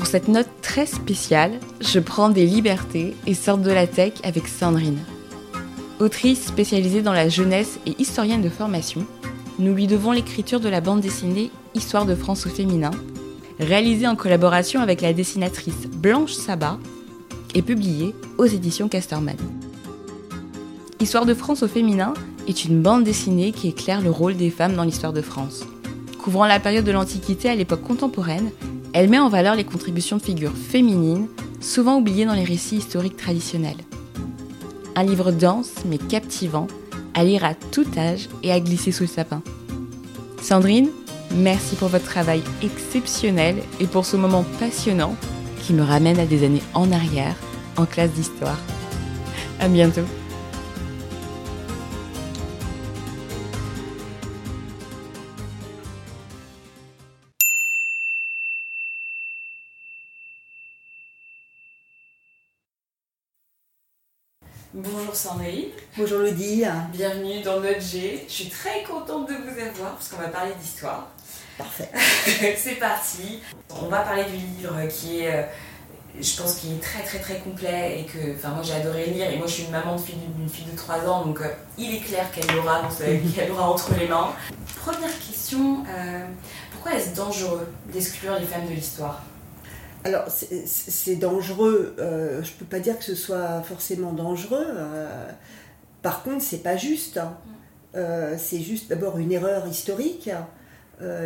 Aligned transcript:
Pour 0.00 0.06
cette 0.06 0.28
note 0.28 0.48
très 0.62 0.86
spéciale, 0.86 1.60
je 1.82 2.00
prends 2.00 2.30
des 2.30 2.46
libertés 2.46 3.14
et 3.26 3.34
sors 3.34 3.58
de 3.58 3.70
la 3.70 3.86
tech 3.86 4.14
avec 4.24 4.48
Sandrine. 4.48 4.98
Autrice 5.98 6.46
spécialisée 6.46 7.02
dans 7.02 7.12
la 7.12 7.28
jeunesse 7.28 7.78
et 7.84 7.94
historienne 7.98 8.40
de 8.40 8.48
formation, 8.48 9.04
nous 9.58 9.74
lui 9.74 9.86
devons 9.86 10.12
l'écriture 10.12 10.58
de 10.58 10.70
la 10.70 10.80
bande 10.80 11.02
dessinée 11.02 11.50
Histoire 11.74 12.06
de 12.06 12.14
France 12.14 12.46
au 12.46 12.48
féminin, 12.48 12.92
réalisée 13.58 14.08
en 14.08 14.16
collaboration 14.16 14.80
avec 14.80 15.02
la 15.02 15.12
dessinatrice 15.12 15.86
Blanche 15.86 16.32
Sabat 16.32 16.78
et 17.54 17.60
publiée 17.60 18.14
aux 18.38 18.46
éditions 18.46 18.88
Casterman. 18.88 19.36
Histoire 20.98 21.26
de 21.26 21.34
France 21.34 21.62
au 21.62 21.68
féminin 21.68 22.14
est 22.48 22.64
une 22.64 22.80
bande 22.80 23.04
dessinée 23.04 23.52
qui 23.52 23.68
éclaire 23.68 24.00
le 24.00 24.10
rôle 24.10 24.38
des 24.38 24.48
femmes 24.48 24.76
dans 24.76 24.84
l'histoire 24.84 25.12
de 25.12 25.20
France. 25.20 25.66
Couvrant 26.18 26.46
la 26.46 26.58
période 26.58 26.86
de 26.86 26.92
l'Antiquité 26.92 27.50
à 27.50 27.54
l'époque 27.54 27.82
contemporaine, 27.82 28.50
elle 28.92 29.08
met 29.08 29.18
en 29.18 29.28
valeur 29.28 29.54
les 29.54 29.64
contributions 29.64 30.16
de 30.16 30.22
figures 30.22 30.56
féminines, 30.56 31.28
souvent 31.60 31.98
oubliées 31.98 32.26
dans 32.26 32.34
les 32.34 32.44
récits 32.44 32.76
historiques 32.76 33.16
traditionnels. 33.16 33.76
Un 34.96 35.04
livre 35.04 35.30
dense 35.30 35.72
mais 35.86 35.98
captivant, 35.98 36.66
à 37.14 37.24
lire 37.24 37.44
à 37.44 37.54
tout 37.54 37.86
âge 37.96 38.28
et 38.42 38.52
à 38.52 38.60
glisser 38.60 38.92
sous 38.92 39.04
le 39.04 39.08
sapin. 39.08 39.42
Sandrine, 40.42 40.88
merci 41.34 41.76
pour 41.76 41.88
votre 41.88 42.06
travail 42.06 42.42
exceptionnel 42.62 43.56
et 43.78 43.86
pour 43.86 44.06
ce 44.06 44.16
moment 44.16 44.44
passionnant 44.58 45.16
qui 45.62 45.72
me 45.72 45.82
ramène 45.82 46.18
à 46.18 46.26
des 46.26 46.44
années 46.44 46.62
en 46.74 46.90
arrière, 46.90 47.36
en 47.76 47.86
classe 47.86 48.10
d'histoire. 48.12 48.58
À 49.60 49.68
bientôt. 49.68 50.19
Bonjour 64.72 65.16
Sandrine. 65.16 65.64
Bonjour 65.98 66.20
Lodi. 66.20 66.62
Bienvenue 66.92 67.42
dans 67.42 67.58
notre 67.58 67.80
G. 67.80 68.24
Je 68.28 68.32
suis 68.32 68.48
très 68.48 68.84
contente 68.84 69.28
de 69.28 69.34
vous 69.34 69.58
avoir 69.58 69.94
parce 69.94 70.08
qu'on 70.08 70.22
va 70.22 70.28
parler 70.28 70.52
d'histoire. 70.60 71.08
Parfait. 71.58 71.90
C'est 72.56 72.76
parti. 72.76 73.40
On 73.68 73.86
va 73.86 74.02
parler 74.02 74.22
du 74.26 74.36
livre 74.36 74.76
qui 74.88 75.22
est, 75.22 75.34
euh, 75.34 75.42
je 76.20 76.40
pense, 76.40 76.54
qui 76.54 76.74
est 76.74 76.80
très 76.80 77.02
très 77.02 77.18
très 77.18 77.38
complet 77.40 77.98
et 77.98 78.04
que, 78.04 78.36
enfin, 78.36 78.50
moi 78.50 78.62
j'ai 78.62 78.74
adoré 78.74 79.06
lire 79.06 79.28
et 79.28 79.38
moi 79.38 79.48
je 79.48 79.54
suis 79.54 79.64
une 79.64 79.72
maman 79.72 79.96
d'une 79.96 80.48
fille, 80.48 80.66
de 80.70 80.76
3 80.76 81.04
ans 81.08 81.24
donc 81.24 81.40
euh, 81.40 81.48
il 81.76 81.92
est 81.96 82.00
clair 82.00 82.30
qu'elle 82.30 82.54
l'aura, 82.54 82.80
qu'elle 83.34 83.50
aura 83.50 83.70
entre 83.70 83.92
les 83.98 84.06
mains. 84.06 84.28
Première 84.84 85.18
question, 85.18 85.82
euh, 85.88 86.24
pourquoi 86.70 86.92
est-ce 86.92 87.16
dangereux 87.16 87.66
d'exclure 87.92 88.38
les 88.38 88.46
femmes 88.46 88.68
de 88.68 88.74
l'histoire? 88.74 89.20
Alors, 90.04 90.24
c'est 90.28 91.16
dangereux. 91.16 91.94
Euh, 91.98 92.42
je 92.42 92.52
ne 92.52 92.58
peux 92.58 92.64
pas 92.64 92.80
dire 92.80 92.98
que 92.98 93.04
ce 93.04 93.14
soit 93.14 93.62
forcément 93.62 94.12
dangereux. 94.12 94.66
Euh, 94.66 95.28
par 96.02 96.22
contre, 96.22 96.42
c'est 96.42 96.62
pas 96.62 96.76
juste. 96.76 97.18
Hein. 97.18 97.36
Euh, 97.96 98.36
c'est 98.38 98.60
juste 98.60 98.88
d'abord 98.88 99.18
une 99.18 99.32
erreur 99.32 99.66
historique. 99.66 100.30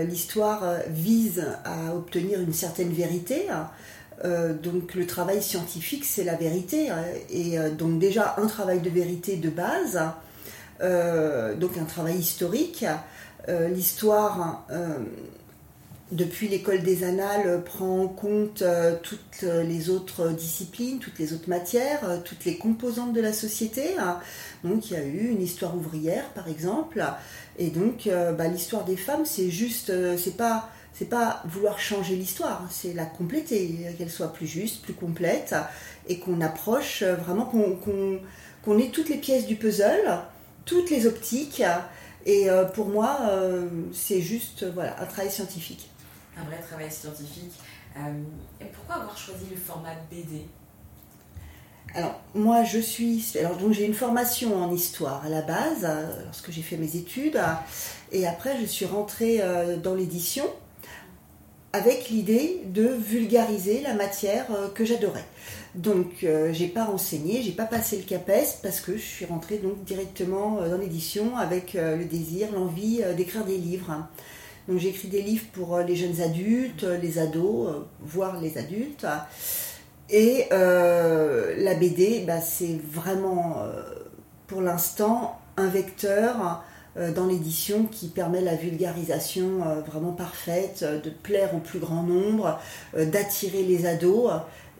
L'histoire 0.06 0.62
vise 0.88 1.44
à 1.64 1.96
obtenir 1.96 2.40
une 2.40 2.52
certaine 2.52 2.92
vérité. 2.92 3.46
donc, 4.22 4.94
le 4.94 5.04
travail 5.04 5.42
scientifique, 5.42 6.04
c'est 6.04 6.22
la 6.22 6.36
vérité. 6.36 6.90
Hein. 6.90 7.02
Et 7.28 7.58
donc, 7.76 7.98
déjà, 7.98 8.36
un 8.38 8.46
travail 8.46 8.80
de 8.80 8.90
vérité 8.90 9.36
de 9.36 9.50
base. 9.50 10.00
donc, 10.80 11.76
un 11.76 11.84
travail 11.86 12.18
historique. 12.18 12.86
L'histoire 13.48 14.64
depuis 16.14 16.46
l'école 16.46 16.82
des 16.82 17.02
annales, 17.02 17.64
prend 17.64 18.02
en 18.02 18.08
compte 18.08 18.62
euh, 18.62 18.94
toutes 19.02 19.42
les 19.42 19.90
autres 19.90 20.28
disciplines, 20.28 21.00
toutes 21.00 21.18
les 21.18 21.32
autres 21.32 21.48
matières, 21.48 22.08
euh, 22.08 22.18
toutes 22.24 22.44
les 22.44 22.56
composantes 22.56 23.12
de 23.12 23.20
la 23.20 23.32
société. 23.32 23.96
Donc 24.62 24.90
il 24.90 24.94
y 24.94 24.96
a 24.96 25.04
eu 25.04 25.28
une 25.28 25.42
histoire 25.42 25.76
ouvrière, 25.76 26.28
par 26.30 26.48
exemple. 26.48 27.04
Et 27.58 27.70
donc 27.70 28.06
euh, 28.06 28.32
bah, 28.32 28.46
l'histoire 28.46 28.84
des 28.84 28.96
femmes, 28.96 29.24
c'est 29.24 29.50
juste, 29.50 29.92
c'est 30.16 30.36
pas, 30.36 30.70
c'est 30.92 31.08
pas 31.08 31.42
vouloir 31.46 31.80
changer 31.80 32.14
l'histoire, 32.14 32.64
c'est 32.70 32.94
la 32.94 33.06
compléter, 33.06 33.76
qu'elle 33.98 34.10
soit 34.10 34.32
plus 34.32 34.46
juste, 34.46 34.82
plus 34.82 34.94
complète, 34.94 35.56
et 36.08 36.20
qu'on 36.20 36.40
approche 36.40 37.02
vraiment, 37.02 37.44
qu'on 37.44 38.78
ait 38.78 38.90
toutes 38.90 39.08
les 39.08 39.18
pièces 39.18 39.46
du 39.46 39.56
puzzle, 39.56 40.20
toutes 40.64 40.90
les 40.90 41.08
optiques. 41.08 41.62
Et 42.24 42.46
pour 42.74 42.86
moi, 42.86 43.18
c'est 43.92 44.20
juste 44.20 44.64
voilà, 44.72 44.94
un 45.02 45.06
travail 45.06 45.30
scientifique 45.30 45.88
un 46.36 46.44
vrai 46.44 46.58
travail 46.58 46.90
scientifique. 46.90 47.52
Euh, 47.96 48.00
et 48.60 48.64
pourquoi 48.64 48.96
avoir 48.96 49.16
choisi 49.16 49.44
le 49.50 49.56
format 49.56 49.94
BD 50.10 50.46
alors 51.94 52.20
moi 52.34 52.64
je 52.64 52.80
suis 52.80 53.24
alors 53.38 53.56
donc 53.56 53.72
j'ai 53.72 53.84
une 53.84 53.94
formation 53.94 54.60
en 54.60 54.74
histoire 54.74 55.24
à 55.24 55.28
la 55.28 55.42
base 55.42 55.84
euh, 55.84 56.24
lorsque 56.24 56.50
j'ai 56.50 56.62
fait 56.62 56.76
mes 56.76 56.96
études 56.96 57.38
et 58.10 58.26
après 58.26 58.58
je 58.60 58.66
suis 58.66 58.84
rentrée 58.84 59.40
euh, 59.40 59.76
dans 59.76 59.94
l'édition 59.94 60.44
avec 61.72 62.08
l'idée 62.08 62.62
de 62.64 62.88
vulgariser 62.88 63.80
la 63.80 63.94
matière 63.94 64.46
que 64.74 64.84
j'adorais. 64.84 65.24
Donc 65.74 66.24
j'ai 66.52 66.68
pas 66.68 66.84
enseigné, 66.84 67.42
j'ai 67.42 67.50
pas 67.50 67.64
passé 67.64 67.96
le 67.96 68.04
CAPES 68.04 68.60
parce 68.62 68.80
que 68.80 68.96
je 68.96 69.02
suis 69.02 69.24
rentrée 69.24 69.58
donc 69.58 69.82
directement 69.82 70.60
dans 70.68 70.78
l'édition 70.78 71.36
avec 71.36 71.72
le 71.74 72.04
désir, 72.04 72.52
l'envie 72.52 73.02
d'écrire 73.16 73.44
des 73.44 73.58
livres. 73.58 74.06
Donc 74.68 74.78
j'écris 74.78 75.08
des 75.08 75.22
livres 75.22 75.44
pour 75.52 75.76
euh, 75.76 75.82
les 75.82 75.94
jeunes 75.94 76.20
adultes, 76.22 76.84
euh, 76.84 76.96
les 76.96 77.18
ados, 77.18 77.68
euh, 77.68 77.80
voire 78.00 78.40
les 78.40 78.56
adultes. 78.56 79.06
Et 80.10 80.46
la 80.50 81.74
BD, 81.74 82.24
bah, 82.26 82.40
c'est 82.40 82.78
vraiment 82.92 83.56
pour 84.46 84.60
l'instant 84.60 85.40
un 85.56 85.66
vecteur 85.66 86.62
dans 86.94 87.26
l'édition 87.26 87.86
qui 87.86 88.08
permet 88.08 88.42
la 88.42 88.54
vulgarisation 88.54 89.60
vraiment 89.86 90.12
parfaite, 90.12 90.84
de 90.84 91.08
plaire 91.08 91.54
au 91.54 91.58
plus 91.58 91.78
grand 91.78 92.02
nombre, 92.02 92.60
d'attirer 92.94 93.62
les 93.62 93.86
ados. 93.86 94.30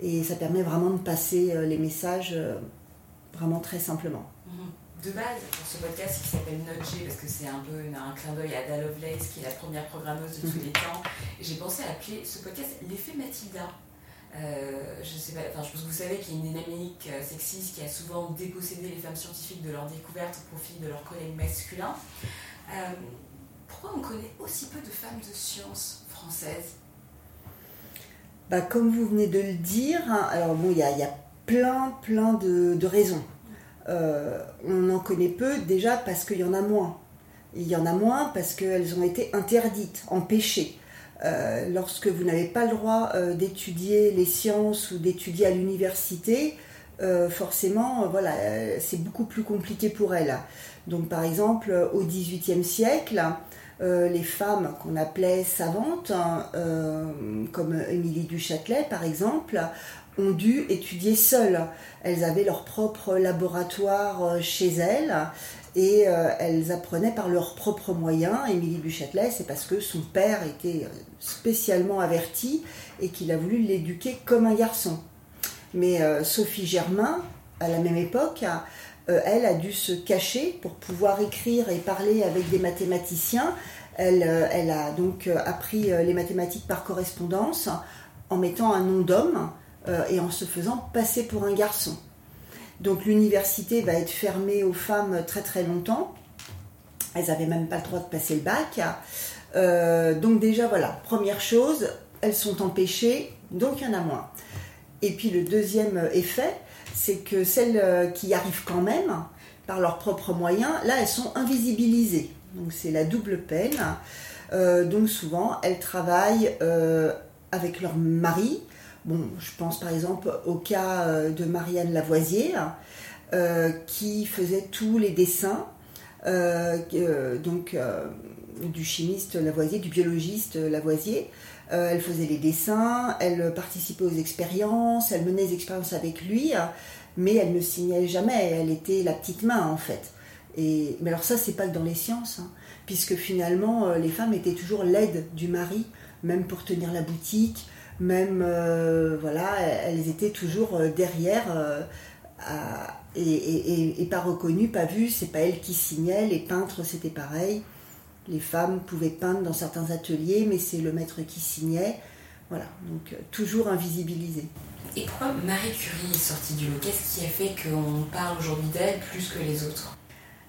Et 0.03 0.23
ça 0.23 0.37
permet 0.37 0.63
vraiment 0.63 0.91
de 0.91 0.99
passer 0.99 1.55
les 1.67 1.79
messages 1.79 2.39
vraiment 3.33 3.61
très 3.61 3.79
simplement 3.79 4.27
de 5.05 5.11
base 5.11 5.43
pour 5.51 5.67
ce 5.67 5.77
podcast 5.79 6.23
qui 6.23 6.29
s'appelle 6.31 6.59
Notch 6.65 7.05
parce 7.05 7.17
que 7.21 7.29
c'est 7.29 7.47
un 7.47 7.61
peu 7.61 7.77
un 7.77 8.15
clin 8.15 8.33
d'œil 8.33 8.55
à 8.55 8.61
Ada 8.61 8.87
Lovelace 8.87 9.29
qui 9.29 9.41
est 9.41 9.43
la 9.43 9.51
première 9.51 9.87
programmeuse 9.89 10.41
de 10.41 10.49
tous 10.49 10.59
les 10.65 10.73
temps. 10.73 11.03
Et 11.39 11.45
j'ai 11.45 11.57
pensé 11.57 11.83
à 11.83 11.91
appeler 11.91 12.25
ce 12.25 12.39
podcast 12.39 12.71
l'effet 12.89 13.13
Mathilda. 13.15 13.69
Euh, 14.35 14.97
je 15.03 15.19
sais 15.19 15.33
pas, 15.33 15.41
enfin, 15.53 15.63
je 15.63 15.73
pense 15.73 15.83
que 15.83 15.87
vous 15.87 15.93
savez 15.93 16.17
qu'il 16.19 16.35
y 16.35 16.37
a 16.37 16.41
une 16.41 16.55
dynamique 16.55 17.09
euh, 17.13 17.23
sexiste 17.23 17.75
qui 17.75 17.83
a 17.83 17.89
souvent 17.89 18.31
dépossédé 18.31 18.89
les 18.89 18.97
femmes 18.97 19.15
scientifiques 19.15 19.63
de 19.63 19.73
leur 19.73 19.87
découverte 19.87 20.39
au 20.39 20.57
profit 20.57 20.79
de 20.81 20.89
leurs 20.89 21.05
collègues 21.05 21.37
masculins. 21.37 21.95
Euh, 22.71 22.93
pourquoi 23.69 23.93
on 23.97 24.01
connaît 24.01 24.33
aussi 24.39 24.67
peu 24.67 24.81
de 24.81 24.91
femmes 24.91 25.21
de 25.21 25.35
science 25.35 26.05
françaises 26.09 26.77
bah, 28.49 28.63
Comme 28.63 28.91
vous 28.91 29.07
venez 29.09 29.27
de 29.27 29.41
le 29.41 29.55
dire, 29.55 30.01
hein, 30.09 30.29
alors 30.31 30.55
bon, 30.55 30.71
il 30.71 30.79
y 30.79 30.83
a, 30.83 30.97
y 30.97 31.03
a, 31.03 31.15
plein, 31.45 31.91
plein 32.01 32.33
de, 32.33 32.75
de 32.75 32.87
raisons. 32.87 33.23
Euh, 33.89 34.39
on 34.67 34.91
en 34.91 34.99
connaît 34.99 35.29
peu 35.29 35.59
déjà 35.59 35.97
parce 35.97 36.25
qu'il 36.25 36.39
y 36.39 36.45
en 36.45 36.55
a 36.55 36.63
moins. 36.63 36.99
Il 37.55 37.69
y 37.69 37.77
en 37.77 37.87
a 37.87 37.93
moins 37.93 38.31
parce 38.35 38.55
qu'elles 38.55 38.99
ont 38.99 39.03
été 39.03 39.31
interdites, 39.33 40.05
empêchées. 40.09 40.79
Euh, 41.25 41.69
lorsque 41.69 42.09
vous 42.09 42.25
n'avez 42.25 42.47
pas 42.47 42.65
le 42.65 42.73
droit 42.73 43.11
euh, 43.15 43.35
d'étudier 43.35 44.11
les 44.11 44.25
sciences 44.25 44.91
ou 44.91 44.99
d'étudier 44.99 45.47
à 45.47 45.51
l'université, 45.51 46.57
forcément, 47.29 48.09
voilà, 48.09 48.31
c'est 48.79 49.03
beaucoup 49.03 49.25
plus 49.25 49.43
compliqué 49.43 49.91
pour 49.91 50.15
elles. 50.15 50.39
Donc, 50.87 51.09
par 51.09 51.25
exemple, 51.25 51.91
au 51.93 52.03
XVIIIe 52.03 52.65
siècle, 52.65 53.21
les 53.81 54.23
femmes 54.23 54.73
qu'on 54.81 54.97
appelait 54.97 55.43
savantes, 55.43 56.13
hein, 56.13 56.47
comme 57.53 57.79
Émilie 57.91 58.23
du 58.23 58.39
Châtelet 58.39 58.87
par 58.89 59.05
exemple, 59.05 59.61
ont 60.19 60.31
dû 60.31 60.67
étudier 60.69 61.17
seules. 61.17 61.61
Elles 62.03 62.25
avaient 62.25 62.45
leur 62.45 62.65
propre 62.65 63.17
laboratoire 63.17 64.25
euh, 64.25 64.41
chez 64.41 64.75
elles 64.75 65.15
et 65.77 66.05
euh, 66.07 66.29
elles 66.39 66.71
apprenaient 66.71 67.15
par 67.15 67.29
leurs 67.29 67.55
propres 67.55 67.93
moyens. 67.93 68.39
Émilie 68.49 68.79
du 68.79 68.91
Châtelet, 68.91 69.31
c'est 69.31 69.47
parce 69.47 69.65
que 69.65 69.81
son 69.81 70.01
père 70.01 70.41
était 70.45 70.87
spécialement 71.19 72.01
averti 72.01 72.63
et 73.01 73.09
qu'il 73.09 73.33
a 73.33 73.37
voulu 73.37 73.59
l'éduquer 73.59 74.19
comme 74.25 74.47
un 74.47 74.55
garçon. 74.55 74.99
Mais 75.73 76.01
euh, 76.03 76.23
Sophie 76.23 76.67
Germain, 76.67 77.23
à 77.61 77.69
la 77.69 77.79
même 77.79 77.97
époque, 77.97 78.45
elle 79.07 79.45
a 79.45 79.53
dû 79.53 79.71
se 79.73 79.93
cacher 79.93 80.59
pour 80.63 80.73
pouvoir 80.77 81.21
écrire 81.21 81.69
et 81.69 81.77
parler 81.77 82.23
avec 82.23 82.49
des 82.49 82.59
mathématiciens. 82.59 83.55
Elle, 83.97 84.23
elle 84.23 84.71
a 84.71 84.93
donc 84.93 85.29
appris 85.45 85.83
les 85.83 86.15
mathématiques 86.15 86.67
par 86.67 86.85
correspondance 86.85 87.69
en 88.31 88.39
mettant 88.39 88.73
un 88.73 88.83
nom 88.83 89.03
d'homme 89.03 89.37
euh, 89.37 89.64
et 90.09 90.19
en 90.19 90.31
se 90.31 90.45
faisant 90.45 90.89
passer 90.93 91.25
pour 91.25 91.45
un 91.45 91.53
garçon. 91.53 91.97
Donc 92.81 93.05
l'université 93.05 93.83
va 93.83 93.93
être 93.93 94.11
fermée 94.11 94.65
aux 94.65 94.73
femmes 94.73 95.25
très 95.27 95.43
très 95.43 95.63
longtemps. 95.63 96.15
Elles 97.15 97.27
n'avaient 97.27 97.47
même 97.47 97.69
pas 97.69 97.77
le 97.77 97.83
droit 97.83 98.01
de 98.01 98.05
passer 98.05 98.35
le 98.35 98.41
bac. 98.41 98.81
Euh, 99.57 100.15
donc 100.15 100.41
déjà 100.41 100.67
voilà, 100.67 101.01
première 101.05 101.41
chose, 101.41 101.89
elles 102.21 102.35
sont 102.35 102.61
empêchées 102.63 103.33
Donc 103.51 103.81
il 103.81 103.87
y 103.87 103.91
en 103.91 103.95
a 103.95 104.01
moins. 104.01 104.29
Et 105.03 105.13
puis 105.13 105.31
le 105.31 105.45
deuxième 105.45 106.09
effet, 106.13 106.57
c'est 106.95 107.19
que 107.19 107.45
celles 107.45 108.13
qui 108.15 108.29
y 108.29 108.35
arrivent 108.35 108.65
quand 108.65 108.81
même, 108.81 109.25
par 109.67 109.81
leurs 109.81 109.99
propres 109.99 110.33
moyens, 110.33 110.73
là 110.85 110.95
elles 111.01 111.09
sont 111.09 111.33
invisibilisées. 111.37 112.31
Donc 112.55 112.73
c'est 112.73 112.91
la 112.91 113.05
double 113.05 113.39
peine. 113.43 113.79
Euh, 114.53 114.85
donc 114.85 115.09
souvent 115.09 115.61
elles 115.63 115.79
travaillent 115.79 116.57
euh, 116.63 117.13
avec 117.53 117.81
leur 117.81 117.97
mari. 117.97 118.61
Je 119.07 119.51
pense 119.59 119.81
par 119.81 119.93
exemple 119.93 120.31
au 120.47 120.55
cas 120.55 121.03
euh, 121.03 121.31
de 121.31 121.45
Marianne 121.45 121.93
Lavoisier, 121.93 122.53
qui 123.87 124.27
faisait 124.27 124.69
tous 124.71 124.99
les 124.99 125.11
dessins 125.11 125.67
donc 127.43 127.77
du 128.63 128.85
chimiste 128.85 129.35
Lavoisier, 129.35 129.81
du 129.81 129.89
biologiste 129.89 130.55
Lavoisier. 130.55 131.29
elle 131.69 132.01
faisait 132.01 132.27
les 132.27 132.39
dessins, 132.39 133.17
elle 133.19 133.53
participait 133.53 134.05
aux 134.05 134.17
expériences, 134.17 135.11
elle 135.11 135.25
menait 135.25 135.49
des 135.49 135.55
expériences 135.55 135.95
avec 135.95 136.23
lui, 136.23 136.53
mais 137.17 137.35
elle 137.35 137.53
ne 137.53 137.61
signait 137.61 138.07
jamais, 138.07 138.53
elle 138.53 138.71
était 138.71 139.03
la 139.03 139.13
petite 139.13 139.43
main 139.43 139.67
en 139.67 139.77
fait. 139.77 140.13
Et, 140.57 140.97
mais 141.01 141.11
alors 141.11 141.25
ça, 141.25 141.37
c'est 141.37 141.53
pas 141.53 141.67
que 141.67 141.75
dans 141.75 141.83
les 141.83 141.95
sciences, 141.95 142.39
hein, 142.41 142.49
puisque 142.87 143.17
finalement, 143.17 143.89
euh, 143.89 143.99
les 143.99 144.09
femmes 144.09 144.33
étaient 144.35 144.53
toujours 144.53 144.85
l'aide 144.85 145.27
du 145.35 145.49
mari, 145.49 145.85
même 146.23 146.45
pour 146.45 146.65
tenir 146.65 146.93
la 146.93 147.03
boutique, 147.03 147.67
même, 148.01 148.43
euh, 148.45 149.17
voilà, 149.21 149.61
elles 149.61 150.09
étaient 150.09 150.31
toujours 150.31 150.77
euh, 150.77 150.89
derrière, 150.89 151.45
et, 153.17 154.09
pas 154.11 154.21
reconnues, 154.21 154.69
pas 154.69 154.85
vues, 154.85 155.09
c'est 155.09 155.33
pas 155.33 155.41
elles 155.41 155.61
qui 155.61 155.75
signaient, 155.75 156.27
les 156.27 156.41
peintres 156.41 156.85
c'était 156.85 157.11
pareil, 157.11 157.63
les 158.29 158.41
femmes 158.41 158.81
pouvaient 158.81 159.11
peindre 159.11 159.43
dans 159.43 159.53
certains 159.53 159.91
ateliers, 159.91 160.47
mais 160.49 160.59
c'est 160.59 160.79
le 160.79 160.93
maître 160.93 161.21
qui 161.27 161.41
signait, 161.41 161.99
voilà, 162.51 162.67
donc 162.89 163.17
toujours 163.31 163.69
invisibilisé. 163.69 164.47
Et 164.97 165.07
pourquoi 165.07 165.33
Marie 165.45 165.73
Curie 165.73 166.13
est 166.13 166.19
sortie 166.19 166.55
du 166.55 166.67
lot? 166.67 166.79
Qu'est-ce 166.81 167.19
qui 167.19 167.27
a 167.27 167.29
fait 167.29 167.55
qu'on 167.63 168.03
parle 168.13 168.39
aujourd'hui 168.39 168.69
d'elle 168.69 169.01
plus 169.01 169.29
que 169.31 169.41
les 169.41 169.65
autres? 169.65 169.97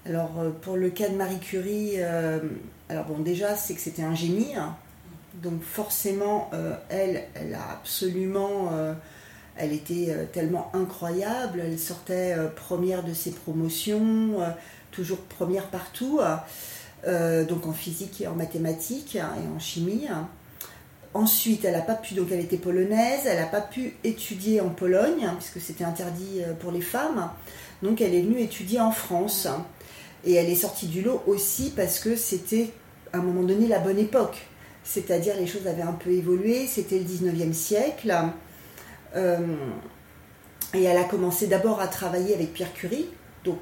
Alors, 0.08 0.38
euh, 0.38 0.50
pour 0.50 0.76
le 0.76 0.90
cas 0.90 1.08
de 1.08 1.16
Marie 1.16 1.40
Curie, 1.40 1.94
euh, 1.96 2.38
alors 2.88 3.06
bon, 3.06 3.18
déjà, 3.18 3.56
c'est 3.56 3.74
que 3.74 3.80
c'était 3.80 4.04
un 4.04 4.14
génie. 4.14 4.54
Hein. 4.54 4.76
Donc, 5.42 5.62
forcément, 5.62 6.50
euh, 6.54 6.74
elle, 6.88 7.24
elle 7.34 7.54
a 7.54 7.70
absolument. 7.72 8.70
elle 9.56 9.72
était 9.72 10.28
tellement 10.32 10.70
incroyable. 10.74 11.60
Elle 11.64 11.78
sortait 11.78 12.36
première 12.56 13.02
de 13.02 13.14
ses 13.14 13.30
promotions, 13.30 14.38
toujours 14.90 15.18
première 15.18 15.66
partout. 15.68 16.20
donc, 17.04 17.66
en 17.66 17.72
physique 17.72 18.20
et 18.20 18.26
en 18.26 18.34
mathématiques 18.34 19.16
hein, 19.16 19.32
et 19.42 19.54
en 19.54 19.58
chimie. 19.58 20.08
Ensuite, 21.16 21.64
elle 21.64 21.72
n'a 21.72 21.80
pas 21.80 21.94
pu, 21.94 22.12
donc 22.12 22.28
elle 22.30 22.40
était 22.40 22.58
polonaise, 22.58 23.20
elle 23.24 23.38
n'a 23.38 23.46
pas 23.46 23.62
pu 23.62 23.94
étudier 24.04 24.60
en 24.60 24.68
Pologne, 24.68 25.24
hein, 25.24 25.34
puisque 25.38 25.66
c'était 25.66 25.84
interdit 25.84 26.42
euh, 26.42 26.52
pour 26.52 26.72
les 26.72 26.82
femmes. 26.82 27.30
Donc 27.82 28.02
elle 28.02 28.14
est 28.14 28.20
venue 28.20 28.38
étudier 28.38 28.80
en 28.80 28.90
France. 28.90 29.48
Et 30.26 30.34
elle 30.34 30.50
est 30.50 30.56
sortie 30.56 30.88
du 30.88 31.00
lot 31.00 31.22
aussi 31.26 31.72
parce 31.74 32.00
que 32.00 32.16
c'était 32.16 32.68
à 33.14 33.16
un 33.16 33.22
moment 33.22 33.44
donné 33.44 33.66
la 33.66 33.78
bonne 33.78 33.98
époque. 33.98 34.46
C'est-à-dire 34.86 35.34
les 35.36 35.48
choses 35.48 35.66
avaient 35.66 35.82
un 35.82 35.92
peu 35.92 36.10
évolué, 36.10 36.66
c'était 36.66 36.98
le 36.98 37.04
19e 37.04 37.52
siècle. 37.52 38.14
Euh, 39.16 39.38
et 40.74 40.84
elle 40.84 40.96
a 40.96 41.04
commencé 41.04 41.48
d'abord 41.48 41.80
à 41.80 41.88
travailler 41.88 42.34
avec 42.34 42.52
Pierre 42.52 42.72
Curie. 42.72 43.08
Donc 43.44 43.58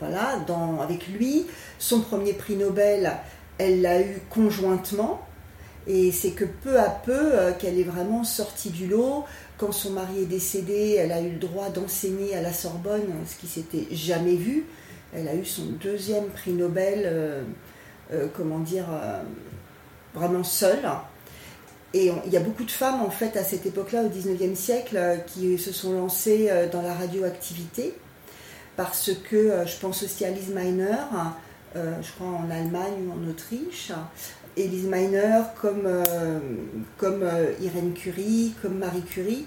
voilà, 0.00 0.40
avec 0.82 1.06
lui, 1.08 1.46
son 1.78 2.00
premier 2.00 2.32
prix 2.32 2.56
Nobel, 2.56 3.12
elle 3.58 3.80
l'a 3.80 4.00
eu 4.00 4.20
conjointement. 4.28 5.24
Et 5.86 6.10
c'est 6.10 6.32
que 6.32 6.44
peu 6.44 6.78
à 6.78 6.90
peu 6.90 7.12
euh, 7.12 7.52
qu'elle 7.52 7.78
est 7.78 7.84
vraiment 7.84 8.24
sortie 8.24 8.70
du 8.70 8.88
lot. 8.88 9.24
Quand 9.56 9.72
son 9.72 9.90
mari 9.90 10.22
est 10.22 10.26
décédé, 10.26 10.96
elle 10.98 11.12
a 11.12 11.20
eu 11.20 11.30
le 11.30 11.38
droit 11.38 11.70
d'enseigner 11.70 12.34
à 12.34 12.42
la 12.42 12.52
Sorbonne, 12.52 13.08
ce 13.26 13.36
qui 13.36 13.46
s'était 13.46 13.86
jamais 13.92 14.34
vu. 14.34 14.66
Elle 15.14 15.28
a 15.28 15.34
eu 15.34 15.44
son 15.44 15.66
deuxième 15.80 16.26
prix 16.26 16.52
Nobel, 16.52 17.02
euh, 17.04 18.26
comment 18.34 18.58
dire, 18.58 18.86
vraiment 20.14 20.44
seule. 20.44 20.88
Et 21.92 22.12
il 22.26 22.32
y 22.32 22.36
a 22.36 22.40
beaucoup 22.40 22.64
de 22.64 22.70
femmes, 22.70 23.02
en 23.02 23.10
fait, 23.10 23.36
à 23.36 23.42
cette 23.42 23.66
époque-là, 23.66 24.02
au 24.02 24.08
19e 24.08 24.54
siècle, 24.54 25.22
qui 25.26 25.58
se 25.58 25.72
sont 25.72 25.92
lancées 25.92 26.48
dans 26.70 26.82
la 26.82 26.94
radioactivité. 26.94 27.94
Parce 28.76 29.10
que 29.28 29.66
je 29.66 29.76
pense 29.80 30.04
aussi 30.04 30.24
à 30.24 30.30
Lise 30.30 30.50
Meiner, 30.50 30.94
je 31.74 32.12
crois 32.12 32.28
en 32.28 32.48
Allemagne 32.48 33.08
ou 33.08 33.12
en 33.12 33.28
Autriche, 33.28 33.90
Elise 34.56 34.86
Miner, 34.86 35.42
comme, 35.60 35.82
euh, 35.84 36.40
comme 36.96 37.22
euh, 37.22 37.52
Irène 37.60 37.92
Curie, 37.92 38.54
comme 38.62 38.78
Marie 38.78 39.02
Curie, 39.02 39.46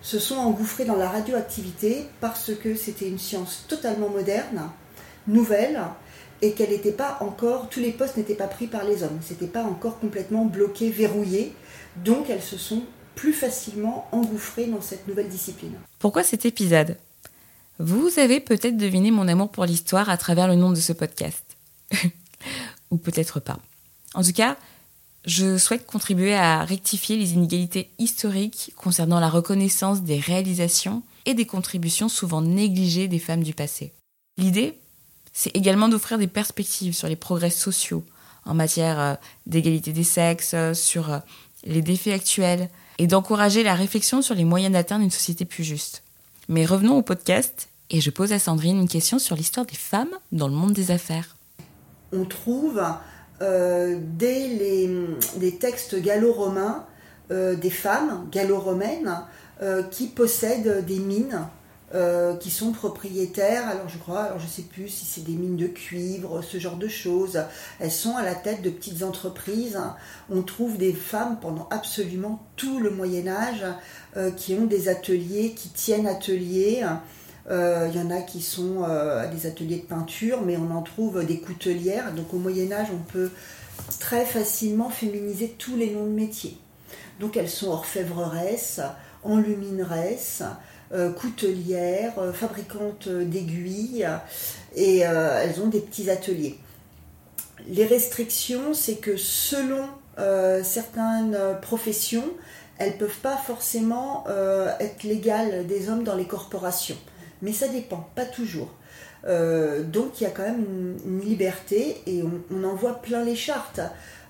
se 0.00 0.18
sont 0.18 0.36
engouffrés 0.36 0.84
dans 0.84 0.96
la 0.96 1.08
radioactivité 1.08 2.06
parce 2.20 2.52
que 2.54 2.74
c'était 2.74 3.08
une 3.08 3.18
science 3.18 3.64
totalement 3.68 4.08
moderne, 4.08 4.70
nouvelle, 5.26 5.80
et 6.42 6.52
qu'elle 6.52 6.70
n'était 6.70 6.92
pas 6.92 7.18
encore, 7.20 7.68
tous 7.68 7.80
les 7.80 7.90
postes 7.90 8.16
n'étaient 8.16 8.34
pas 8.34 8.46
pris 8.46 8.66
par 8.66 8.84
les 8.84 9.02
hommes, 9.02 9.18
c'était 9.22 9.46
pas 9.46 9.64
encore 9.64 9.98
complètement 9.98 10.44
bloqué, 10.44 10.90
verrouillé, 10.90 11.52
donc 12.04 12.30
elles 12.30 12.42
se 12.42 12.56
sont 12.56 12.82
plus 13.14 13.32
facilement 13.32 14.06
engouffrées 14.12 14.66
dans 14.66 14.80
cette 14.80 15.08
nouvelle 15.08 15.28
discipline. 15.28 15.74
Pourquoi 15.98 16.22
cet 16.22 16.46
épisode? 16.46 16.96
Vous 17.80 18.18
avez 18.18 18.40
peut-être 18.40 18.76
deviné 18.76 19.10
mon 19.10 19.28
amour 19.28 19.50
pour 19.50 19.64
l'histoire 19.64 20.08
à 20.08 20.16
travers 20.16 20.48
le 20.48 20.54
nom 20.54 20.70
de 20.70 20.76
ce 20.76 20.92
podcast. 20.92 21.44
Ou 22.90 22.96
peut-être 22.96 23.40
pas. 23.40 23.58
En 24.14 24.22
tout 24.22 24.32
cas, 24.32 24.56
je 25.24 25.58
souhaite 25.58 25.86
contribuer 25.86 26.34
à 26.34 26.64
rectifier 26.64 27.16
les 27.16 27.34
inégalités 27.34 27.90
historiques 27.98 28.72
concernant 28.76 29.20
la 29.20 29.28
reconnaissance 29.28 30.02
des 30.02 30.18
réalisations 30.18 31.02
et 31.26 31.34
des 31.34 31.46
contributions 31.46 32.08
souvent 32.08 32.40
négligées 32.40 33.08
des 33.08 33.18
femmes 33.18 33.42
du 33.42 33.52
passé. 33.52 33.92
L'idée, 34.38 34.78
c'est 35.32 35.54
également 35.56 35.88
d'offrir 35.88 36.18
des 36.18 36.26
perspectives 36.26 36.94
sur 36.94 37.08
les 37.08 37.16
progrès 37.16 37.50
sociaux 37.50 38.04
en 38.48 38.54
matière 38.54 38.98
euh, 38.98 39.14
d'égalité 39.46 39.92
des 39.92 40.04
sexes, 40.04 40.54
euh, 40.54 40.74
sur 40.74 41.12
euh, 41.12 41.18
les 41.64 41.82
défis 41.82 42.12
actuels, 42.12 42.68
et 42.98 43.06
d'encourager 43.06 43.62
la 43.62 43.74
réflexion 43.74 44.22
sur 44.22 44.34
les 44.34 44.44
moyens 44.44 44.72
d'atteindre 44.72 45.04
une 45.04 45.10
société 45.10 45.44
plus 45.44 45.62
juste. 45.64 46.02
Mais 46.48 46.64
revenons 46.64 46.96
au 46.96 47.02
podcast, 47.02 47.68
et 47.90 48.00
je 48.00 48.10
pose 48.10 48.32
à 48.32 48.38
Sandrine 48.38 48.80
une 48.80 48.88
question 48.88 49.18
sur 49.18 49.36
l'histoire 49.36 49.66
des 49.66 49.76
femmes 49.76 50.10
dans 50.32 50.48
le 50.48 50.54
monde 50.54 50.72
des 50.72 50.90
affaires. 50.90 51.36
On 52.12 52.24
trouve 52.24 52.82
dès 53.40 54.48
les, 54.48 55.58
textes 55.60 56.00
gallo-romains 56.00 56.84
des 57.30 57.70
femmes 57.70 58.26
gallo-romaines 58.32 59.22
qui 59.90 60.08
possèdent 60.08 60.84
des 60.86 60.98
mines 60.98 61.46
qui 62.40 62.50
sont 62.50 62.72
propriétaires, 62.72 63.66
alors 63.68 63.88
je 63.88 63.96
crois, 63.98 64.24
alors 64.24 64.38
je 64.38 64.46
sais 64.46 64.62
plus 64.62 64.88
si 64.88 65.04
c'est 65.06 65.24
des 65.24 65.32
mines 65.32 65.56
de 65.56 65.66
cuivre, 65.66 66.42
ce 66.42 66.58
genre 66.58 66.76
de 66.76 66.88
choses. 66.88 67.42
Elles 67.80 67.90
sont 67.90 68.16
à 68.16 68.22
la 68.22 68.34
tête 68.34 68.60
de 68.62 68.70
petites 68.70 69.02
entreprises. 69.02 69.80
On 70.30 70.42
trouve 70.42 70.76
des 70.76 70.92
femmes 70.92 71.38
pendant 71.40 71.66
absolument 71.70 72.44
tout 72.56 72.78
le 72.78 72.90
Moyen 72.90 73.28
Âge 73.28 73.64
qui 74.36 74.54
ont 74.54 74.66
des 74.66 74.88
ateliers, 74.88 75.54
qui 75.56 75.70
tiennent 75.70 76.06
ateliers. 76.06 76.84
Il 77.50 77.96
y 77.96 78.00
en 78.00 78.10
a 78.10 78.20
qui 78.20 78.42
sont 78.42 78.86
des 79.32 79.46
ateliers 79.46 79.78
de 79.78 79.86
peinture, 79.86 80.42
mais 80.42 80.58
on 80.58 80.70
en 80.76 80.82
trouve 80.82 81.24
des 81.24 81.40
coutelières. 81.40 82.12
Donc 82.12 82.34
au 82.34 82.38
Moyen 82.38 82.70
Âge, 82.70 82.88
on 82.92 83.02
peut 83.10 83.30
très 83.98 84.26
facilement 84.26 84.90
féminiser 84.90 85.54
tous 85.58 85.76
les 85.76 85.90
noms 85.90 86.04
de 86.04 86.10
métiers. 86.10 86.58
Donc 87.20 87.36
elles 87.36 87.48
sont 87.48 87.68
orfèvreresses, 87.68 88.80
enlumineresses, 89.24 90.42
euh, 90.42 90.44
coutelières, 91.16 92.18
euh, 92.18 92.32
fabricantes 92.32 93.08
d'aiguilles, 93.08 94.08
et 94.74 95.06
euh, 95.06 95.42
elles 95.42 95.60
ont 95.60 95.66
des 95.66 95.80
petits 95.80 96.10
ateliers. 96.10 96.58
Les 97.68 97.86
restrictions, 97.86 98.74
c'est 98.74 98.96
que 98.96 99.16
selon 99.16 99.86
certaines 100.64 101.38
professions, 101.62 102.24
elles 102.78 102.94
ne 102.94 102.98
peuvent 102.98 103.20
pas 103.22 103.36
forcément 103.36 104.24
être 104.80 105.04
légales 105.04 105.64
des 105.68 105.88
hommes 105.88 106.02
dans 106.02 106.16
les 106.16 106.24
corporations. 106.24 106.96
Mais 107.40 107.52
ça 107.52 107.68
dépend, 107.68 108.08
pas 108.16 108.24
toujours. 108.24 108.70
Euh, 109.26 109.82
donc 109.82 110.20
il 110.20 110.24
y 110.24 110.26
a 110.26 110.30
quand 110.30 110.44
même 110.44 110.96
une, 111.04 111.20
liberté 111.20 112.00
et 112.06 112.22
on, 112.22 112.64
en 112.64 112.74
voit 112.74 113.02
plein 113.02 113.24
les 113.24 113.36
chartes. 113.36 113.80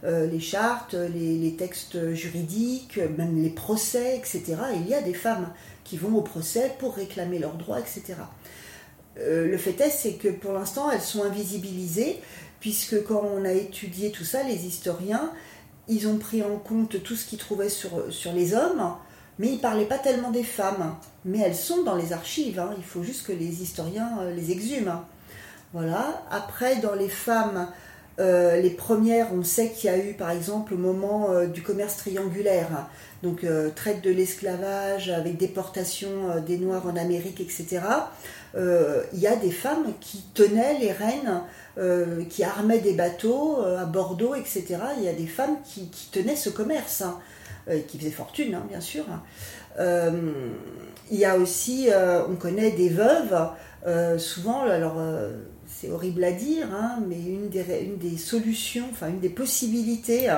Euh, 0.04 0.26
les 0.26 0.40
chartes, 0.40 0.94
les, 0.94 1.54
textes 1.58 2.14
juridiques, 2.14 2.98
même 3.18 3.42
les 3.42 3.50
procès, 3.50 4.16
etc. 4.16 4.56
il 4.76 4.88
y 4.88 4.94
a 4.94 5.02
des 5.02 5.14
femmes 5.14 5.48
qui 5.88 5.96
vont 5.96 6.14
au 6.16 6.20
procès 6.20 6.74
pour 6.78 6.94
réclamer 6.94 7.38
leurs 7.38 7.54
droits, 7.54 7.80
etc. 7.80 8.14
Euh, 9.18 9.46
le 9.46 9.56
fait 9.56 9.80
est, 9.80 9.90
c'est 9.90 10.14
que 10.14 10.28
pour 10.28 10.52
l'instant, 10.52 10.90
elles 10.90 11.00
sont 11.00 11.24
invisibilisées, 11.24 12.20
puisque 12.60 13.04
quand 13.04 13.22
on 13.24 13.44
a 13.44 13.52
étudié 13.52 14.10
tout 14.10 14.24
ça, 14.24 14.42
les 14.42 14.66
historiens, 14.66 15.32
ils 15.88 16.06
ont 16.06 16.18
pris 16.18 16.42
en 16.42 16.56
compte 16.56 17.02
tout 17.02 17.16
ce 17.16 17.26
qu'ils 17.26 17.38
trouvaient 17.38 17.70
sur, 17.70 18.12
sur 18.12 18.32
les 18.32 18.54
hommes, 18.54 18.94
mais 19.38 19.48
ils 19.48 19.56
ne 19.56 19.60
parlaient 19.60 19.86
pas 19.86 19.98
tellement 19.98 20.30
des 20.30 20.44
femmes. 20.44 20.94
Mais 21.24 21.38
elles 21.38 21.56
sont 21.56 21.82
dans 21.82 21.96
les 21.96 22.12
archives, 22.12 22.58
hein. 22.58 22.74
il 22.76 22.84
faut 22.84 23.02
juste 23.02 23.26
que 23.26 23.32
les 23.32 23.62
historiens 23.62 24.18
euh, 24.20 24.34
les 24.34 24.50
exhument. 24.50 25.04
Voilà. 25.72 26.22
Après, 26.30 26.76
dans 26.76 26.94
les 26.94 27.08
femmes, 27.08 27.68
Euh, 28.18 28.60
les 28.60 28.70
premières, 28.70 29.32
on 29.32 29.44
sait 29.44 29.70
qu'il 29.70 29.88
y 29.90 29.92
a 29.92 29.98
eu 29.98 30.14
par 30.14 30.30
exemple 30.30 30.74
au 30.74 30.76
moment 30.76 31.30
euh, 31.30 31.46
du 31.46 31.62
commerce 31.62 31.98
triangulaire, 31.98 32.88
donc 33.22 33.44
euh, 33.44 33.70
traite 33.70 34.02
de 34.02 34.10
l'esclavage 34.10 35.08
avec 35.10 35.36
déportation 35.36 36.40
des 36.44 36.58
Noirs 36.58 36.86
en 36.86 36.96
Amérique, 36.96 37.40
etc. 37.40 37.80
Il 38.56 39.20
y 39.20 39.26
a 39.26 39.36
des 39.36 39.52
femmes 39.52 39.92
qui 40.00 40.24
tenaient 40.34 40.78
les 40.80 40.90
rênes, 40.90 41.42
qui 42.28 42.42
armaient 42.42 42.80
des 42.80 42.94
bateaux 42.94 43.60
à 43.62 43.84
Bordeaux, 43.84 44.34
etc. 44.34 44.78
Il 44.96 45.04
y 45.04 45.08
a 45.08 45.12
des 45.12 45.26
femmes 45.26 45.58
qui, 45.64 45.88
tenaient 46.10 46.34
ce 46.34 46.48
commerce, 46.48 47.02
hein, 47.02 47.18
qui 47.86 47.98
faisaient 47.98 48.10
fortune, 48.10 48.54
hein, 48.54 48.64
bien 48.68 48.80
sûr. 48.80 49.04
il 49.78 51.18
y 51.18 51.24
a 51.24 51.36
aussi, 51.36 51.88
on 52.28 52.34
connaît 52.34 52.72
des 52.72 52.88
veuves, 52.88 53.48
souvent, 54.18 54.62
alors 54.62 54.96
c'est 55.80 55.90
horrible 55.90 56.24
à 56.24 56.32
dire, 56.32 56.66
hein, 56.72 56.98
mais 57.06 57.20
une 57.20 57.48
des, 57.48 57.64
une 57.82 57.98
des, 57.98 58.16
solutions, 58.16 58.86
enfin 58.90 59.08
une 59.08 59.20
des 59.20 59.28
possibilités 59.28 60.28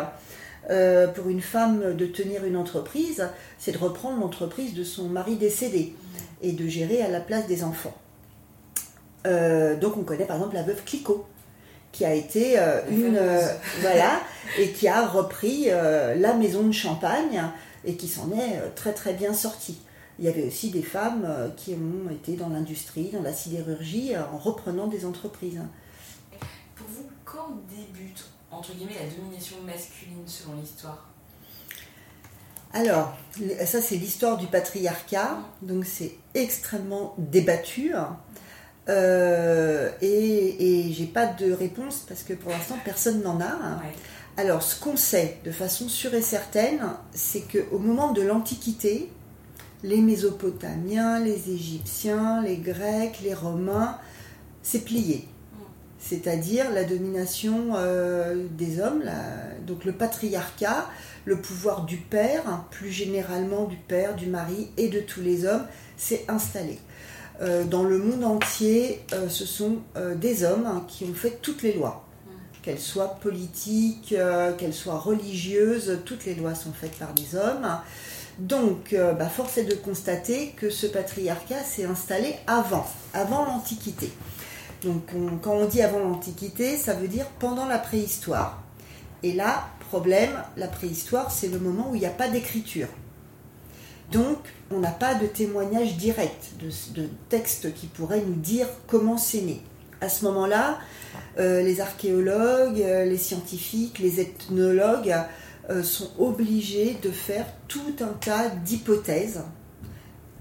euh, 0.68 1.06
pour 1.09 1.28
une 1.28 1.40
femme 1.40 1.94
de 1.97 2.06
tenir 2.06 2.44
une 2.44 2.56
entreprise, 2.56 3.26
c'est 3.59 3.73
de 3.73 3.78
reprendre 3.78 4.20
l'entreprise 4.20 4.75
de 4.75 4.85
son 4.85 5.09
mari 5.09 5.37
décédé 5.37 5.94
et 6.42 6.52
de 6.52 6.68
gérer 6.68 7.02
à 7.02 7.09
la 7.09 7.20
place 7.20 7.47
des 7.47 7.64
enfants. 7.64 7.97
Euh, 9.26 9.76
donc 9.76 9.97
on 9.97 10.02
connaît 10.02 10.26
par 10.26 10.37
exemple 10.37 10.54
la 10.54 10.62
veuve 10.62 10.82
Clicquot, 10.85 11.26
qui 11.92 12.04
a 12.04 12.12
été 12.12 12.59
euh, 12.59 12.80
une 12.90 13.20
voilà 13.80 14.20
et 14.59 14.70
qui 14.70 14.88
a 14.88 15.06
repris 15.06 15.68
la 15.68 16.35
maison 16.35 16.64
de 16.64 16.73
champagne 16.73 17.42
et 17.85 17.94
qui 17.94 18.09
s'en 18.09 18.30
est 18.32 18.75
très 18.75 18.92
très 18.92 19.14
bien 19.14 19.32
sortie 19.32 19.78
il 20.20 20.26
y 20.26 20.28
avait 20.28 20.46
aussi 20.46 20.70
des 20.70 20.82
femmes 20.82 21.24
euh, 21.26 21.48
qui 21.56 21.72
ont 21.72 22.10
été 22.10 22.36
dans 22.36 22.50
l'industrie, 22.50 23.10
dans 23.10 23.22
la 23.22 23.32
sidérurgie, 23.32 24.14
euh, 24.14 24.22
en 24.32 24.36
reprenant 24.36 24.86
des 24.86 25.06
entreprises. 25.06 25.62
Pour 26.76 26.86
vous, 26.88 27.08
quand 27.24 27.56
débute, 27.70 28.24
entre 28.50 28.74
guillemets, 28.74 28.96
la 29.02 29.16
domination 29.16 29.56
masculine 29.66 30.22
selon 30.26 30.56
l'histoire? 30.60 31.08
Alors, 32.72 33.16
ça 33.64 33.80
c'est 33.80 33.96
l'histoire 33.96 34.36
du 34.36 34.46
patriarcat, 34.46 35.38
donc 35.62 35.84
c'est 35.86 36.12
extrêmement 36.34 37.14
débattu. 37.18 37.94
Euh, 38.88 39.90
et, 40.00 40.86
et 40.86 40.92
j'ai 40.92 41.06
pas 41.06 41.26
de 41.26 41.52
réponse 41.52 42.04
parce 42.08 42.22
que 42.22 42.32
pour 42.34 42.50
l'instant 42.52 42.76
personne 42.84 43.22
n'en 43.22 43.40
a. 43.40 43.80
Alors, 44.36 44.62
ce 44.62 44.78
qu'on 44.80 44.96
sait 44.96 45.38
de 45.44 45.50
façon 45.50 45.88
sûre 45.88 46.14
et 46.14 46.22
certaine, 46.22 46.80
c'est 47.12 47.42
qu'au 47.42 47.78
moment 47.78 48.12
de 48.12 48.22
l'Antiquité, 48.22 49.10
les 49.82 50.00
Mésopotamiens, 50.00 51.20
les 51.20 51.50
Égyptiens, 51.50 52.42
les 52.42 52.56
Grecs, 52.56 53.20
les 53.22 53.34
Romains, 53.34 53.99
c'est 54.62 54.84
plié. 54.84 55.26
C'est-à-dire 55.99 56.70
la 56.72 56.84
domination 56.84 57.72
euh, 57.75 58.46
des 58.52 58.80
hommes, 58.80 59.02
donc 59.66 59.84
le 59.84 59.92
patriarcat, 59.92 60.88
le 61.26 61.40
pouvoir 61.40 61.84
du 61.84 61.99
père, 61.99 62.64
plus 62.70 62.90
généralement 62.90 63.64
du 63.64 63.76
père, 63.76 64.16
du 64.16 64.26
mari 64.26 64.70
et 64.78 64.88
de 64.88 65.00
tous 65.00 65.20
les 65.20 65.44
hommes, 65.44 65.66
s'est 65.96 66.25
installé. 66.28 66.78
Euh, 67.42 67.64
dans 67.64 67.84
le 67.84 67.99
monde 67.99 68.25
entier, 68.25 69.02
euh, 69.12 69.28
ce 69.28 69.44
sont 69.44 69.78
des 70.16 70.44
hommes 70.44 70.66
hein, 70.66 70.84
qui 70.88 71.04
ont 71.04 71.14
fait 71.14 71.38
toutes 71.42 71.62
les 71.62 71.75
lois 71.75 72.06
qu'elles 72.62 72.78
soient 72.78 73.14
politiques, 73.22 74.14
qu'elles 74.58 74.75
soient 74.75 74.99
religieuses, 74.99 76.00
toutes 76.04 76.26
les 76.26 76.34
lois 76.34 76.54
sont 76.54 76.75
faites 76.75 76.99
par 76.99 77.14
des 77.14 77.34
hommes. 77.34 77.66
Donc, 78.40 78.94
euh, 78.94 79.12
bah, 79.12 79.28
force 79.28 79.59
est 79.59 79.64
de 79.64 79.75
constater 79.75 80.54
que 80.56 80.70
ce 80.70 80.87
patriarcat 80.87 81.62
s'est 81.62 81.85
installé 81.85 82.35
avant, 82.47 82.87
avant 83.12 83.44
l'Antiquité. 83.44 84.11
Donc, 84.82 85.11
quand 85.42 85.52
on 85.52 85.66
dit 85.66 85.82
avant 85.82 85.99
l'Antiquité, 85.99 86.78
ça 86.78 86.94
veut 86.94 87.09
dire 87.09 87.26
pendant 87.38 87.66
la 87.66 87.78
préhistoire. 87.78 88.62
Et 89.23 89.32
là, 89.32 89.68
problème, 89.90 90.30
la 90.56 90.68
préhistoire, 90.68 91.30
c'est 91.30 91.49
le 91.49 91.59
moment 91.59 91.90
où 91.90 91.94
il 91.97 92.00
n'y 92.00 92.06
a 92.06 92.11
pas 92.11 92.28
d'écriture. 92.28 92.88
Donc, 94.11 94.38
on 94.70 94.78
n'a 94.78 94.90
pas 94.90 95.14
de 95.14 95.26
témoignage 95.26 95.97
direct, 95.97 96.52
de, 96.94 97.09
texte 97.28 97.75
qui 97.75 97.88
pourrait 97.88 98.23
nous 98.26 98.35
dire 98.35 98.66
comment 98.87 99.18
c'est 99.18 99.42
né. 99.42 99.61
À 100.00 100.09
ce 100.09 100.25
moment-là, 100.25 100.78
euh, 101.38 101.61
les 101.62 101.82
archéologues, 101.82 102.80
euh, 102.80 103.04
les 103.04 103.18
scientifiques, 103.18 103.99
les 103.99 104.20
ethnologues 104.20 105.14
sont 105.82 106.10
obligés 106.18 106.96
de 107.02 107.10
faire 107.10 107.46
tout 107.68 107.94
un 108.00 108.12
tas 108.20 108.48
d'hypothèses. 108.48 109.42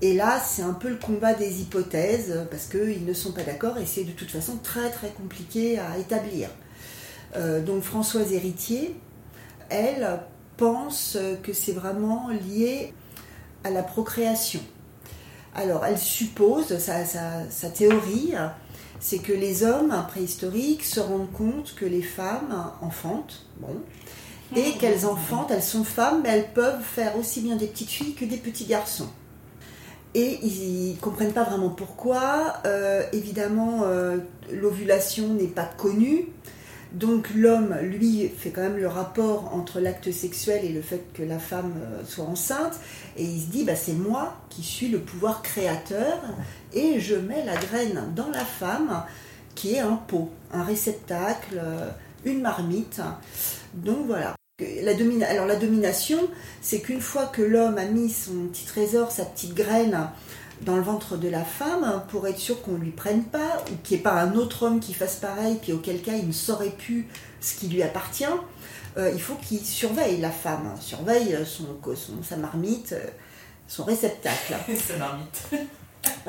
Et 0.02 0.14
là, 0.14 0.40
c'est 0.40 0.62
un 0.62 0.74
peu 0.74 0.90
le 0.90 0.96
combat 0.96 1.34
des 1.34 1.62
hypothèses, 1.62 2.48
parce 2.50 2.68
qu'ils 2.68 3.06
ne 3.06 3.14
sont 3.14 3.34
pas 3.34 3.44
d'accord 3.44 3.78
et 3.78 3.86
c'est 3.86 4.06
de 4.06 4.12
toute 4.12 4.32
façon 4.32 4.58
très 4.64 4.90
très 4.90 5.10
compliqué 5.10 5.78
à 5.78 5.98
établir. 5.98 6.50
Euh, 7.36 7.62
donc 7.62 7.84
Françoise 7.84 8.32
Héritier, 8.32 8.96
elle 9.70 10.20
pense 10.58 11.18
que 11.44 11.54
c'est 11.54 11.74
vraiment 11.74 12.30
lié 12.30 12.94
à 13.64 13.70
la 13.70 13.84
procréation. 13.84 14.62
Alors, 15.54 15.86
elle 15.86 15.98
suppose, 15.98 16.78
sa, 16.78 17.06
sa 17.06 17.70
théorie, 17.70 18.34
c'est 19.00 19.20
que 19.20 19.34
les 19.34 19.64
hommes 19.64 19.94
préhistoriques 20.08 20.84
se 20.84 21.00
rendent 21.00 21.32
compte 21.32 21.76
que 21.76 21.86
les 21.86 22.02
femmes 22.02 22.72
enfantent, 22.82 23.46
bon, 23.60 23.76
et 24.56 24.74
qu'elles 24.74 25.06
enfantent, 25.06 25.52
elles 25.52 25.64
sont 25.64 25.84
femmes, 25.84 26.22
mais 26.24 26.30
elles 26.30 26.54
peuvent 26.54 26.82
faire 26.82 27.18
aussi 27.18 27.42
bien 27.42 27.56
des 27.56 27.68
petites 27.68 27.90
filles 27.90 28.14
que 28.14 28.26
des 28.26 28.38
petits 28.38 28.66
garçons. 28.66 29.10
Et 30.16 30.40
ils 30.42 30.94
ne 30.96 31.00
comprennent 31.00 31.34
pas 31.34 31.44
vraiment 31.44 31.70
pourquoi. 31.70 32.56
Euh, 32.66 33.04
évidemment, 33.14 33.82
euh, 33.84 34.18
l'ovulation 34.52 35.28
n'est 35.36 35.48
pas 35.48 35.70
connue. 35.78 36.26
Donc 36.94 37.30
l'homme, 37.36 37.76
lui, 37.84 38.28
fait 38.36 38.50
quand 38.50 38.62
même 38.62 38.78
le 38.78 38.88
rapport 38.88 39.54
entre 39.54 39.80
l'acte 39.80 40.12
sexuel 40.12 40.66
et 40.66 40.70
le 40.70 40.82
fait 40.82 41.14
que 41.14 41.22
la 41.22 41.38
femme 41.38 41.74
euh, 41.78 42.02
soit 42.04 42.26
enceinte. 42.26 42.80
Et 43.18 43.24
il 43.24 43.40
se 43.40 43.48
dit, 43.48 43.64
bah, 43.64 43.76
c'est 43.76 43.94
moi 43.94 44.36
qui 44.50 44.64
suis 44.64 44.88
le 44.88 45.00
pouvoir 45.00 45.44
créateur 45.44 46.24
et 46.74 47.00
je 47.00 47.16
mets 47.16 47.46
la 47.46 47.56
graine 47.56 48.12
dans 48.16 48.30
la 48.30 48.46
femme 48.46 49.04
qui 49.54 49.76
est 49.76 49.80
un 49.80 49.98
pot, 50.08 50.32
un 50.52 50.64
réceptacle, 50.64 51.62
une 52.26 52.42
marmite. 52.42 53.02
Donc 53.76 54.08
voilà. 54.08 54.39
La 54.60 54.92
Alors 55.28 55.46
la 55.46 55.56
domination, 55.56 56.20
c'est 56.62 56.82
qu'une 56.82 57.02
fois 57.02 57.28
que 57.28 57.42
l'homme 57.42 57.78
a 57.78 57.86
mis 57.86 58.10
son 58.10 58.48
petit 58.52 58.66
trésor, 58.66 59.12
sa 59.12 59.26
petite 59.26 59.54
graine 59.54 60.10
dans 60.62 60.76
le 60.76 60.82
ventre 60.82 61.16
de 61.16 61.30
la 61.30 61.44
femme, 61.44 62.04
pour 62.10 62.28
être 62.28 62.38
sûr 62.38 62.62
qu'on 62.62 62.74
ne 62.74 62.80
lui 62.80 62.92
prenne 62.92 63.24
pas, 63.24 63.64
ou 63.72 63.76
qu'il 63.84 63.96
n'y 63.96 64.02
ait 64.02 64.04
pas 64.04 64.22
un 64.22 64.36
autre 64.36 64.64
homme 64.64 64.80
qui 64.80 64.94
fasse 64.94 65.16
pareil, 65.16 65.58
puis 65.62 65.72
auquel 65.72 66.02
cas 66.02 66.16
il 66.16 66.28
ne 66.28 66.34
saurait 66.34 66.76
plus 66.78 67.08
ce 67.40 67.56
qui 67.56 67.68
lui 67.68 67.82
appartient, 67.82 68.26
euh, 68.98 69.12
il 69.14 69.22
faut 69.22 69.36
qu'il 69.36 69.60
surveille 69.60 70.20
la 70.20 70.32
femme, 70.32 70.76
surveille 70.82 71.38
son, 71.46 71.78
son, 71.96 72.24
sa 72.24 72.36
marmite, 72.36 72.92
euh, 72.94 73.06
son 73.68 73.86
réceptacle. 73.86 74.56
sa 74.88 74.98
marmite. 74.98 75.48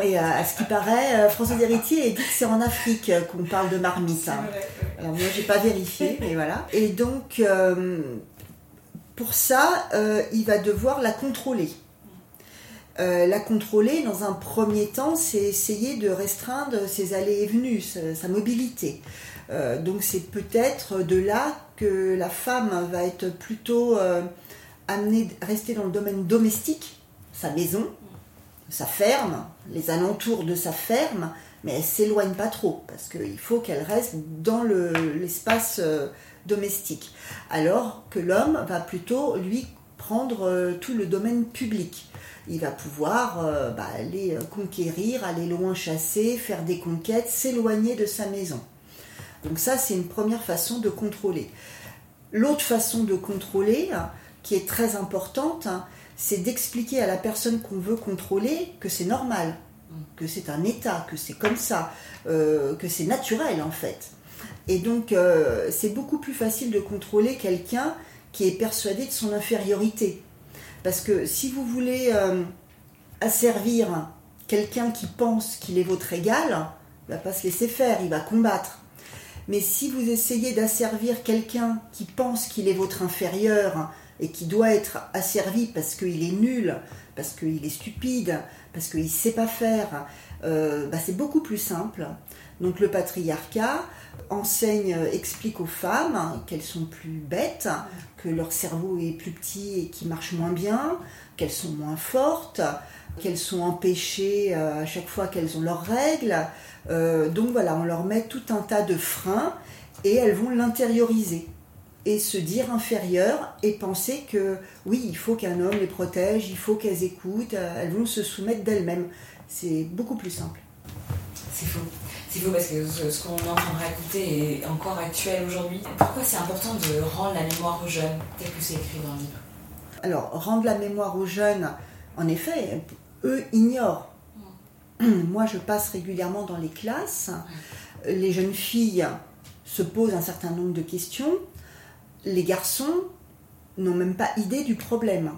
Et 0.03 0.19
euh, 0.19 0.23
à 0.23 0.45
ce 0.45 0.57
qui 0.57 0.65
paraît, 0.65 1.15
euh, 1.15 1.29
François 1.29 1.61
Héritier 1.61 2.11
dit 2.11 2.17
que 2.17 2.33
c'est 2.33 2.45
en 2.45 2.61
Afrique 2.61 3.11
qu'on 3.31 3.45
parle 3.45 3.71
de 3.71 3.77
marmite. 3.77 4.29
Hein. 4.29 4.45
Alors 4.99 5.13
moi, 5.13 5.27
j'ai 5.35 5.43
pas 5.43 5.59
vérifié, 5.59 6.17
mais 6.21 6.35
voilà. 6.35 6.67
Et 6.73 6.89
donc, 6.89 7.41
euh, 7.41 8.01
pour 9.17 9.35
ça, 9.35 9.89
il 10.33 10.45
va 10.45 10.59
devoir 10.59 11.03
la 11.03 11.13
contrôler. 11.13 11.71
la 12.99 13.41
contrôler, 13.41 14.03
dans 14.03 14.25
un 14.25 14.33
premier 14.33 14.87
temps, 14.87 15.15
c'est 15.15 15.43
essayer 15.43 15.97
de 15.97 16.09
restreindre 16.09 16.89
ses 16.89 17.13
allées 17.13 17.43
et 17.43 17.47
venues, 17.47 17.83
sa, 17.83 18.29
mobilité. 18.29 19.03
donc 19.85 20.03
c'est 20.03 20.31
peut-être 20.31 21.03
de 21.03 21.17
là 21.17 21.55
que 21.77 22.17
la 22.17 22.31
femme 22.31 22.89
va 22.91 23.03
être 23.03 23.29
plutôt 23.29 23.99
amenée 24.89 25.29
à 25.43 25.47
rester 25.47 25.75
dans 25.75 25.85
le 25.85 25.91
domaine 25.91 26.25
domestique, 26.25 26.99
sa 27.35 27.51
maison, 27.51 27.91
sa 28.71 28.87
ferme, 28.87 29.45
les 29.73 29.91
alentours 29.91 30.45
de 30.45 30.55
sa 30.55 30.73
ferme, 30.73 31.33
mais 31.65 31.75
elle 31.75 31.85
s'éloigne 31.85 32.35
pas 32.35 32.49
trop 32.49 32.83
parce 32.87 33.09
qu'il 33.09 33.39
faut 33.39 33.61
qu'elle 33.61 33.83
reste 33.83 34.15
dans 34.41 34.63
l'espace 34.63 35.81
euh, 35.83 36.09
domestique. 36.47 37.13
Alors 37.51 38.05
que 38.11 38.19
l'homme 38.19 38.65
va 38.69 38.81
plutôt 38.81 39.37
lui 39.37 39.67
prendre 39.99 40.47
euh, 40.47 40.73
tout 40.81 40.95
le 40.95 41.07
domaine 41.07 41.45
public. 41.45 42.07
Il 42.49 42.61
va 42.61 42.71
pouvoir 42.71 43.45
euh, 43.45 43.71
bah, 43.71 43.87
aller 43.97 44.39
conquérir, 44.51 45.25
aller 45.25 45.47
loin 45.47 45.75
chasser, 45.75 46.37
faire 46.37 46.65
des 46.65 46.79
conquêtes, 46.79 47.29
s'éloigner 47.29 47.95
de 47.95 48.07
sa 48.07 48.27
maison. 48.27 48.61
Donc 49.45 49.59
ça, 49.59 49.77
c'est 49.77 49.95
une 49.95 50.09
première 50.09 50.43
façon 50.43 50.79
de 50.79 50.89
contrôler. 50.89 51.51
L'autre 52.33 52.63
façon 52.63 53.05
de 53.05 53.15
contrôler, 53.15 53.91
qui 54.43 54.55
est 54.55 54.69
très 54.69 54.97
importante, 54.97 55.67
c'est 56.23 56.43
d'expliquer 56.43 57.01
à 57.01 57.07
la 57.07 57.17
personne 57.17 57.63
qu'on 57.63 57.79
veut 57.79 57.97
contrôler 57.97 58.75
que 58.79 58.91
c'est 58.91 59.07
normal, 59.07 59.57
que 60.17 60.27
c'est 60.27 60.51
un 60.51 60.63
état, 60.65 61.07
que 61.11 61.17
c'est 61.17 61.33
comme 61.33 61.57
ça, 61.57 61.95
euh, 62.27 62.77
que 62.77 62.89
c'est 62.89 63.05
naturel 63.05 63.63
en 63.63 63.71
fait. 63.71 64.11
Et 64.69 64.81
donc 64.81 65.13
euh, 65.13 65.71
c'est 65.73 65.89
beaucoup 65.89 66.19
plus 66.19 66.35
facile 66.35 66.71
de 66.73 66.79
contrôler 66.79 67.37
quelqu'un 67.37 67.95
qui 68.33 68.47
est 68.47 68.53
persuadé 68.53 69.07
de 69.07 69.11
son 69.11 69.33
infériorité. 69.33 70.23
Parce 70.83 71.01
que 71.01 71.25
si 71.25 71.51
vous 71.51 71.65
voulez 71.65 72.11
euh, 72.13 72.43
asservir 73.23 74.11
quelqu'un 74.47 74.91
qui 74.91 75.07
pense 75.07 75.57
qu'il 75.57 75.79
est 75.79 75.85
votre 75.85 76.13
égal, 76.13 76.67
il 77.09 77.13
va 77.13 77.17
pas 77.17 77.33
se 77.33 77.45
laisser 77.45 77.67
faire, 77.67 77.99
il 78.03 78.11
va 78.11 78.21
combattre. 78.21 78.81
Mais 79.49 79.61
si 79.61 79.91
vous 79.91 80.11
essayez 80.11 80.53
d'asservir 80.53 81.23
quelqu'un 81.23 81.81
qui 81.93 82.05
pense 82.05 82.47
qu'il 82.47 82.69
est 82.69 82.75
votre 82.75 83.03
inférieur 83.03 83.91
et 84.21 84.29
qui 84.29 84.47
doit 84.47 84.75
être 84.75 84.99
asservi 85.15 85.67
parce 85.67 85.95
qu'il 85.95 86.23
est 86.23 86.33
nul, 86.33 86.77
parce 87.17 87.33
qu'il 87.33 87.65
est 87.65 87.71
stupide, 87.71 88.39
parce 88.73 88.89
qu'il 88.89 89.05
ne 89.05 89.09
sait 89.09 89.33
pas 89.33 89.47
faire, 89.47 90.07
euh, 90.45 90.89
bah, 90.89 90.99
c'est 91.05 91.17
beaucoup 91.17 91.41
plus 91.41 91.59
simple. 91.59 92.07
Donc 92.61 92.79
le 92.79 92.89
patriarcat 92.89 93.83
enseigne, 94.29 94.97
explique 95.13 95.61
aux 95.61 95.67
femmes 95.67 96.43
qu'elles 96.47 96.63
sont 96.63 96.85
plus 96.85 97.19
bêtes, 97.19 97.69
que 98.19 98.29
leur 98.29 98.53
cerveau 98.53 98.99
est 98.99 99.13
plus 99.13 99.31
petit 99.31 99.81
et 99.81 99.87
qui 99.89 100.07
marche 100.07 100.33
moins 100.33 100.53
bien, 100.53 100.99
qu'elles 101.37 101.51
sont 101.51 101.73
moins 101.73 101.97
fortes, 101.97 102.61
qu'elles 103.19 103.39
sont 103.39 103.63
empêchées 103.63 104.55
euh, 104.55 104.83
à 104.83 104.87
chaque 104.87 105.09
fois 105.09 105.27
qu'elles 105.27 105.57
ont 105.57 105.63
leurs 105.63 105.83
règles. 105.83 106.37
Euh, 106.91 107.29
donc 107.29 107.51
voilà, 107.51 107.75
on 107.77 107.85
leur 107.85 108.05
met 108.05 108.23
tout 108.23 108.43
un 108.51 108.63
tas 108.63 108.83
de 108.83 108.95
freins 108.95 109.55
et 110.05 110.17
elles 110.17 110.35
vont 110.35 110.51
l'intérioriser 110.51 111.49
et 112.07 112.19
se 112.19 112.39
dire 112.39 112.73
inférieures 112.73 113.55
et 113.63 113.73
penser 113.73 114.25
que 114.31 114.57
oui, 114.87 115.03
il 115.05 115.17
faut 115.17 115.35
qu'un 115.35 115.61
homme 115.61 115.79
les 115.79 115.87
protège, 115.87 116.49
il 116.49 116.57
faut 116.57 116.77
qu'elles 116.77 117.05
écoutent, 117.05 117.55
euh, 117.55 117.83
elles 117.83 117.93
vont 117.93 118.07
se 118.07 118.23
soumettre 118.23 118.65
d'elles-mêmes. 118.65 119.09
C'est 119.49 119.85
beaucoup 119.85 120.17
plus 120.17 120.31
simple. 120.31 120.61
C'est 121.53 121.67
faux. 121.67 121.81
C'est 122.31 122.41
faux 122.41 122.53
parce 122.53 122.69
que 122.69 122.87
ce, 122.87 123.23
qu'on 123.23 123.37
est 123.37 123.49
en 123.49 123.55
train 123.55 123.75
de 123.75 123.85
raconter 123.85 124.61
est 124.61 124.67
encore 124.67 124.99
actuel 124.99 125.45
aujourd'hui. 125.47 125.81
Pourquoi 125.99 126.23
c'est 126.25 126.37
important 126.37 126.75
de 126.75 127.03
rendre 127.03 127.35
la 127.35 127.43
mémoire 127.43 127.83
aux 127.85 127.89
jeunes, 127.89 128.19
tel 128.39 128.49
que 128.49 128.61
c'est 128.61 128.75
écrit 128.75 129.01
dans 129.05 129.13
le 129.13 129.19
livre? 129.19 129.39
Alors, 130.03 130.31
rendre 130.45 130.65
la 130.65 130.79
mémoire 130.79 131.17
aux 131.17 131.27
jeunes, 131.27 131.71
en 132.17 132.27
effet, 132.29 132.83
eux 133.25 133.45
ignorent. 133.53 134.11
Mm. 135.01 135.25
Moi, 135.29 135.47
je 135.47 135.59
passe 135.59 135.91
régulièrement 135.91 136.45
dans 136.45 136.57
les 136.57 136.69
classes. 136.69 137.31
Les 138.07 138.33
jeunes 138.33 138.55
filles 138.55 139.07
se 139.65 139.83
posent 139.83 140.15
un 140.15 140.23
certain 140.23 140.51
nombre 140.51 140.73
de 140.73 140.83
questions. 140.83 141.33
Les 142.25 142.45
garçons 142.45 143.05
n'ont 143.79 143.95
même 143.95 144.15
pas 144.15 144.31
idée 144.37 144.65
du 144.65 144.75
problème. 144.75 145.33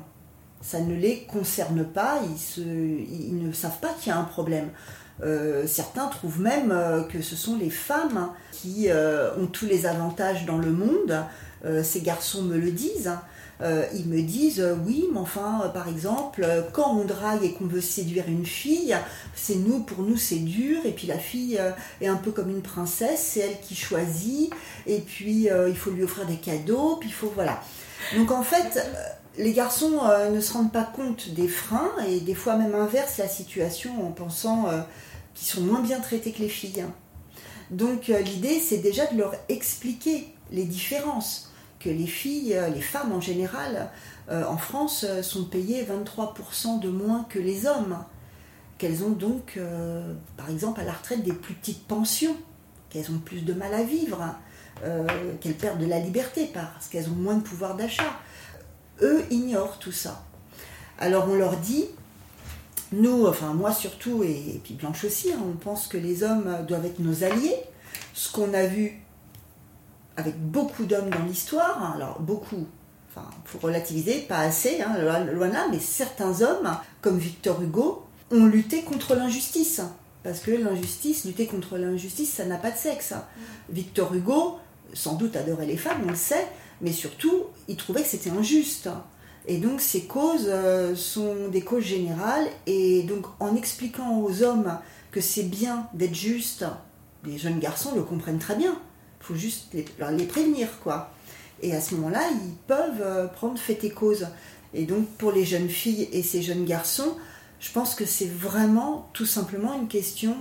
Ça 0.60 0.80
ne 0.80 0.94
les 0.94 1.24
concerne 1.24 1.84
pas, 1.84 2.20
ils, 2.56 3.36
ne 3.36 3.52
savent 3.52 3.80
pas 3.80 3.92
qu'il 3.94 4.10
y 4.10 4.12
a 4.12 4.18
un 4.18 4.24
problème. 4.24 4.70
Euh, 5.22 5.66
certains 5.66 6.08
trouvent 6.08 6.40
même 6.40 6.72
euh, 6.72 7.02
que 7.04 7.22
ce 7.22 7.36
sont 7.36 7.56
les 7.56 7.70
femmes 7.70 8.30
qui 8.50 8.86
euh, 8.88 9.30
ont 9.36 9.46
tous 9.46 9.66
les 9.66 9.86
avantages 9.86 10.46
dans 10.46 10.58
le 10.58 10.70
monde. 10.70 11.14
ces 11.84 12.00
garçons 12.00 12.42
me 12.42 12.56
le 12.56 12.70
disent. 12.72 13.12
Ils 13.94 14.08
me 14.08 14.20
disent 14.20 14.66
oui, 14.84 15.06
mais 15.12 15.20
enfin, 15.20 15.70
par 15.72 15.88
exemple, 15.88 16.44
quand 16.72 16.96
on 16.96 17.04
drague 17.04 17.44
et 17.44 17.52
qu'on 17.52 17.66
veut 17.66 17.80
séduire 17.80 18.24
une 18.26 18.44
fille, 18.44 18.96
c'est 19.36 19.54
nous, 19.54 19.84
pour 19.84 20.02
nous, 20.02 20.16
c'est 20.16 20.40
dur. 20.40 20.80
Et 20.84 20.90
puis 20.90 21.06
la 21.06 21.18
fille 21.18 21.60
est 22.00 22.08
un 22.08 22.16
peu 22.16 22.32
comme 22.32 22.50
une 22.50 22.62
princesse, 22.62 23.20
c'est 23.34 23.40
elle 23.40 23.60
qui 23.60 23.76
choisit. 23.76 24.52
Et 24.88 24.98
puis 24.98 25.48
il 25.68 25.76
faut 25.76 25.92
lui 25.92 26.02
offrir 26.02 26.26
des 26.26 26.38
cadeaux. 26.38 26.96
Puis 26.98 27.10
il 27.10 27.14
faut 27.14 27.30
voilà. 27.32 27.60
Donc 28.16 28.32
en 28.32 28.42
fait, 28.42 28.84
les 29.38 29.52
garçons 29.52 30.00
ne 30.32 30.40
se 30.40 30.52
rendent 30.54 30.72
pas 30.72 30.90
compte 30.96 31.28
des 31.28 31.46
freins 31.46 31.92
et 32.08 32.18
des 32.18 32.34
fois 32.34 32.56
même 32.56 32.74
inversent 32.74 33.18
la 33.18 33.28
situation 33.28 34.04
en 34.04 34.10
pensant 34.10 34.66
qu'ils 35.34 35.48
sont 35.48 35.62
moins 35.62 35.80
bien 35.80 36.00
traités 36.00 36.32
que 36.32 36.40
les 36.40 36.48
filles. 36.48 36.84
Donc 37.70 38.08
l'idée, 38.08 38.60
c'est 38.60 38.78
déjà 38.78 39.06
de 39.06 39.16
leur 39.16 39.34
expliquer 39.48 40.26
les 40.50 40.64
différences 40.64 41.52
que 41.82 41.90
les 41.90 42.06
filles, 42.06 42.54
euh, 42.54 42.68
les 42.68 42.80
femmes 42.80 43.12
en 43.12 43.20
général, 43.20 43.90
euh, 44.30 44.44
en 44.46 44.56
France, 44.56 45.04
euh, 45.08 45.22
sont 45.22 45.44
payées 45.44 45.84
23% 45.84 46.78
de 46.78 46.88
moins 46.88 47.26
que 47.28 47.38
les 47.38 47.66
hommes. 47.66 47.98
Qu'elles 48.78 49.04
ont 49.04 49.10
donc, 49.10 49.60
par 50.36 50.50
exemple, 50.50 50.80
à 50.80 50.84
la 50.84 50.90
retraite 50.90 51.22
des 51.22 51.32
plus 51.32 51.54
petites 51.54 51.86
pensions, 51.86 52.36
qu'elles 52.90 53.12
ont 53.12 53.20
plus 53.20 53.42
de 53.42 53.52
mal 53.52 53.72
à 53.74 53.84
vivre, 53.84 54.34
qu'elles 55.40 55.54
perdent 55.54 55.78
de 55.78 55.86
la 55.86 56.00
liberté 56.00 56.50
parce 56.52 56.88
qu'elles 56.88 57.08
ont 57.08 57.14
moins 57.14 57.36
de 57.36 57.44
pouvoir 57.44 57.76
d'achat. 57.76 58.18
Eux 59.00 59.24
ignorent 59.30 59.78
tout 59.78 59.92
ça. 59.92 60.24
Alors 60.98 61.28
on 61.28 61.36
leur 61.36 61.58
dit, 61.58 61.84
nous, 62.92 63.26
enfin 63.26 63.54
moi 63.54 63.72
surtout, 63.72 64.22
et, 64.22 64.60
puis 64.62 64.74
Blanche 64.74 65.04
aussi, 65.04 65.32
hein, 65.32 65.38
on 65.46 65.56
pense 65.56 65.86
que 65.86 65.96
les 65.96 66.22
hommes 66.22 66.64
doivent 66.66 66.86
être 66.86 67.00
nos 67.00 67.24
alliés. 67.24 67.56
Ce 68.14 68.30
qu'on 68.30 68.52
a 68.54 68.66
vu 68.66 69.00
avec 70.16 70.38
beaucoup 70.38 70.84
d'hommes 70.84 71.10
dans 71.10 71.24
l'histoire, 71.24 71.82
hein, 71.82 71.92
alors 71.96 72.20
beaucoup, 72.20 72.66
enfin, 73.10 73.28
pour 73.46 73.62
relativiser, 73.62 74.20
pas 74.20 74.40
assez, 74.40 74.82
hein, 74.82 74.96
loin 75.32 75.48
là, 75.48 75.66
mais 75.70 75.78
certains 75.78 76.42
hommes, 76.42 76.76
comme 77.00 77.18
Victor 77.18 77.62
Hugo, 77.62 78.04
ont 78.30 78.46
lutté 78.46 78.82
contre 78.82 79.14
l'injustice. 79.14 79.80
Parce 80.22 80.38
que 80.40 80.52
l'injustice, 80.52 81.24
lutter 81.24 81.46
contre 81.46 81.76
l'injustice, 81.78 82.32
ça 82.32 82.44
n'a 82.44 82.56
pas 82.56 82.70
de 82.70 82.76
sexe. 82.76 83.12
Mm. 83.12 83.72
Victor 83.72 84.14
Hugo, 84.14 84.58
sans 84.92 85.14
doute 85.14 85.36
adorait 85.36 85.66
les 85.66 85.76
femmes, 85.76 86.02
on 86.06 86.10
le 86.10 86.16
sait, 86.16 86.46
mais 86.80 86.92
surtout, 86.92 87.44
il 87.68 87.76
trouvait 87.76 88.02
que 88.02 88.08
c'était 88.08 88.30
injuste. 88.30 88.88
Et 89.46 89.58
donc 89.58 89.80
ces 89.80 90.04
causes 90.04 90.46
euh, 90.48 90.94
sont 90.94 91.48
des 91.48 91.62
causes 91.62 91.84
générales, 91.84 92.46
et 92.66 93.02
donc 93.02 93.26
en 93.40 93.56
expliquant 93.56 94.20
aux 94.20 94.42
hommes 94.42 94.78
que 95.10 95.20
c'est 95.20 95.42
bien 95.42 95.88
d'être 95.94 96.14
juste, 96.14 96.64
les 97.24 97.38
jeunes 97.38 97.58
garçons 97.58 97.94
le 97.94 98.02
comprennent 98.02 98.38
très 98.38 98.56
bien 98.56 98.78
faut 99.22 99.34
juste 99.34 99.72
les, 99.72 99.84
prévenir, 100.26 100.68
quoi. 100.80 101.10
Et 101.62 101.74
à 101.74 101.80
ce 101.80 101.94
moment-là, 101.94 102.22
ils 102.30 102.54
peuvent 102.66 103.00
euh, 103.00 103.26
prendre 103.28 103.58
fait 103.58 103.82
et 103.84 103.90
cause. 103.90 104.26
Et 104.74 104.84
donc, 104.84 105.06
pour 105.10 105.32
les 105.32 105.44
jeunes 105.44 105.68
filles 105.68 106.08
et 106.12 106.22
ces 106.22 106.42
jeunes 106.42 106.64
garçons, 106.64 107.16
je 107.60 107.70
pense 107.70 107.94
que 107.94 108.04
c'est 108.04 108.26
vraiment 108.26 109.08
tout 109.12 109.26
simplement 109.26 109.78
une 109.78 109.86
question 109.86 110.34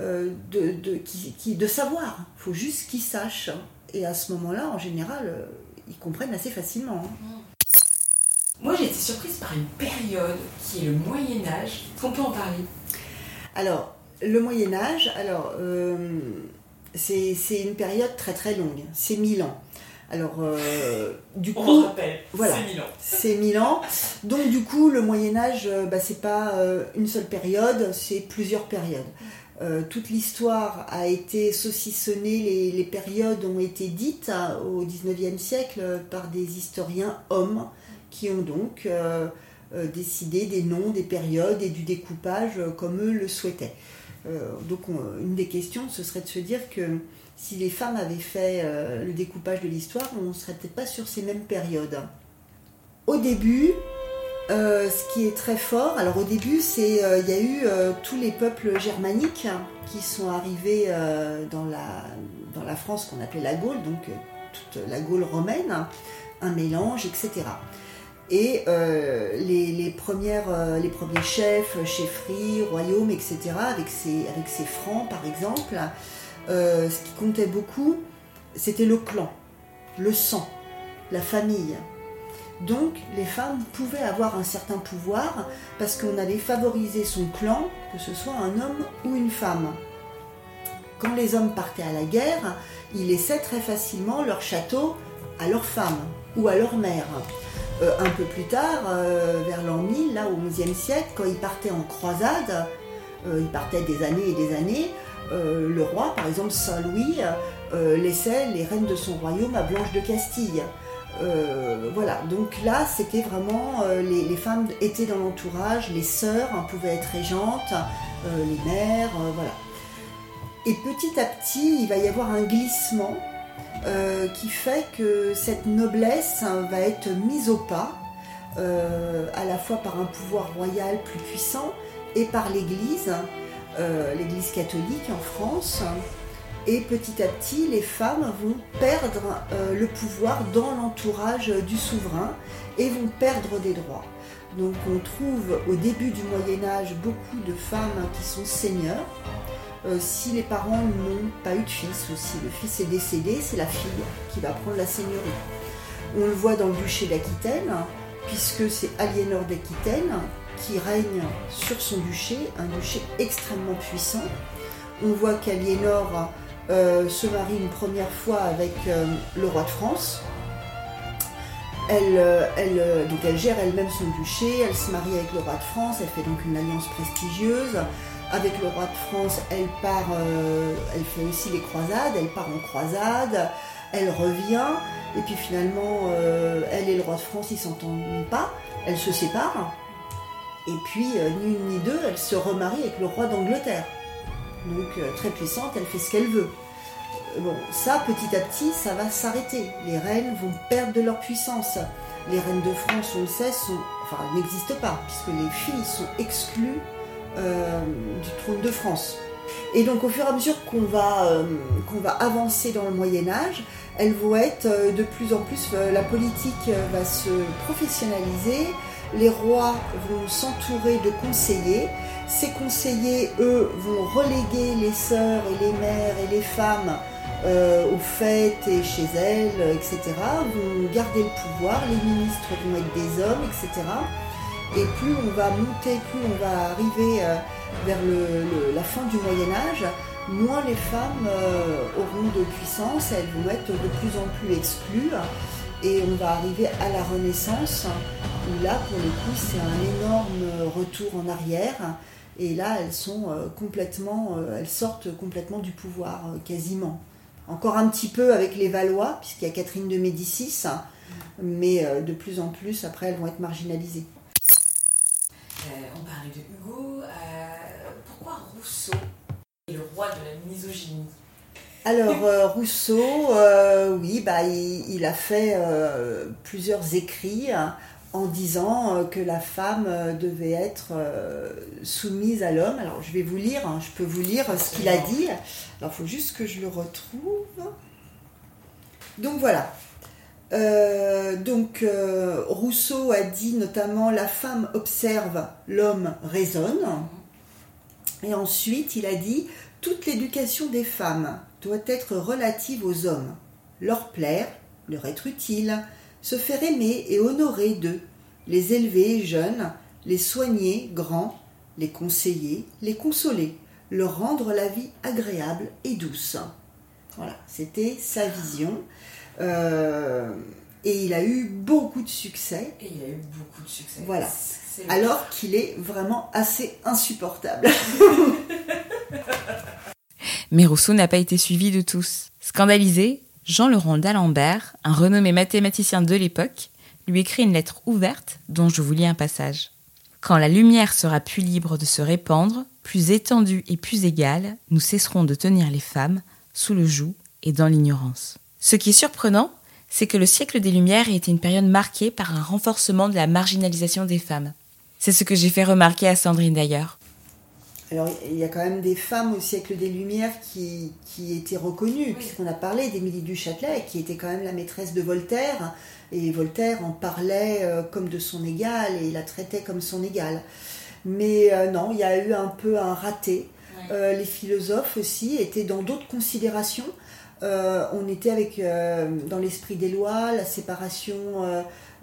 euh, 0.00 0.30
de, 0.50 1.66
savoir. 1.66 2.24
Il 2.38 2.42
faut 2.42 2.54
juste 2.54 2.88
qu'ils 2.88 3.02
sachent. 3.02 3.50
Et 3.92 4.06
à 4.06 4.14
ce 4.14 4.32
moment-là, 4.32 4.68
en 4.68 4.78
général, 4.78 5.48
ils 5.86 5.98
comprennent 5.98 6.32
assez 6.32 6.50
facilement. 6.50 7.04
Hein. 7.04 7.41
Moi, 8.62 8.76
j'ai 8.78 8.84
été 8.84 8.94
surprise 8.94 9.38
par 9.38 9.52
une 9.52 9.64
période 9.76 10.38
qui 10.62 10.78
est 10.78 10.90
le 10.90 10.92
Moyen 10.92 11.44
Âge. 11.46 11.86
Est-ce 11.94 12.02
qu'on 12.02 12.12
peut 12.12 12.22
en 12.22 12.30
parler? 12.30 12.64
Alors, 13.56 13.96
le 14.22 14.40
Moyen 14.40 14.72
Âge, 14.72 15.12
alors 15.16 15.54
c'est 16.94 17.60
une 17.62 17.74
période 17.74 18.14
très 18.16 18.32
très 18.32 18.54
longue, 18.54 18.84
c'est 18.92 19.16
1000 19.16 19.42
ans. 19.42 19.60
Alors, 20.12 20.36
euh, 20.40 21.14
du 21.36 21.54
coup, 21.54 21.62
On 21.62 21.86
rappelle, 21.86 22.18
voilà, 22.34 22.54
c'est 22.54 22.66
1000 22.66 22.80
ans. 22.80 22.84
C'est 22.98 23.34
1000 23.36 23.58
ans. 23.58 23.80
Donc, 24.24 24.46
du 24.50 24.60
coup, 24.60 24.90
le 24.90 25.00
Moyen-Âge, 25.00 25.66
euh, 25.66 25.86
bah, 25.86 26.00
c'est 26.00 26.20
pas 26.20 26.52
euh, 26.56 26.84
une 26.94 27.06
seule 27.06 27.24
période, 27.24 27.92
c'est 27.92 28.20
plusieurs 28.20 28.64
périodes. 28.64 29.00
toute 29.88 30.10
l'histoire 30.10 30.86
a 30.90 31.06
été 31.06 31.52
saucissonnée, 31.52 32.72
les, 32.74 32.84
périodes 32.84 33.44
ont 33.44 33.60
été 33.60 33.86
dites 33.86 34.28
hein, 34.28 34.58
au 34.66 34.84
19e 34.84 35.38
siècle 35.38 36.00
par 36.10 36.28
des 36.28 36.58
historiens 36.58 37.16
hommes 37.30 37.68
qui 38.12 38.30
ont 38.30 38.42
donc 38.42 38.86
décidé 39.94 40.46
des 40.46 40.62
noms, 40.62 40.90
des 40.90 41.02
périodes 41.02 41.62
et 41.62 41.70
du 41.70 41.82
découpage 41.82 42.60
comme 42.76 43.00
eux 43.00 43.12
le 43.12 43.26
souhaitaient. 43.26 43.72
Euh, 44.26 44.52
donc 44.68 44.80
une 45.20 45.34
des 45.34 45.46
questions, 45.46 45.88
ce 45.88 46.02
serait 46.02 46.20
de 46.20 46.28
se 46.28 46.38
dire 46.38 46.68
que 46.70 46.98
si 47.36 47.56
les 47.56 47.70
femmes 47.70 47.96
avaient 47.96 48.14
fait 48.14 48.60
euh, 48.64 49.04
le 49.04 49.12
découpage 49.12 49.60
de 49.60 49.68
l'histoire, 49.68 50.08
on 50.20 50.28
ne 50.28 50.32
serait 50.32 50.52
peut-être 50.54 50.74
pas 50.74 50.86
sur 50.86 51.08
ces 51.08 51.22
mêmes 51.22 51.40
périodes. 51.40 52.00
Au 53.06 53.16
début, 53.16 53.72
euh, 54.50 54.88
ce 54.88 55.12
qui 55.12 55.26
est 55.26 55.36
très 55.36 55.56
fort, 55.56 55.98
alors 55.98 56.16
au 56.18 56.24
début, 56.24 56.60
c'est 56.60 57.02
il 57.20 57.28
y 57.28 57.32
a 57.32 57.40
eu 57.40 57.64
tous 58.02 58.16
les 58.16 58.30
peuples 58.30 58.78
germaniques 58.78 59.48
qui 59.90 60.00
sont 60.00 60.30
arrivés 60.30 60.88
dans 61.50 61.64
la 61.64 62.76
France 62.76 63.06
qu'on 63.06 63.20
appelait 63.20 63.40
la 63.40 63.54
Gaule, 63.54 63.82
donc 63.82 64.06
toute 64.52 64.88
la 64.88 65.00
Gaule 65.00 65.24
romaine, 65.24 65.86
un 66.40 66.50
mélange, 66.52 67.06
etc 67.06 67.42
et 68.32 68.64
euh, 68.66 69.34
euh, 69.34 70.78
les 70.80 70.88
premiers 70.88 71.22
chefs, 71.22 71.76
chefferies, 71.84 72.62
royaumes, 72.70 73.10
etc., 73.10 73.38
avec 73.58 73.88
ces, 73.88 74.24
ces 74.46 74.64
francs 74.64 75.08
par 75.10 75.24
exemple, 75.26 75.78
euh, 76.48 76.88
ce 76.88 77.04
qui 77.04 77.10
comptait 77.20 77.46
beaucoup, 77.46 77.96
c'était 78.56 78.86
le 78.86 78.96
clan, 78.96 79.30
le 79.98 80.14
sang, 80.14 80.48
la 81.12 81.20
famille. 81.20 81.76
Donc 82.62 82.94
les 83.16 83.26
femmes 83.26 83.58
pouvaient 83.74 83.98
avoir 83.98 84.38
un 84.38 84.44
certain 84.44 84.78
pouvoir 84.78 85.46
parce 85.78 86.00
qu'on 86.00 86.16
allait 86.16 86.38
favoriser 86.38 87.04
son 87.04 87.26
clan, 87.26 87.68
que 87.92 87.98
ce 87.98 88.14
soit 88.14 88.34
un 88.34 88.54
homme 88.62 88.86
ou 89.04 89.14
une 89.14 89.30
femme. 89.30 89.74
Quand 90.98 91.14
les 91.16 91.34
hommes 91.34 91.54
partaient 91.54 91.82
à 91.82 91.92
la 91.92 92.04
guerre, 92.04 92.56
ils 92.94 93.08
laissaient 93.08 93.40
très 93.40 93.60
facilement 93.60 94.22
leur 94.22 94.40
château 94.40 94.96
à 95.38 95.48
leur 95.48 95.66
femme 95.66 95.98
ou 96.36 96.48
à 96.48 96.54
leur 96.54 96.76
mère. 96.76 97.06
Euh, 97.82 97.90
un 97.98 98.10
peu 98.10 98.24
plus 98.24 98.44
tard, 98.44 98.84
euh, 98.88 99.42
vers 99.44 99.62
l'an 99.62 99.78
1000, 99.78 100.14
là 100.14 100.28
au 100.28 100.36
XIe 100.36 100.72
siècle, 100.72 101.08
quand 101.16 101.24
il 101.24 101.34
partait 101.34 101.72
en 101.72 101.80
croisade, 101.80 102.66
euh, 103.26 103.40
il 103.40 103.48
partait 103.48 103.82
des 103.82 104.04
années 104.04 104.28
et 104.28 104.34
des 104.34 104.54
années, 104.54 104.90
le 105.30 105.82
roi, 105.82 106.12
par 106.14 106.26
exemple 106.26 106.50
Saint-Louis, 106.50 107.20
laissait 107.72 108.48
les 108.52 108.64
reines 108.64 108.84
de 108.84 108.94
son 108.94 109.14
royaume 109.14 109.54
à 109.54 109.62
Blanche 109.62 109.90
de 109.94 110.00
Castille. 110.00 110.62
voilà, 111.94 112.20
donc 112.28 112.54
là 112.66 112.84
c'était 112.84 113.22
vraiment, 113.22 113.82
les, 114.02 114.36
femmes 114.36 114.68
étaient 114.82 115.06
dans 115.06 115.16
l'entourage, 115.16 115.88
les 115.88 116.02
sœurs 116.02 116.50
hein, 116.52 116.66
pouvaient 116.68 116.96
être 116.96 117.08
régentes, 117.14 117.72
les 118.26 118.70
mères, 118.70 119.08
voilà. 119.34 119.52
Et 120.66 120.74
petit 120.74 121.18
à 121.18 121.24
petit, 121.24 121.84
il 121.84 121.88
va 121.88 121.96
y 121.96 122.08
avoir 122.08 122.30
un 122.30 122.42
glissement 122.42 123.16
euh, 123.86 124.28
qui 124.28 124.48
fait 124.48 124.86
que 124.96 125.34
cette 125.34 125.66
noblesse 125.66 126.44
va 126.70 126.80
être 126.80 127.08
mise 127.08 127.50
au 127.50 127.56
pas, 127.56 127.92
euh, 128.58 129.26
à 129.34 129.44
la 129.44 129.58
fois 129.58 129.78
par 129.78 129.98
un 129.98 130.04
pouvoir 130.04 130.54
royal 130.54 131.02
plus 131.02 131.18
puissant 131.18 131.72
et 132.14 132.26
par 132.26 132.50
l'Église, 132.50 133.12
euh, 133.78 134.14
l'Église 134.14 134.52
catholique 134.52 135.10
en 135.10 135.18
France. 135.18 135.82
Et 136.68 136.80
petit 136.82 137.20
à 137.24 137.26
petit, 137.26 137.66
les 137.66 137.82
femmes 137.82 138.32
vont 138.40 138.54
perdre 138.78 139.20
le 139.72 139.86
pouvoir 139.88 140.44
dans 140.54 140.70
l'entourage 140.76 141.48
du 141.48 141.76
souverain 141.76 142.36
et 142.78 142.88
vont 142.88 143.08
perdre 143.18 143.58
des 143.58 143.72
droits. 143.72 144.04
Donc 144.56 144.74
on 144.88 144.98
trouve 145.00 145.58
au 145.68 145.74
début 145.74 146.10
du 146.10 146.22
Moyen 146.22 146.62
Âge 146.68 146.94
beaucoup 147.02 147.42
de 147.44 147.52
femmes 147.52 148.06
qui 148.16 148.22
sont 148.22 148.44
seigneurs, 148.44 149.06
euh, 149.84 149.96
si 149.98 150.30
les 150.30 150.42
parents 150.42 150.78
n'ont 150.78 151.30
pas 151.42 151.56
eu 151.56 151.62
de 151.62 151.68
fils 151.68 152.06
ou 152.12 152.16
si 152.16 152.36
le 152.44 152.50
fils 152.50 152.80
est 152.80 152.90
décédé, 152.90 153.38
c'est 153.42 153.56
la 153.56 153.66
fille 153.66 153.90
qui 154.32 154.38
va 154.38 154.50
prendre 154.50 154.76
la 154.76 154.86
seigneurie. 154.86 155.18
On 156.16 156.20
le 156.20 156.32
voit 156.32 156.54
dans 156.54 156.68
le 156.68 156.74
duché 156.74 157.06
d'Aquitaine, 157.06 157.72
puisque 158.28 158.70
c'est 158.70 158.90
Aliénor 159.00 159.42
d'Aquitaine 159.42 160.12
qui 160.56 160.78
règne 160.78 161.24
sur 161.48 161.80
son 161.80 161.98
duché, 161.98 162.38
un 162.58 162.66
duché 162.66 163.02
extrêmement 163.18 163.74
puissant. 163.74 164.22
On 165.04 165.14
voit 165.14 165.34
qu'Aliénor 165.34 166.30
euh, 166.70 167.08
se 167.08 167.26
marie 167.26 167.56
une 167.56 167.70
première 167.70 168.10
fois 168.10 168.42
avec 168.42 168.74
euh, 168.86 169.06
le 169.36 169.48
roi 169.48 169.64
de 169.64 169.70
France. 169.70 170.22
Elle, 171.88 172.16
elle, 172.56 173.36
gère 173.36 173.58
elle-même 173.58 173.88
son 173.90 174.04
duché, 174.20 174.60
elle 174.60 174.74
se 174.74 174.92
marie 174.92 175.14
avec 175.14 175.32
le 175.32 175.40
roi 175.40 175.54
de 175.54 175.62
France, 175.72 175.96
elle 176.00 176.08
fait 176.08 176.22
donc 176.22 176.38
une 176.46 176.56
alliance 176.56 176.86
prestigieuse. 176.86 177.76
Avec 178.32 178.58
le 178.62 178.68
roi 178.68 178.84
de 178.84 178.96
France, 179.10 179.40
elle 179.50 179.68
part, 179.82 180.06
euh, 180.14 180.74
elle 180.94 181.04
fait 181.04 181.22
aussi 181.22 181.50
les 181.50 181.60
croisades, 181.60 182.14
elle 182.16 182.28
part 182.28 182.48
en 182.48 182.66
croisade, 182.66 183.50
elle 183.92 184.08
revient, 184.08 184.70
et 185.18 185.20
puis 185.20 185.34
finalement, 185.34 186.08
euh, 186.08 186.62
elle 186.72 186.88
et 186.88 186.96
le 186.96 187.02
roi 187.02 187.16
de 187.16 187.20
France, 187.20 187.50
ils 187.50 187.58
s'entendent 187.58 188.24
pas, 188.30 188.50
elle 188.86 188.96
se 188.96 189.12
séparent, 189.12 189.74
et 190.66 190.72
puis 190.86 191.08
euh, 191.18 191.28
ni 191.28 191.56
une 191.56 191.68
ni 191.68 191.78
deux, 191.80 192.00
elle 192.08 192.16
se 192.16 192.34
remarie 192.34 192.80
avec 192.80 192.98
le 192.98 193.06
roi 193.06 193.26
d'Angleterre. 193.26 193.84
Donc 194.64 195.16
très 195.16 195.28
puissante, 195.28 195.72
elle 195.76 195.84
fait 195.84 195.98
ce 195.98 196.10
qu'elle 196.10 196.28
veut. 196.28 196.48
Bon, 197.38 197.54
ça, 197.70 198.02
petit 198.06 198.34
à 198.34 198.40
petit, 198.40 198.72
ça 198.72 198.94
va 198.94 199.10
s'arrêter. 199.10 199.70
Les 199.84 199.98
reines 199.98 200.36
vont 200.40 200.52
perdre 200.70 200.92
de 200.92 201.00
leur 201.00 201.18
puissance. 201.20 201.78
Les 202.30 202.38
reines 202.38 202.62
de 202.62 202.72
France, 202.72 203.12
on 203.16 203.22
le 203.22 203.26
sait, 203.26 203.50
enfin, 204.04 204.22
n'existent 204.34 204.76
pas, 204.80 205.00
puisque 205.06 205.38
les 205.38 205.50
filles 205.50 205.84
sont 205.84 206.06
exclues 206.18 206.80
du 207.36 208.30
trône 208.42 208.60
de 208.60 208.70
France. 208.70 209.18
Et 209.74 209.84
donc 209.84 210.04
au 210.04 210.08
fur 210.08 210.24
et 210.24 210.28
à 210.28 210.32
mesure 210.32 210.64
qu'on 210.66 210.82
va, 210.82 211.24
euh, 211.24 211.44
qu'on 211.90 212.00
va 212.00 212.10
avancer 212.10 212.72
dans 212.72 212.84
le 212.84 212.90
Moyen 212.90 213.28
Âge, 213.28 213.64
elles 213.98 214.12
vont 214.12 214.36
être 214.36 214.66
euh, 214.66 214.92
de 214.92 215.02
plus 215.02 215.32
en 215.32 215.38
plus, 215.38 215.70
la 215.92 216.02
politique 216.02 216.70
va 216.92 217.04
se 217.04 217.30
professionnaliser, 217.64 218.68
les 219.14 219.28
rois 219.28 219.74
vont 220.10 220.28
s'entourer 220.28 220.98
de 221.04 221.10
conseillers, 221.26 221.88
ces 222.28 222.50
conseillers, 222.50 223.30
eux, 223.40 223.70
vont 223.78 224.04
reléguer 224.14 224.74
les 224.80 224.92
sœurs 224.92 225.42
et 225.46 225.64
les 225.64 225.72
mères 225.72 226.14
et 226.24 226.34
les 226.34 226.42
femmes 226.42 226.96
aux 227.44 227.98
fêtes 227.98 228.68
et 228.68 228.84
chez 228.84 229.08
elles, 229.16 229.74
etc., 229.74 229.98
vont 230.54 230.94
garder 230.94 231.24
le 231.24 231.30
pouvoir, 231.42 231.82
les 231.90 231.96
ministres 232.08 232.50
vont 232.64 232.76
être 232.76 232.94
des 232.94 233.22
hommes, 233.22 233.42
etc. 233.48 233.82
Et 234.74 234.86
plus 234.98 235.14
on 235.14 235.30
va 235.36 235.50
monter, 235.50 236.00
plus 236.10 236.20
on 236.24 236.42
va 236.42 236.70
arriver 236.70 237.22
euh, 237.22 237.36
vers 237.84 237.98
la 238.74 238.82
fin 238.82 239.02
du 239.02 239.16
Moyen 239.16 239.52
Âge, 239.52 239.84
moins 240.30 240.64
les 240.66 240.74
femmes 240.74 241.26
euh, 241.26 241.88
auront 241.98 242.28
de 242.28 242.42
puissance, 242.56 243.12
elles 243.12 243.28
vont 243.36 243.50
être 243.50 243.70
de 243.70 243.88
plus 243.98 244.18
en 244.18 244.26
plus 244.40 244.56
exclues. 244.56 245.10
Et 245.82 246.02
on 246.10 246.14
va 246.14 246.30
arriver 246.30 246.68
à 246.80 246.88
la 246.88 247.02
Renaissance, 247.02 247.86
où 248.48 248.64
là, 248.64 248.80
pour 248.88 248.96
le 248.96 249.10
coup, 249.10 249.36
c'est 249.36 249.58
un 249.58 250.06
énorme 250.06 250.72
retour 250.74 251.20
en 251.22 251.28
arrière. 251.28 251.96
Et 252.38 252.54
là, 252.54 252.78
elles 252.80 252.94
sont 252.94 253.26
euh, 253.28 253.48
complètement, 253.54 254.38
elles 254.56 254.68
sortent 254.68 255.14
complètement 255.18 255.58
du 255.58 255.72
pouvoir, 255.72 256.22
quasiment. 256.46 256.98
Encore 257.46 257.76
un 257.76 257.88
petit 257.88 258.08
peu 258.08 258.32
avec 258.32 258.56
les 258.56 258.68
Valois, 258.68 259.18
puisqu'il 259.20 259.48
y 259.48 259.50
a 259.50 259.52
Catherine 259.52 259.88
de 259.88 259.98
Médicis, 259.98 260.64
mais 261.42 261.84
de 262.00 262.12
plus 262.14 262.40
en 262.40 262.48
plus, 262.48 262.84
après, 262.84 263.08
elles 263.08 263.16
vont 263.16 263.26
être 263.26 263.40
marginalisées. 263.40 264.06
Euh, 265.66 265.86
on 265.94 266.04
parlait 266.04 266.30
de 266.30 266.40
Hugo. 266.40 267.02
Euh, 267.02 267.90
pourquoi 268.06 268.40
Rousseau 268.54 268.92
est 269.68 269.72
le 269.72 269.86
roi 269.94 270.08
de 270.08 270.24
la 270.24 270.52
misogynie? 270.52 271.06
Alors 271.84 272.24
euh, 272.24 272.46
Rousseau, 272.48 273.30
oui, 274.00 274.20
bah, 274.20 274.42
il, 274.42 275.04
a 275.04 275.12
fait 275.12 275.56
plusieurs 276.44 276.94
écrits 276.94 277.50
hein, 277.52 277.76
en 278.12 278.26
disant 278.26 279.04
que 279.06 279.20
la 279.20 279.40
femme 279.40 280.16
devait 280.18 280.52
être 280.52 280.92
soumise 281.82 282.42
à 282.42 282.52
l'homme. 282.52 282.78
Alors 282.78 283.02
je 283.02 283.12
vais 283.12 283.22
vous 283.22 283.36
lire, 283.36 283.66
hein, 283.66 283.80
je 283.80 283.90
peux 283.90 284.08
vous 284.08 284.22
lire 284.22 284.46
ce 284.58 284.76
qu'il 284.76 284.88
a 284.88 284.96
dit. 284.98 285.26
Alors 285.80 285.92
il 285.92 285.96
faut 285.96 286.06
juste 286.06 286.36
que 286.36 286.46
je 286.46 286.60
le 286.60 286.68
retrouve. 286.68 287.72
Donc 289.18 289.40
voilà, 289.40 289.72
euh, 290.52 291.36
donc 291.36 291.82
euh, 291.82 292.44
Rousseau 292.46 293.12
a 293.12 293.22
dit 293.22 293.54
notamment 293.54 294.10
la 294.10 294.28
femme 294.28 294.68
observe, 294.74 295.46
l'homme 295.66 296.14
raisonne. 296.22 297.06
Et 298.22 298.34
ensuite 298.34 298.96
il 298.96 299.06
a 299.06 299.14
dit 299.14 299.48
toute 299.80 300.06
l'éducation 300.06 300.66
des 300.66 300.84
femmes 300.84 301.40
doit 301.62 301.82
être 301.86 302.16
relative 302.16 302.84
aux 302.84 303.06
hommes, 303.06 303.34
leur 303.80 304.10
plaire, 304.10 304.48
leur 304.88 305.06
être 305.06 305.26
utile, 305.26 305.82
se 306.20 306.36
faire 306.36 306.62
aimer 306.62 307.06
et 307.08 307.18
honorer 307.18 307.74
d'eux, 307.74 308.00
les 308.46 308.74
élever 308.74 309.24
jeunes, 309.24 309.72
les 310.04 310.18
soigner 310.18 310.90
grands, 310.92 311.38
les 311.78 311.88
conseiller, 311.88 312.66
les 312.80 312.94
consoler, 312.94 313.56
leur 313.90 314.18
rendre 314.18 314.52
la 314.52 314.68
vie 314.68 314.90
agréable 315.02 315.68
et 315.84 315.94
douce. 315.94 316.36
Voilà, 317.16 317.36
c'était 317.46 317.96
sa 318.00 318.26
vision. 318.26 318.82
Euh, 319.40 320.30
et 320.84 321.04
il 321.04 321.14
a 321.14 321.22
eu 321.22 321.48
beaucoup 321.48 322.02
de 322.02 322.08
succès. 322.08 322.74
Et 322.80 322.90
il 322.94 323.02
a 323.02 323.08
eu 323.08 323.20
beaucoup 323.36 323.62
de 323.62 323.68
succès. 323.68 324.02
Voilà. 324.06 324.28
Alors 324.88 325.28
qu'il 325.28 325.54
est 325.54 325.74
vraiment 325.78 326.30
assez 326.32 326.78
insupportable. 326.84 327.68
Mais 330.50 330.66
Rousseau 330.66 330.92
n'a 330.92 331.08
pas 331.08 331.16
été 331.16 331.38
suivi 331.38 331.70
de 331.70 331.80
tous. 331.80 332.28
Scandalisé, 332.40 333.22
Jean-Laurent 333.44 333.98
d'Alembert, 333.98 334.76
un 334.84 334.92
renommé 334.92 335.32
mathématicien 335.32 336.02
de 336.02 336.14
l'époque, 336.14 336.70
lui 337.08 337.20
écrit 337.20 337.42
une 337.42 337.54
lettre 337.54 337.82
ouverte 337.86 338.38
dont 338.48 338.68
je 338.68 338.82
vous 338.82 338.92
lis 338.92 339.06
un 339.06 339.14
passage. 339.14 339.70
Quand 340.20 340.36
la 340.38 340.48
lumière 340.48 340.92
sera 340.92 341.20
plus 341.20 341.42
libre 341.42 341.78
de 341.78 341.84
se 341.84 342.00
répandre, 342.02 342.64
plus 342.82 343.10
étendue 343.10 343.64
et 343.66 343.76
plus 343.76 344.04
égale, 344.04 344.56
nous 344.70 344.78
cesserons 344.78 345.24
de 345.24 345.34
tenir 345.34 345.70
les 345.70 345.80
femmes 345.80 346.22
sous 346.52 346.74
le 346.74 346.86
joug 346.86 347.14
et 347.42 347.52
dans 347.52 347.66
l'ignorance. 347.66 348.38
Ce 348.64 348.76
qui 348.76 348.90
est 348.90 348.92
surprenant, 348.92 349.50
c'est 349.90 350.06
que 350.06 350.16
le 350.16 350.24
siècle 350.24 350.60
des 350.60 350.70
Lumières 350.70 351.08
a 351.08 351.12
été 351.12 351.32
une 351.32 351.40
période 351.40 351.64
marquée 351.64 352.12
par 352.12 352.32
un 352.32 352.40
renforcement 352.40 353.08
de 353.08 353.16
la 353.16 353.26
marginalisation 353.26 354.04
des 354.04 354.20
femmes. 354.20 354.52
C'est 355.00 355.10
ce 355.10 355.24
que 355.24 355.34
j'ai 355.34 355.50
fait 355.50 355.64
remarquer 355.64 356.06
à 356.06 356.14
Sandrine 356.14 356.54
d'ailleurs. 356.54 356.96
Alors, 357.90 358.08
il 358.30 358.38
y 358.38 358.44
a 358.44 358.48
quand 358.48 358.62
même 358.62 358.80
des 358.80 358.94
femmes 358.94 359.34
au 359.34 359.40
siècle 359.40 359.76
des 359.76 359.88
Lumières 359.88 360.32
qui, 360.40 360.92
qui 361.04 361.36
étaient 361.36 361.56
reconnues, 361.56 362.14
puisqu'on 362.14 362.46
a 362.46 362.52
parlé 362.52 362.88
d'Émilie 362.88 363.22
du 363.22 363.34
Châtelet, 363.34 363.84
qui 363.88 363.98
était 363.98 364.14
quand 364.14 364.28
même 364.28 364.44
la 364.44 364.52
maîtresse 364.52 364.94
de 364.94 365.02
Voltaire, 365.02 365.74
et 366.12 366.30
Voltaire 366.30 366.84
en 366.84 366.92
parlait 366.92 367.62
euh, 367.62 367.82
comme 367.82 368.08
de 368.08 368.20
son 368.20 368.44
égal, 368.44 368.92
et 369.02 369.10
la 369.10 369.22
traitait 369.22 369.62
comme 369.62 369.80
son 369.80 370.04
égal. 370.04 370.40
Mais 371.04 371.52
euh, 371.52 371.72
non, 371.72 371.90
il 371.90 371.98
y 371.98 372.04
a 372.04 372.24
eu 372.24 372.32
un 372.32 372.46
peu 372.46 372.78
un 372.78 372.94
raté. 372.94 373.48
Euh, 373.90 374.16
les 374.16 374.24
philosophes 374.24 374.96
aussi 374.96 375.38
étaient 375.38 375.64
dans 375.64 375.82
d'autres 375.82 376.06
considérations. 376.06 376.86
Euh, 377.42 377.86
on 377.92 378.06
était 378.08 378.30
avec, 378.30 378.58
euh, 378.58 379.08
dans 379.26 379.38
l'esprit 379.38 379.74
des 379.74 379.88
lois, 379.88 380.32
la 380.32 380.44
séparation 380.44 381.16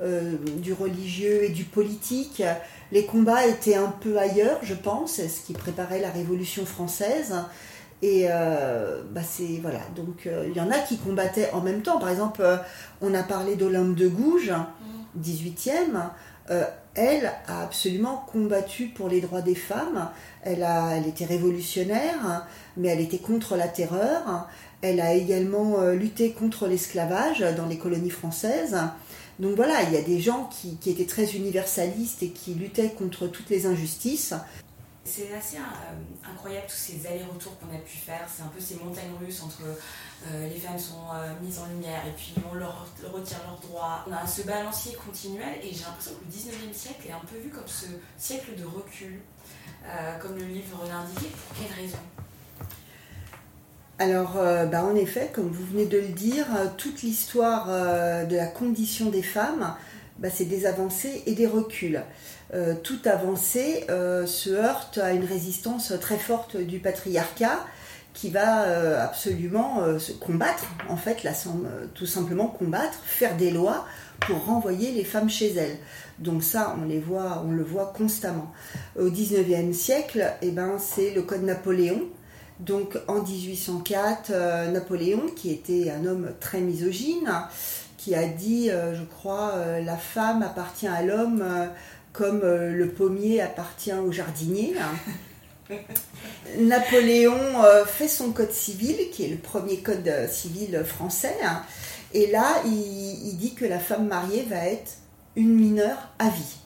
euh, 0.02 0.36
du 0.58 0.74
religieux 0.74 1.44
et 1.44 1.50
du 1.50 1.64
politique. 1.64 2.44
Les 2.92 3.06
combats 3.06 3.46
étaient 3.46 3.76
un 3.76 3.94
peu 4.02 4.18
ailleurs, 4.18 4.60
je 4.64 4.74
pense, 4.74 5.16
ce 5.16 5.46
qui 5.46 5.54
préparait 5.54 6.00
la 6.00 6.10
Révolution 6.10 6.66
française. 6.66 7.36
Et 8.02 8.28
bah 9.12 9.22
c'est 9.30 9.60
voilà, 9.62 9.82
donc 9.94 10.30
il 10.48 10.56
y 10.56 10.62
en 10.62 10.72
a 10.72 10.80
qui 10.80 10.98
combattaient 10.98 11.52
en 11.52 11.60
même 11.60 11.82
temps. 11.82 12.00
Par 12.00 12.08
exemple, 12.10 12.42
on 13.02 13.14
a 13.14 13.24
parlé 13.24 13.58
d'Olympe 13.58 13.94
de 13.94 14.08
Gouges, 14.08 14.54
18e. 15.22 16.10
elle 16.96 17.26
a 17.26 17.62
absolument 17.62 18.26
combattu 18.32 18.86
pour 18.86 19.10
les 19.10 19.20
droits 19.20 19.42
des 19.42 19.54
femmes. 19.54 20.10
Elle, 20.44 20.64
a, 20.64 20.96
elle 20.96 21.08
était 21.08 21.26
révolutionnaire, 21.26 22.48
mais 22.78 22.88
elle 22.88 23.02
était 23.02 23.18
contre 23.18 23.58
la 23.58 23.68
terreur. 23.68 24.48
Elle 24.82 25.02
a 25.02 25.14
également 25.14 25.80
euh, 25.80 25.94
lutté 25.94 26.32
contre 26.32 26.68
l'esclavage 26.68 27.42
dans 27.58 27.66
les 27.66 27.78
colonies 27.78 28.10
françaises. 28.10 28.78
Donc 29.40 29.56
voilà, 29.56 29.84
il 29.84 29.94
y 29.94 29.98
a 29.98 30.02
des 30.02 30.22
gens 30.22 30.46
qui, 30.46 30.78
étaient 30.90 31.06
très 31.06 31.36
universalistes 31.36 32.24
et 32.24 32.30
qui 32.30 32.54
luttaient 32.54 32.92
contre 32.92 33.28
toutes 33.28 33.50
les 33.50 33.66
injustices. 33.66 34.34
C'est 35.04 35.34
assez 35.34 35.58
euh, 35.58 36.30
incroyable 36.30 36.68
tous 36.68 36.76
ces 36.76 37.08
allers-retours 37.08 37.58
qu'on 37.60 37.76
a 37.76 37.80
pu 37.80 37.98
faire. 37.98 38.26
C'est 38.34 38.44
un 38.44 38.48
peu 38.48 38.60
ces 38.60 38.76
montagnes 38.76 39.12
russes 39.20 39.42
entre 39.44 39.64
euh, 39.64 40.48
les 40.48 40.60
femmes 40.60 40.78
sont 40.78 41.08
mises 41.42 41.60
en 41.60 41.68
lumière 41.68 42.02
et 42.08 42.12
puis 42.12 42.34
on 42.50 42.54
leur, 42.54 42.88
retire 43.12 43.40
leurs 43.48 43.60
droits. 43.60 44.06
On 44.08 44.14
a 44.14 44.26
ce 44.28 44.44
balancier 44.44 44.94
continuel 44.94 45.58
et 45.62 45.74
j'ai 45.74 45.84
l'impression 45.84 46.12
que 46.14 46.26
le 46.26 46.32
19e 46.32 46.74
siècle 46.74 47.08
est 47.08 47.12
un 47.12 47.26
peu 47.28 47.38
vu 47.38 47.50
comme 47.50 47.68
ce 47.68 47.88
siècle 48.18 48.56
de 48.58 48.66
recul, 48.66 49.20
comme 50.22 50.38
le 50.38 50.46
livre 50.46 50.84
l'indiquait. 50.88 51.32
Pour 51.32 51.58
quelles 51.58 51.84
raisons 51.84 51.98
alors, 54.00 54.38
bah, 54.72 54.84
en 54.84 54.96
effet, 54.96 55.30
comme 55.34 55.50
vous 55.50 55.66
venez 55.66 55.86
de 55.86 55.98
le 55.98 56.08
dire, 56.08 56.48
toute 56.78 57.02
l'histoire 57.02 57.68
de 57.68 58.36
la 58.36 58.48
condition 58.48 59.10
des 59.10 59.22
femmes, 59.22 59.76
bah, 60.20 60.30
c'est 60.34 60.46
des 60.46 60.66
avancées 60.66 61.24
et 61.26 61.34
des 61.34 61.48
reculs. 61.48 62.02
Euh, 62.54 62.74
toute 62.82 63.08
avancée 63.08 63.86
euh, 63.90 64.26
se 64.26 64.50
heurte 64.50 64.98
à 64.98 65.12
une 65.14 65.24
résistance 65.24 65.94
très 66.02 66.18
forte 66.18 66.58
du 66.58 66.80
patriarcat 66.80 67.66
qui 68.14 68.32
va 68.32 68.64
euh, 68.64 69.02
absolument 69.02 69.98
se 69.98 70.12
combattre, 70.12 70.66
en 70.90 70.98
fait, 70.98 71.26
tout 71.94 72.08
simplement 72.08 72.48
combattre, 72.48 73.00
faire 73.06 73.38
des 73.38 73.52
lois 73.52 73.86
pour 74.22 74.44
renvoyer 74.46 74.92
les 74.92 75.06
femmes 75.06 75.30
chez 75.30 75.54
elles. 75.54 75.78
Donc 76.18 76.44
ça, 76.44 76.76
on 76.82 76.86
les 76.86 77.00
voit, 77.00 77.44
on 77.48 77.52
le 77.52 77.64
voit 77.64 77.94
constamment. 77.96 78.52
Au 79.00 79.10
19e 79.10 79.72
siècle, 79.72 80.34
eh 80.42 80.52
ben, 80.52 80.78
c'est 80.80 81.12
le 81.12 81.22
Code 81.22 81.44
Napoléon. 81.44 82.02
Donc 82.60 82.98
en 83.08 83.22
1804, 83.22 84.32
Napoléon, 84.72 85.28
qui 85.36 85.52
était 85.52 85.92
un 85.92 86.06
homme 86.06 86.32
très 86.40 86.60
misogyne, 86.60 87.32
qui 87.98 88.16
a 88.16 88.28
dit, 88.28 88.70
je 88.70 89.04
crois, 89.04 89.54
la 89.82 89.96
femme 89.96 90.44
appartient 90.44 90.88
à 90.88 91.02
l'homme 91.02 91.44
comme 92.14 92.42
euh, 92.44 92.72
le 92.72 92.90
pommier 92.90 93.42
appartient 93.42 93.94
au 93.94 94.12
jardinier. 94.12 94.76
Napoléon 96.58 97.64
euh, 97.64 97.86
fait 97.86 98.08
son 98.08 98.32
code 98.32 98.52
civil, 98.52 99.10
qui 99.12 99.26
est 99.26 99.30
le 99.30 99.38
premier 99.38 99.80
code 99.80 100.08
euh, 100.08 100.28
civil 100.28 100.84
français, 100.84 101.38
hein. 101.44 101.62
et 102.14 102.28
là, 102.28 102.62
il, 102.66 103.38
dit 103.38 103.54
que 103.54 103.66
la 103.66 103.80
femme 103.80 104.08
mariée 104.08 104.46
va 104.50 104.66
être 104.66 104.98
une 105.36 105.54
mineure 105.54 106.10
à 106.18 106.30
vie. 106.30 106.58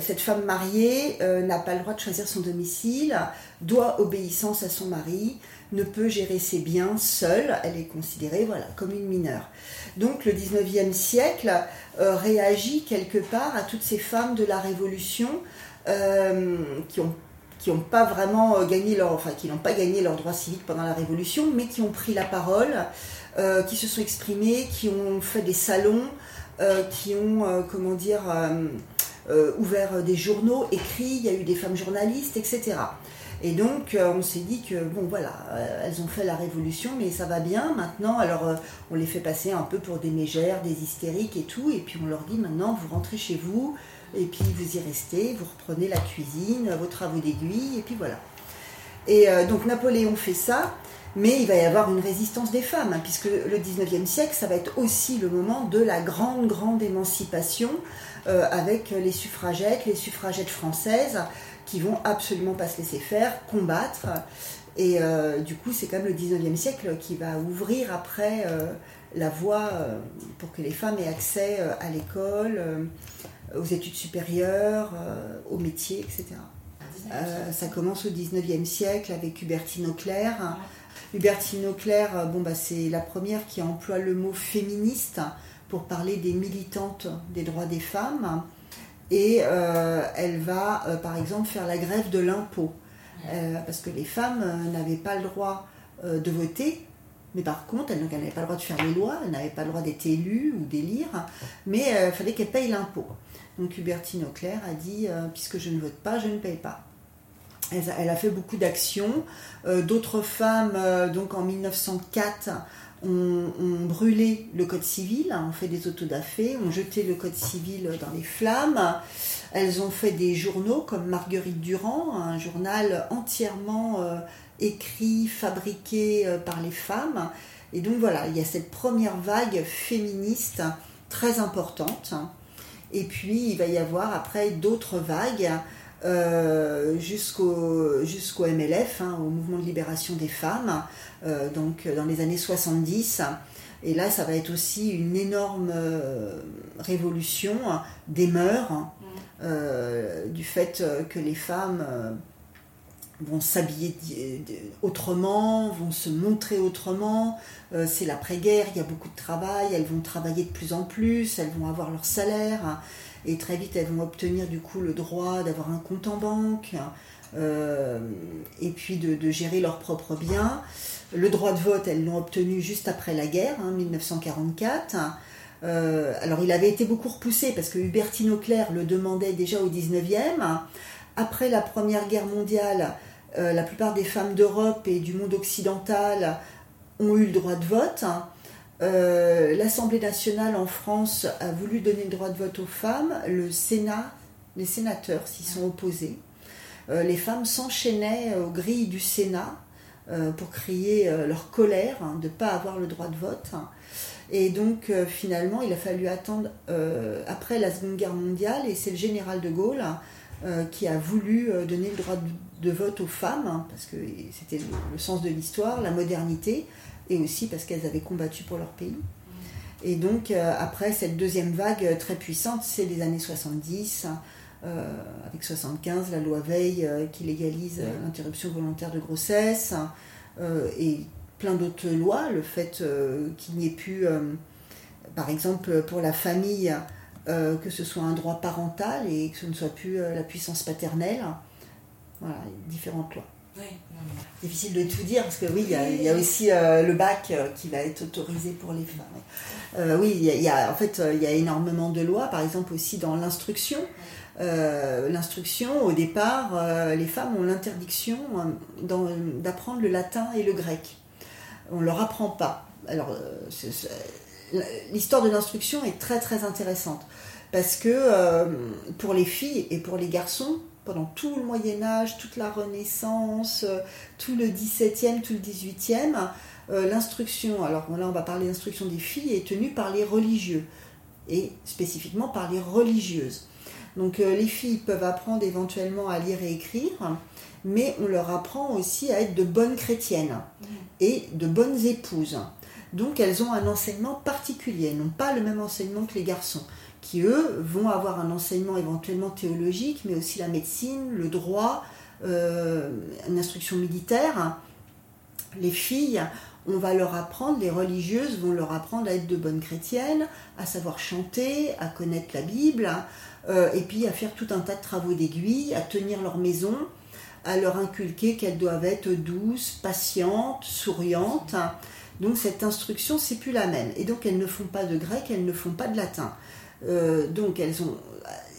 Cette 0.00 0.20
femme 0.20 0.44
mariée 0.44 1.18
n'a 1.20 1.58
pas 1.58 1.74
le 1.74 1.80
droit 1.80 1.92
de 1.92 2.00
choisir 2.00 2.26
son 2.26 2.40
domicile, 2.40 3.18
doit 3.60 4.00
obéissance 4.00 4.62
à 4.62 4.68
son 4.68 4.86
mari, 4.86 5.36
ne 5.72 5.82
peut 5.82 6.08
gérer 6.08 6.38
ses 6.38 6.60
biens 6.60 6.96
seule, 6.96 7.56
elle 7.62 7.76
est 7.76 7.84
considérée 7.84 8.44
voilà, 8.46 8.64
comme 8.76 8.92
une 8.92 9.06
mineure. 9.06 9.48
Donc 9.96 10.24
le 10.24 10.32
19e 10.32 10.92
siècle 10.92 11.52
euh, 12.00 12.16
réagit 12.16 12.84
quelque 12.84 13.18
part 13.18 13.54
à 13.56 13.62
toutes 13.62 13.82
ces 13.82 13.98
femmes 13.98 14.34
de 14.34 14.44
la 14.44 14.58
Révolution 14.58 15.28
euh, 15.88 16.56
qui 16.88 17.00
ont 17.00 17.14
qui 17.58 17.70
n'ont 17.72 17.80
pas 17.80 18.04
vraiment 18.04 18.56
euh, 18.56 18.66
gagné 18.66 18.94
leur, 18.94 19.12
enfin 19.12 19.32
qui 19.36 19.48
n'ont 19.48 19.58
pas 19.58 19.72
gagné 19.72 20.00
leur 20.00 20.14
droit 20.14 20.32
civique 20.32 20.64
pendant 20.64 20.84
la 20.84 20.94
Révolution, 20.94 21.46
mais 21.52 21.66
qui 21.66 21.82
ont 21.82 21.90
pris 21.90 22.14
la 22.14 22.24
parole, 22.24 22.72
qui 23.68 23.76
se 23.76 23.86
sont 23.86 24.00
exprimées, 24.00 24.68
qui 24.72 24.88
ont 24.88 25.20
fait 25.20 25.42
des 25.42 25.52
salons, 25.52 26.08
qui 26.90 27.14
ont, 27.14 27.64
comment 27.70 27.94
dire, 27.94 28.22
ouvert 29.58 30.02
des 30.02 30.16
journaux, 30.16 30.66
écrits. 30.72 31.18
Il 31.18 31.24
y 31.24 31.28
a 31.28 31.34
eu 31.34 31.44
des 31.44 31.54
femmes 31.54 31.76
journalistes, 31.76 32.36
etc. 32.36 32.76
Et 33.40 33.52
donc, 33.52 33.94
euh, 33.94 34.12
on 34.16 34.22
s'est 34.22 34.40
dit 34.40 34.62
que, 34.62 34.82
bon, 34.82 35.02
voilà, 35.08 35.32
euh, 35.52 35.84
elles 35.84 36.00
ont 36.00 36.08
fait 36.08 36.24
la 36.24 36.34
révolution, 36.34 36.90
mais 36.98 37.10
ça 37.10 37.24
va 37.24 37.38
bien 37.38 37.72
maintenant. 37.74 38.18
Alors, 38.18 38.48
euh, 38.48 38.54
on 38.90 38.96
les 38.96 39.06
fait 39.06 39.20
passer 39.20 39.52
un 39.52 39.62
peu 39.62 39.78
pour 39.78 39.98
des 39.98 40.10
mégères, 40.10 40.60
des 40.62 40.82
hystériques 40.82 41.36
et 41.36 41.42
tout. 41.42 41.70
Et 41.70 41.78
puis, 41.78 42.00
on 42.02 42.06
leur 42.06 42.22
dit 42.22 42.36
maintenant, 42.36 42.76
vous 42.80 42.92
rentrez 42.92 43.16
chez 43.16 43.40
vous, 43.40 43.76
et 44.16 44.24
puis 44.24 44.40
vous 44.56 44.76
y 44.76 44.80
restez, 44.80 45.36
vous 45.38 45.44
reprenez 45.44 45.86
la 45.86 45.98
cuisine, 45.98 46.74
vos 46.80 46.86
travaux 46.86 47.20
d'aiguille, 47.20 47.78
et 47.78 47.82
puis 47.82 47.94
voilà. 47.94 48.18
Et 49.06 49.26
donc, 49.48 49.64
Napoléon 49.64 50.16
fait 50.16 50.34
ça. 50.34 50.74
Mais 51.16 51.40
il 51.40 51.46
va 51.46 51.54
y 51.54 51.64
avoir 51.64 51.90
une 51.90 52.00
résistance 52.00 52.50
des 52.50 52.60
femmes, 52.60 52.92
hein, 52.92 53.00
puisque 53.02 53.24
le 53.24 53.56
19e 53.56 54.04
siècle, 54.04 54.34
ça 54.34 54.46
va 54.46 54.54
être 54.54 54.76
aussi 54.76 55.18
le 55.18 55.30
moment 55.30 55.64
de 55.64 55.78
la 55.78 56.02
grande, 56.02 56.46
grande 56.46 56.82
émancipation 56.82 57.70
avec 58.26 58.90
les 58.90 59.12
suffragettes, 59.12 59.86
les 59.86 59.94
suffragettes 59.94 60.48
françaises, 60.48 61.18
qui 61.68 61.80
vont 61.80 61.98
absolument 62.04 62.54
pas 62.54 62.66
se 62.66 62.78
laisser 62.78 62.98
faire, 62.98 63.44
combattre. 63.46 64.06
Et 64.78 65.02
euh, 65.02 65.40
du 65.40 65.54
coup, 65.54 65.72
c'est 65.72 65.86
quand 65.86 65.98
même 65.98 66.06
le 66.06 66.14
19e 66.14 66.56
siècle 66.56 66.96
qui 66.98 67.16
va 67.16 67.36
ouvrir 67.38 67.92
après 67.92 68.44
euh, 68.46 68.72
la 69.14 69.28
voie 69.28 69.70
euh, 69.72 69.98
pour 70.38 70.50
que 70.52 70.62
les 70.62 70.70
femmes 70.70 70.96
aient 70.98 71.08
accès 71.08 71.58
à 71.80 71.90
l'école, 71.90 72.88
aux 73.54 73.64
études 73.64 73.94
supérieures, 73.94 74.92
aux 75.50 75.58
métiers, 75.58 76.00
etc. 76.00 76.40
ça 77.52 77.66
commence 77.66 78.06
au 78.06 78.10
19e 78.10 78.64
siècle 78.64 79.12
avec 79.12 79.42
Hubertine 79.42 79.86
Auclair. 79.86 80.58
Hubertine 81.14 81.66
Auclair, 81.66 82.28
bon, 82.28 82.40
bah, 82.40 82.54
c'est 82.54 82.88
la 82.88 83.00
première 83.00 83.46
qui 83.46 83.62
emploie 83.62 83.98
le 83.98 84.14
mot 84.14 84.32
féministe 84.32 85.20
pour 85.68 85.84
parler 85.84 86.16
des 86.16 86.32
militantes 86.32 87.06
des 87.34 87.42
droits 87.42 87.66
des 87.66 87.80
femmes 87.80 88.42
et 89.10 89.40
euh, 89.42 90.02
elle 90.16 90.38
va, 90.38 90.84
euh, 90.86 90.96
par 90.96 91.16
exemple, 91.16 91.48
faire 91.48 91.66
la 91.66 91.78
grève 91.78 92.10
de 92.10 92.18
l'impôt. 92.18 92.72
Euh, 93.30 93.54
parce 93.64 93.80
que 93.80 93.90
les 93.90 94.04
femmes 94.04 94.44
n'avaient 94.72 94.96
pas 94.96 95.16
le 95.16 95.22
droit 95.22 95.66
de 96.04 96.30
voter, 96.30 96.86
mais 97.34 97.42
par 97.42 97.66
contre, 97.66 97.92
elles 97.92 98.04
n'avaient 98.04 98.30
pas 98.30 98.42
le 98.42 98.46
droit 98.46 98.56
de 98.56 98.62
faire 98.62 98.80
les 98.84 98.94
lois, 98.94 99.18
elles 99.24 99.32
n'avaient 99.32 99.48
pas 99.48 99.64
le 99.64 99.70
droit 99.70 99.82
d'être 99.82 100.06
élues 100.06 100.54
ou 100.56 100.64
d'élire, 100.64 101.08
mais 101.66 101.92
il 102.06 102.12
fallait 102.12 102.34
qu'elles 102.34 102.52
payent 102.52 102.70
l'impôt. 102.70 103.06
Donc 103.58 103.76
Hubertine 103.76 104.22
Auclair 104.24 104.60
a 104.70 104.74
dit, 104.74 105.08
puisque 105.34 105.58
je 105.58 105.70
ne 105.70 105.80
vote 105.80 105.96
pas, 105.96 106.20
je 106.20 106.28
ne 106.28 106.38
paye 106.38 106.56
pas. 106.56 106.84
Elle, 107.72 108.08
a 108.08 108.14
fait 108.14 108.30
beaucoup 108.30 108.56
d'actions. 108.56 109.24
D'autres 109.66 110.22
femmes, 110.22 110.78
donc 111.12 111.34
en 111.34 111.42
1904, 111.42 112.50
ont, 113.04 113.86
brûlé 113.86 114.48
le 114.54 114.66
code 114.66 114.82
civil, 114.82 115.32
ont 115.32 115.52
fait 115.52 115.68
des 115.68 115.86
autodafés, 115.86 116.56
ont 116.64 116.70
jeté 116.70 117.02
le 117.02 117.14
code 117.14 117.34
civil 117.34 117.90
dans 118.00 118.16
les 118.16 118.22
flammes. 118.22 118.96
Elles 119.52 119.80
ont 119.80 119.90
fait 119.90 120.12
des 120.12 120.34
journaux 120.34 120.82
comme 120.82 121.06
Marguerite 121.06 121.60
Durand, 121.60 122.16
un 122.16 122.38
journal 122.38 123.06
entièrement 123.10 124.00
euh, 124.00 124.18
écrit, 124.60 125.26
fabriqué 125.26 126.26
euh, 126.26 126.38
par 126.38 126.60
les 126.60 126.70
femmes. 126.70 127.30
Et 127.72 127.80
donc 127.80 127.94
voilà, 127.98 128.26
il 128.28 128.36
y 128.36 128.40
a 128.40 128.44
cette 128.44 128.70
première 128.70 129.16
vague 129.16 129.62
féministe 129.64 130.62
très 131.08 131.38
importante. 131.38 132.14
Et 132.92 133.04
puis 133.04 133.50
il 133.50 133.58
va 133.58 133.66
y 133.66 133.78
avoir 133.78 134.14
après 134.14 134.50
d'autres 134.50 134.98
vagues 134.98 135.50
euh, 136.04 136.96
jusqu'au 137.00 138.04
jusqu'au 138.04 138.46
MLF, 138.46 139.00
hein, 139.00 139.18
au 139.20 139.30
mouvement 139.30 139.58
de 139.58 139.64
libération 139.64 140.14
des 140.14 140.28
femmes, 140.28 140.84
euh, 141.26 141.50
donc 141.50 141.88
dans 141.96 142.04
les 142.04 142.20
années 142.20 142.36
70. 142.36 143.22
Et 143.82 143.94
là, 143.94 144.08
ça 144.08 144.24
va 144.24 144.34
être 144.34 144.52
aussi 144.52 144.90
une 144.90 145.16
énorme 145.16 145.72
euh, 145.74 146.40
révolution 146.78 147.56
des 148.06 148.28
mœurs, 148.28 148.70
mm. 149.42 150.30
du 150.30 150.44
fait 150.44 150.84
que 151.08 151.18
les 151.18 151.34
femmes 151.34 151.84
vont 153.20 153.40
s'habiller 153.40 153.96
autrement, 154.82 155.70
vont 155.70 155.90
se 155.90 156.10
montrer 156.10 156.58
autrement. 156.58 157.38
c'est 157.86 158.04
l'après-guerre, 158.04 158.66
il 158.74 158.78
y 158.78 158.80
a 158.80 158.84
beaucoup 158.84 159.08
de 159.08 159.16
travail, 159.16 159.66
elles 159.72 159.84
vont 159.84 160.00
travailler 160.00 160.44
de 160.44 160.50
plus 160.50 160.72
en 160.72 160.82
plus, 160.82 161.38
elles 161.38 161.50
vont 161.58 161.68
avoir 161.68 161.90
leur 161.90 162.04
salaire 162.04 162.80
et 163.26 163.36
très 163.36 163.56
vite 163.56 163.76
elles 163.76 163.86
vont 163.86 164.02
obtenir 164.02 164.46
du 164.46 164.60
coup 164.60 164.80
le 164.80 164.92
droit 164.92 165.42
d'avoir 165.42 165.70
un 165.70 165.78
compte 165.78 166.06
en 166.06 166.16
banque 166.16 166.74
euh, 167.36 167.98
et 168.60 168.70
puis 168.70 168.96
de, 168.96 169.30
gérer 169.30 169.60
leurs 169.60 169.78
propres 169.78 170.16
biens. 170.16 170.62
Le 171.14 171.30
droit 171.30 171.52
de 171.52 171.58
vote, 171.58 171.88
elles 171.88 172.04
l'ont 172.04 172.18
obtenu 172.18 172.60
juste 172.60 172.88
après 172.88 173.14
la 173.14 173.26
guerre, 173.26 173.56
hein, 173.62 173.70
1944. 173.70 174.96
Euh, 175.64 176.14
alors 176.22 176.44
il 176.44 176.52
avait 176.52 176.68
été 176.68 176.84
beaucoup 176.84 177.08
repoussé 177.08 177.52
parce 177.52 177.68
que 177.68 177.80
Hubertine 177.80 178.30
Auclair 178.30 178.70
le 178.72 178.84
demandait 178.84 179.32
déjà 179.32 179.60
au 179.60 179.68
19e. 179.68 180.60
Après 181.16 181.48
la 181.48 181.60
Première 181.60 182.06
Guerre 182.08 182.26
mondiale, 182.26 182.94
euh, 183.38 183.52
la 183.52 183.64
plupart 183.64 183.92
des 183.92 184.04
femmes 184.04 184.34
d'Europe 184.34 184.86
et 184.86 185.00
du 185.00 185.14
monde 185.14 185.34
occidental 185.34 186.38
ont 187.00 187.16
eu 187.16 187.26
le 187.26 187.32
droit 187.32 187.56
de 187.56 187.64
vote. 187.64 188.04
Euh, 188.80 189.56
L'Assemblée 189.56 189.98
nationale 189.98 190.54
en 190.54 190.66
France 190.66 191.26
a 191.40 191.50
voulu 191.50 191.80
donner 191.80 192.04
le 192.04 192.10
droit 192.10 192.30
de 192.30 192.38
vote 192.38 192.58
aux 192.60 192.66
femmes. 192.66 193.14
Le 193.26 193.50
Sénat, 193.50 194.12
les 194.56 194.64
sénateurs 194.64 195.26
s'y 195.26 195.42
sont 195.42 195.66
opposés. 195.66 196.18
Euh, 196.90 197.02
les 197.02 197.16
femmes 197.16 197.44
s'enchaînaient 197.44 198.34
aux 198.36 198.50
grilles 198.50 198.86
du 198.86 199.00
Sénat 199.00 199.56
euh, 200.10 200.30
pour 200.30 200.50
crier 200.50 201.10
leur 201.26 201.50
colère 201.50 201.96
hein, 202.02 202.18
de 202.20 202.28
ne 202.28 202.32
pas 202.32 202.48
avoir 202.48 202.78
le 202.78 202.86
droit 202.86 203.08
de 203.08 203.16
vote. 203.16 203.50
Et 204.30 204.50
donc 204.50 204.92
finalement, 205.08 205.62
il 205.62 205.72
a 205.72 205.76
fallu 205.76 206.06
attendre 206.06 206.50
après 207.26 207.58
la 207.58 207.70
Seconde 207.70 207.96
Guerre 207.96 208.12
mondiale 208.12 208.68
et 208.68 208.74
c'est 208.74 208.90
le 208.90 208.96
général 208.96 209.40
de 209.40 209.48
Gaulle 209.48 209.82
qui 210.70 210.86
a 210.86 210.98
voulu 210.98 211.50
donner 211.66 211.88
le 211.88 211.96
droit 211.96 212.16
de, 212.60 212.70
vote 212.70 213.00
aux 213.00 213.06
femmes, 213.06 213.46
hein, 213.46 213.66
parce 213.70 213.86
que 213.86 213.96
c'était 214.32 214.62
le, 214.92 214.98
sens 214.98 215.22
de 215.22 215.30
l'histoire, 215.30 215.80
la 215.80 215.90
modernité, 215.90 216.66
et 217.10 217.18
aussi 217.18 217.46
parce 217.46 217.64
qu'elles 217.64 217.86
avaient 217.86 218.00
combattu 218.00 218.42
pour 218.44 218.58
leur 218.58 218.68
pays. 218.68 218.96
Et 219.82 219.96
donc, 219.96 220.30
euh, 220.30 220.54
après 220.58 220.92
cette 220.92 221.16
deuxième 221.16 221.52
vague 221.52 221.98
très 221.98 222.16
puissante, 222.16 222.62
c'est 222.64 222.84
les 222.84 223.02
années 223.02 223.18
70, 223.18 224.06
avec 224.64 225.44
75, 225.44 226.10
la 226.10 226.18
loi 226.18 226.40
Veil 226.40 226.90
qui 227.12 227.22
légalise 227.22 227.80
l'interruption 228.02 228.50
volontaire 228.50 228.90
de 228.90 228.98
grossesse, 228.98 229.72
et 230.76 231.02
plein 231.38 231.54
d'autres 231.54 231.88
lois, 231.88 232.30
le 232.30 232.42
fait 232.42 232.82
qu'il 233.36 233.54
n'y 233.54 233.66
ait 233.66 233.70
plus, 233.70 234.04
par 235.14 235.30
exemple, 235.30 235.82
pour 235.82 236.00
la 236.00 236.12
famille, 236.12 236.74
que 237.26 237.70
ce 237.70 237.84
soit 237.84 238.02
un 238.02 238.14
droit 238.14 238.40
parental 238.40 239.08
et 239.08 239.30
que 239.30 239.38
ce 239.38 239.46
ne 239.46 239.52
soit 239.52 239.72
plus 239.72 239.98
la 239.98 240.24
puissance 240.24 240.64
paternelle. 240.64 241.24
Voilà, 242.20 242.38
différentes 242.66 243.14
lois. 243.14 243.28
Difficile 244.42 244.72
de 244.72 244.82
tout 244.84 245.02
dire 245.02 245.24
parce 245.24 245.38
que 245.38 245.46
oui, 245.46 245.66
il 245.68 246.02
y, 246.02 246.08
a 246.08 246.14
aussi 246.14 246.52
euh, 246.52 246.86
le 246.86 246.92
bac 246.94 247.26
euh, 247.32 247.48
qui 247.56 247.68
va 247.68 247.78
être 247.78 248.02
autorisé 248.02 248.50
pour 248.50 248.72
les 248.72 248.84
femmes. 248.84 249.04
Euh, 249.76 249.98
oui, 249.98 250.12
il 250.14 250.22
y, 250.22 250.48
a, 250.48 250.70
en 250.70 250.74
fait, 250.74 251.02
il 251.12 251.20
y 251.20 251.26
a 251.26 251.32
énormément 251.32 251.90
de 251.90 252.00
lois, 252.02 252.28
par 252.28 252.40
exemple 252.40 252.72
aussi 252.72 252.98
dans 252.98 253.16
l'instruction. 253.16 253.78
l'instruction, 254.38 255.84
au 255.84 255.90
départ, 255.90 256.52
les 256.94 257.06
femmes 257.06 257.36
ont 257.36 257.42
l'interdiction 257.42 258.18
d'apprendre 258.80 259.80
le 259.80 259.88
latin 259.88 260.28
et 260.36 260.44
le 260.44 260.52
grec. 260.52 260.96
On 261.72 261.80
ne 261.80 261.84
leur 261.84 262.00
apprend 262.00 262.30
pas. 262.30 262.64
Alors, 262.86 263.14
l'histoire 264.92 265.22
de 265.22 265.30
l'instruction 265.30 265.82
est 265.84 265.98
très 265.98 266.20
très 266.20 266.44
intéressante 266.44 267.04
parce 267.50 267.74
que 267.74 268.46
pour 268.98 269.14
les 269.14 269.24
filles 269.24 269.66
et 269.70 269.78
pour 269.78 269.96
les 269.96 270.08
garçons, 270.08 270.60
pendant 270.88 271.04
tout 271.04 271.36
le 271.36 271.42
Moyen 271.42 271.82
Âge, 271.82 272.16
toute 272.16 272.38
la 272.38 272.50
Renaissance, 272.50 273.66
euh, 273.68 273.80
tout 274.16 274.34
le 274.36 274.46
XVIIe, 274.48 275.20
tout 275.20 275.34
le 275.34 275.38
XVIIIe, 275.38 276.14
euh, 276.70 276.88
l'instruction, 276.88 277.62
alors 277.62 277.94
là 277.94 278.08
on 278.08 278.12
va 278.12 278.22
parler 278.22 278.46
d'instruction 278.46 278.86
des 278.86 278.96
filles, 278.96 279.34
est 279.34 279.46
tenue 279.46 279.68
par 279.68 279.92
les 279.92 280.02
religieux, 280.02 280.64
et 281.28 281.52
spécifiquement 281.66 282.28
par 282.28 282.50
les 282.50 282.58
religieuses. 282.58 283.48
Donc 283.98 284.18
euh, 284.18 284.34
les 284.34 284.46
filles 284.46 284.78
peuvent 284.78 285.04
apprendre 285.04 285.44
éventuellement 285.44 286.08
à 286.08 286.18
lire 286.20 286.42
et 286.42 286.54
écrire, 286.54 287.18
mais 287.66 287.94
on 288.02 288.06
leur 288.06 288.30
apprend 288.30 288.74
aussi 288.74 289.12
à 289.12 289.20
être 289.20 289.34
de 289.34 289.44
bonnes 289.44 289.76
chrétiennes 289.76 290.40
et 291.00 291.24
de 291.34 291.46
bonnes 291.46 291.84
épouses. 291.84 292.38
Donc 292.94 293.20
elles 293.20 293.42
ont 293.42 293.52
un 293.52 293.66
enseignement 293.66 294.14
particulier, 294.14 294.88
elles 294.92 294.96
n'ont 294.96 295.10
pas 295.10 295.34
le 295.34 295.42
même 295.42 295.60
enseignement 295.60 296.06
que 296.06 296.14
les 296.14 296.24
garçons 296.24 296.64
qui 297.08 297.22
eux 297.22 297.58
vont 297.60 297.88
avoir 297.88 298.20
un 298.20 298.30
enseignement 298.30 298.76
éventuellement 298.76 299.30
théologique, 299.30 300.02
mais 300.04 300.14
aussi 300.14 300.40
la 300.40 300.48
médecine, 300.48 301.10
le 301.10 301.28
droit, 301.28 301.82
euh, 302.22 302.90
une 303.26 303.38
instruction 303.38 303.76
militaire. 303.76 304.58
Les 305.58 305.70
filles, 305.70 306.22
on 306.66 306.76
va 306.76 306.92
leur 306.92 307.14
apprendre, 307.14 307.60
les 307.60 307.70
religieuses 307.70 308.38
vont 308.40 308.52
leur 308.52 308.72
apprendre 308.72 309.08
à 309.08 309.14
être 309.14 309.26
de 309.26 309.36
bonnes 309.36 309.60
chrétiennes, 309.60 310.26
à 310.58 310.66
savoir 310.66 310.98
chanter, 310.98 311.70
à 311.78 311.86
connaître 311.86 312.28
la 312.34 312.42
Bible, 312.42 312.90
euh, 313.48 313.72
et 313.72 313.80
puis 313.80 314.06
à 314.06 314.12
faire 314.12 314.34
tout 314.34 314.48
un 314.50 314.60
tas 314.60 314.74
de 314.74 314.82
travaux 314.82 315.14
d'aiguille, 315.14 315.74
à 315.74 315.80
tenir 315.80 316.20
leur 316.20 316.36
maison, 316.36 316.76
à 317.46 317.56
leur 317.56 317.78
inculquer 317.78 318.36
qu'elles 318.36 318.58
doivent 318.58 318.84
être 318.84 319.08
douces, 319.08 319.78
patientes, 319.82 320.64
souriantes. 320.64 321.54
Donc 322.20 322.36
cette 322.36 322.62
instruction, 322.62 323.16
c'est 323.16 323.36
plus 323.36 323.52
la 323.52 323.66
même. 323.66 323.92
Et 323.96 324.04
donc 324.04 324.26
elles 324.26 324.36
ne 324.36 324.46
font 324.46 324.64
pas 324.64 324.84
de 324.84 324.98
grec, 324.98 325.24
elles 325.30 325.46
ne 325.46 325.54
font 325.54 325.70
pas 325.70 325.88
de 325.88 325.96
latin. 325.96 326.34
Euh, 326.86 327.26
donc 327.28 327.60
elles 327.60 327.82
ont 327.82 327.96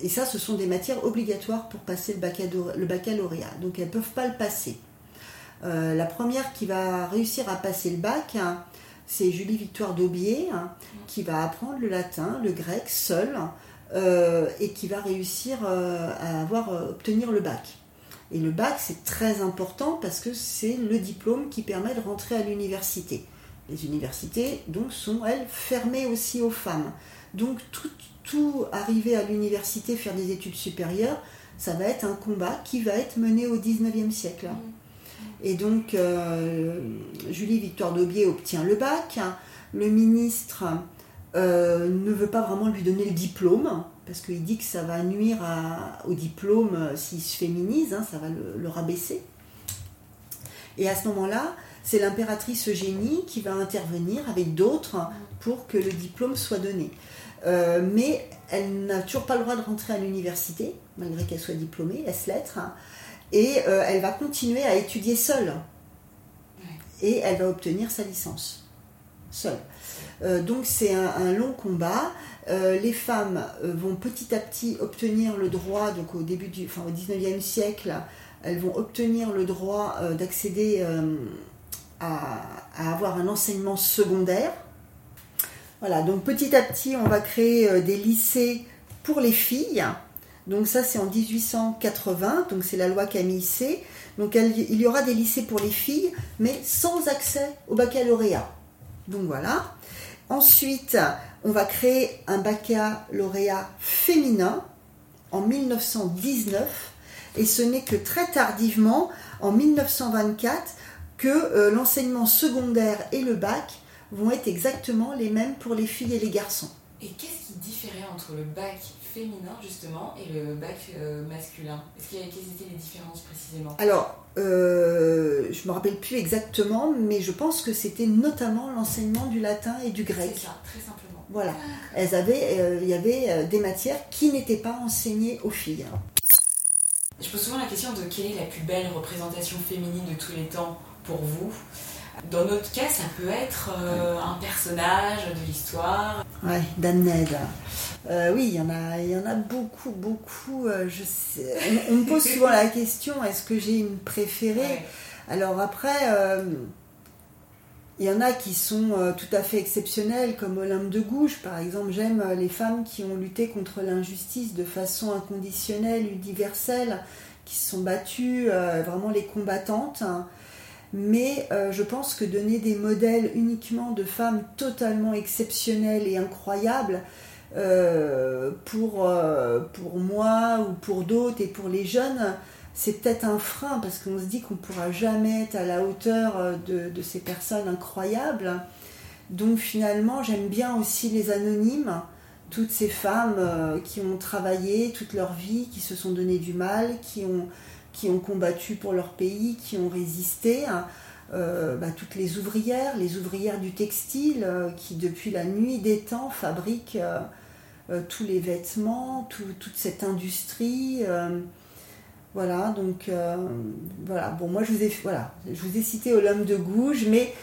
et 0.02 0.08
ça, 0.08 0.26
ce 0.26 0.38
sont 0.38 0.56
des 0.56 0.66
matières 0.66 1.04
obligatoires 1.04 1.68
pour 1.68 1.82
passer 1.82 2.14
le 2.14 2.86
baccalauréat. 2.86 3.52
Donc 3.62 3.80
elles 3.80 3.88
ne 3.88 3.92
peuvent 3.92 4.14
pas 4.16 4.28
le 4.28 4.34
passer. 4.34 4.78
Euh, 5.66 5.94
la 5.94 6.06
première 6.06 6.54
qui 6.54 6.66
va 6.66 7.08
réussir 7.08 7.50
à 7.50 7.56
passer 7.56 7.90
le 7.90 7.98
bac, 7.98 8.38
hein, 8.38 8.64
c'est 9.08 9.30
Julie 9.30 9.58
Victoire 9.58 9.94
d'Aubier, 9.94 10.48
hein, 10.54 10.72
qui 11.08 11.22
va 11.22 11.44
apprendre 11.44 11.80
le 11.82 11.90
latin, 11.90 12.40
le 12.42 12.54
grec 12.54 12.84
seul, 12.88 13.38
euh, 13.94 14.48
et 14.62 14.72
qui 14.72 14.88
va 14.88 15.02
réussir 15.02 15.66
à 15.66 16.42
avoir, 16.42 16.70
obtenir 16.92 17.30
le 17.32 17.42
bac. 17.42 17.68
Et 18.32 18.40
le 18.40 18.52
bac, 18.52 18.76
c'est 18.78 19.04
très 19.04 19.42
important 19.42 20.00
parce 20.02 20.22
que 20.22 20.34
c'est 20.34 20.78
le 20.78 21.00
diplôme 21.00 21.50
qui 21.50 21.64
permet 21.64 21.94
de 21.94 22.00
rentrer 22.00 22.36
à 22.36 22.44
l'université. 22.44 23.26
Les 23.70 23.86
universités, 23.86 24.64
donc, 24.68 24.94
sont, 24.94 25.26
elles, 25.26 25.46
fermées 25.48 26.06
aussi 26.06 26.42
aux 26.42 26.52
femmes. 26.52 26.92
Tout 28.30 28.66
arriver 28.72 29.16
à 29.16 29.24
l'université, 29.24 29.96
faire 29.96 30.14
des 30.14 30.32
études 30.32 30.56
supérieures, 30.56 31.22
ça 31.58 31.74
va 31.74 31.86
être 31.86 32.06
un 32.06 32.14
combat 32.14 32.60
qui 32.64 32.82
va 32.82 32.94
être 32.94 33.18
mené 33.18 33.48
au 33.48 33.58
19e 33.58 34.12
siècle. 34.12 34.48
Mm. 34.48 34.80
Et 35.44 35.54
donc 35.56 35.94
euh, 35.94 36.80
Julie 37.32 37.60
Victoire 37.60 37.94
d'Aubier 37.94 38.26
obtient 38.26 38.64
le 38.64 38.76
bac. 38.76 39.20
Le 39.74 39.90
ministre 39.90 40.66
euh, 41.36 41.88
ne 41.90 42.12
veut 42.12 42.28
pas 42.28 42.42
vraiment 42.42 42.70
lui 42.70 42.82
donner 42.82 43.06
le 43.06 43.12
diplôme, 43.12 43.84
parce 44.06 44.22
qu'il 44.22 44.44
dit 44.44 44.58
que 44.58 44.64
ça 44.64 44.84
va 44.84 45.04
nuire 45.04 45.38
au 46.08 46.14
diplôme 46.14 46.76
euh, 46.76 46.96
s'il 46.96 47.22
se 47.22 47.38
féminise, 47.38 47.94
hein, 47.94 48.06
ça 48.10 48.18
va 48.18 48.30
le, 48.30 48.56
le, 48.58 48.70
rabaisser. 48.70 49.22
Et 50.78 50.90
à 50.90 50.96
ce 50.96 51.08
moment-là, 51.10 51.56
c'est 51.84 52.00
l'impératrice 52.00 52.68
Eugénie 52.68 53.24
qui 53.26 53.42
va 53.42 53.54
intervenir 53.54 54.30
avec 54.30 54.56
d'autres 54.56 54.98
pour 55.40 55.68
que 55.68 55.78
le 55.78 55.92
diplôme 55.92 56.36
soit 56.36 56.60
donné. 56.60 56.92
Euh, 57.46 57.82
mais 57.94 58.28
elle 58.52 58.86
n'a 58.86 59.02
toujours 59.02 59.26
pas 59.26 59.36
le 59.36 59.44
droit 59.44 59.56
de 59.56 59.62
rentrer 59.62 59.94
à 59.94 59.98
l'université, 59.98 60.76
malgré 60.98 61.24
qu'elle 61.24 61.40
soit 61.40 61.56
diplômée, 61.56 62.04
S-lettres, 62.06 62.60
et 63.32 63.60
euh, 63.68 63.84
elle 63.88 64.02
va 64.02 64.12
continuer 64.12 64.64
à 64.64 64.76
étudier 64.76 65.16
seule. 65.16 65.54
Et 67.02 67.20
elle 67.20 67.38
va 67.38 67.48
obtenir 67.48 67.90
sa 67.92 68.04
licence, 68.04 68.68
seule. 69.32 69.60
Euh, 70.22 70.42
donc 70.42 70.66
c'est 70.66 70.94
un, 70.94 71.32
long 71.32 71.54
combat. 71.54 72.12
les 72.48 72.94
femmes 72.94 73.46
vont 73.64 73.96
petit 73.96 74.34
à 74.36 74.40
petit 74.40 74.78
obtenir 74.82 75.38
le 75.38 75.50
droit, 75.50 75.92
donc 75.92 76.16
au 76.16 76.24
début 76.24 76.48
du, 76.48 76.66
enfin 76.66 76.82
au 76.88 76.92
19e 76.92 77.40
siècle, 77.40 77.94
elles 78.44 78.60
vont 78.60 78.76
obtenir 78.76 79.32
le 79.32 79.46
droit 79.46 79.98
d'accéder 80.18 80.84
à, 82.00 82.42
avoir 82.78 83.18
un 83.18 83.28
enseignement 83.28 83.76
secondaire 83.76 84.52
voilà, 85.80 86.02
donc 86.02 86.26
petit 86.26 86.54
à 86.58 86.62
petit, 86.62 86.98
on 86.98 87.08
va 87.08 87.22
créer 87.22 87.70
euh, 87.70 87.82
des 87.82 87.96
lycées 87.96 88.66
pour 89.02 89.22
les 89.22 89.32
filles. 89.32 89.86
Donc 90.46 90.68
ça, 90.68 90.84
c'est 90.84 91.00
en 91.00 91.06
1880, 91.06 92.48
donc 92.50 92.66
c'est 92.66 92.76
la 92.76 92.90
loi 92.90 93.06
Camille 93.06 93.42
C. 93.42 93.82
Donc 94.18 94.36
il 94.36 94.76
y 94.76 94.86
aura 94.86 95.04
des 95.04 95.14
lycées 95.14 95.44
pour 95.44 95.60
les 95.60 95.70
filles, 95.70 96.12
mais 96.40 96.60
sans 96.66 97.08
accès 97.08 97.50
au 97.70 97.76
baccalauréat. 97.76 98.50
Donc 99.08 99.22
voilà. 99.24 99.74
Ensuite, 100.28 100.98
on 101.46 101.52
va 101.52 101.64
créer 101.64 102.10
un 102.28 102.40
baccalauréat 102.40 103.70
féminin 103.80 104.66
en 105.32 105.42
1919. 105.42 106.92
Et 107.38 107.46
ce 107.46 107.62
n'est 107.62 107.84
que 107.84 107.96
très 107.96 108.30
tardivement, 108.32 109.12
en 109.40 109.54
1924, 109.54 110.74
que 111.20 111.28
euh, 111.28 111.70
l'enseignement 111.70 112.26
secondaire 112.26 112.98
et 113.12 113.22
le 113.22 113.36
bac 113.36 113.74
vont 114.12 114.32
être 114.32 114.48
exactement 114.48 115.14
les 115.14 115.30
mêmes 115.30 115.54
pour 115.56 115.76
les 115.76 115.86
filles 115.86 116.16
et 116.16 116.20
les 116.20 116.32
garçons. 116.32 116.70
Et 117.02 117.10
qu'est-ce 117.10 117.48
qui 117.48 117.60
différait 117.60 118.06
entre 118.12 118.34
le 118.34 118.44
bac 118.44 118.80
féminin 119.14 119.56
justement 119.62 120.16
et 120.18 120.34
le 120.34 120.56
bac 120.56 120.76
euh, 120.98 121.26
masculin? 121.28 121.82
Est-ce 121.98 122.10
qu'il 122.10 122.20
y 122.20 122.22
quelles 122.24 122.40
étaient 122.40 122.70
les 122.72 122.78
différences 122.78 123.22
précisément? 123.22 123.76
Alors, 123.80 124.26
euh, 124.38 125.48
je 125.52 125.68
me 125.68 125.72
rappelle 125.72 125.98
plus 125.98 126.18
exactement, 126.18 126.92
mais 126.92 127.22
je 127.22 127.32
pense 127.32 127.62
que 127.62 127.74
c'était 127.74 128.06
notamment 128.08 128.72
l'enseignement 128.72 129.28
du 129.28 129.40
latin 129.40 129.76
et 129.86 129.92
du 129.92 130.04
grec. 130.04 130.32
C'est 130.34 130.48
ça, 130.48 130.62
très 130.64 130.80
simplement. 130.80 131.26
Voilà, 131.30 131.54
elles 131.96 132.16
avaient, 132.16 132.60
euh, 132.60 132.80
il 132.82 132.90
y 132.90 132.94
avait 132.94 133.46
des 133.46 133.60
matières 133.60 134.10
qui 134.10 134.32
n'étaient 134.32 134.58
pas 134.58 134.80
enseignées 134.84 135.40
aux 135.44 135.52
filles. 135.52 135.86
Je 137.22 137.30
pose 137.30 137.42
souvent 137.42 137.60
la 137.60 137.68
question 137.68 137.94
de 137.94 138.02
quelle 138.10 138.32
est 138.32 138.36
la 138.36 138.46
plus 138.46 138.62
belle 138.62 138.88
représentation 138.94 139.58
féminine 139.58 140.06
de 140.10 140.16
tous 140.16 140.32
les 140.36 140.48
temps? 140.48 140.80
Pour 141.10 141.22
vous 141.22 141.52
dans 142.30 142.46
notre 142.46 142.72
cas, 142.72 142.88
ça 142.90 143.04
peut 143.18 143.30
être 143.30 143.72
euh, 143.82 144.18
un 144.20 144.36
personnage 144.40 145.28
de 145.30 145.48
l'histoire. 145.48 146.24
Ouais, 146.44 146.62
Damned. 146.78 147.30
Euh, 148.10 148.34
oui, 148.34 148.50
il 148.50 148.56
y 148.56 148.62
en 148.62 148.70
a, 148.70 149.00
il 149.00 149.10
y 149.10 149.16
en 149.16 149.26
a 149.26 149.36
beaucoup, 149.36 149.92
beaucoup. 149.92 150.68
Euh, 150.68 150.88
je 150.88 151.04
sais, 151.04 151.58
on, 151.90 151.96
me 151.96 152.06
pose 152.06 152.24
souvent 152.24 152.50
la 152.50 152.68
question 152.68 153.24
est-ce 153.24 153.44
que 153.44 153.58
j'ai 153.58 153.78
une 153.80 153.98
préférée? 153.98 154.86
Alors 155.28 155.60
après, 155.60 155.94
il 158.00 158.06
y 158.06 158.10
en 158.10 158.20
a 158.20 158.32
qui 158.32 158.56
sont 158.56 159.14
tout 159.16 159.36
à 159.36 159.44
fait 159.44 159.58
exceptionnelles, 159.58 160.36
comme 160.38 160.58
Olympe 160.58 160.90
de 160.90 161.02
Gouges, 161.02 161.38
par 161.44 161.60
exemple. 161.60 161.92
J'aime 161.92 162.24
les 162.38 162.50
femmes 162.50 162.84
qui 162.84 163.04
ont 163.04 163.16
lutté 163.16 163.50
contre 163.50 163.82
l'injustice 163.82 164.56
de 164.56 164.64
façon 164.64 165.14
inconditionnelle, 165.14 166.08
universelle, 166.12 167.04
qui 167.46 167.56
se 167.56 167.70
sont 167.70 167.82
battues, 167.82 168.50
vraiment 168.50 169.12
les 169.12 169.26
combattantes. 169.26 170.04
Mais 170.94 171.48
euh, 171.52 171.72
je 171.72 171.84
pense 171.84 172.16
que 172.16 172.26
donner 172.26 172.58
des 172.58 172.76
modèles 172.76 173.32
uniquement 173.36 173.92
de 173.92 174.04
femmes 174.04 174.42
totalement 174.58 175.14
exceptionnelles 175.14 176.08
et 176.08 176.18
incroyables, 176.18 177.02
euh, 177.56 178.52
pour, 178.66 179.08
euh, 179.08 179.60
pour 179.74 179.98
moi 179.98 180.60
ou 180.68 180.74
pour 180.74 181.04
d'autres 181.04 181.42
et 181.42 181.48
pour 181.48 181.70
les 181.70 181.86
jeunes, 181.86 182.36
c'est 182.74 183.02
peut-être 183.02 183.26
un 183.26 183.40
frein 183.40 183.80
parce 183.80 184.00
qu'on 184.00 184.20
se 184.20 184.26
dit 184.26 184.42
qu'on 184.42 184.54
ne 184.56 184.60
pourra 184.60 184.92
jamais 184.92 185.44
être 185.44 185.56
à 185.56 185.66
la 185.66 185.84
hauteur 185.84 186.58
de, 186.68 186.90
de, 186.90 187.02
ces 187.02 187.20
personnes 187.20 187.68
incroyables. 187.68 188.62
Donc 189.30 189.58
finalement, 189.58 190.24
j'aime 190.24 190.48
bien 190.48 190.76
aussi 190.76 191.10
les 191.10 191.32
anonymes, 191.32 192.02
toutes 192.50 192.72
ces 192.72 192.88
femmes 192.88 193.82
qui 193.84 194.00
ont 194.00 194.18
travaillé 194.18 194.92
toute 194.92 195.14
leur 195.14 195.34
vie, 195.34 195.68
qui 195.72 195.82
se 195.82 195.96
sont 195.96 196.12
donné 196.12 196.38
du 196.38 196.54
mal, 196.54 196.96
qui 197.02 197.26
ont, 197.26 197.48
qui 198.00 198.10
ont 198.10 198.20
combattu 198.20 198.76
pour 198.76 198.94
leur 198.94 199.10
pays, 199.10 199.56
qui 199.56 199.78
ont 199.78 199.90
résisté. 199.90 200.66
Hein. 200.66 200.86
Euh, 201.34 201.76
bah, 201.76 201.88
toutes 201.96 202.16
les 202.16 202.40
ouvrières, 202.40 202.98
les 202.98 203.18
ouvrières 203.18 203.60
du 203.60 203.72
textile, 203.72 204.44
euh, 204.44 204.72
qui 204.72 204.96
depuis 204.96 205.30
la 205.32 205.44
nuit 205.44 205.80
des 205.80 206.00
temps 206.00 206.30
fabriquent 206.30 207.00
tous 208.08 208.24
les 208.24 208.40
vêtements, 208.40 209.28
toute 209.32 209.76
cette 209.76 210.04
industrie. 210.04 211.02
voilà, 212.36 212.70
donc 212.70 213.10
voilà. 214.06 214.30
Bon, 214.30 214.48
moi 214.48 214.64
je 214.64 214.74
vous 214.74 214.84
ai, 214.84 214.92
voilà, 215.02 215.34
je 215.52 215.60
vous 215.60 215.76
ai 215.76 215.82
cité 215.82 216.14
Olympe 216.14 216.46
de 216.46 216.56
Gouges, 216.56 217.08
mais 217.10 217.34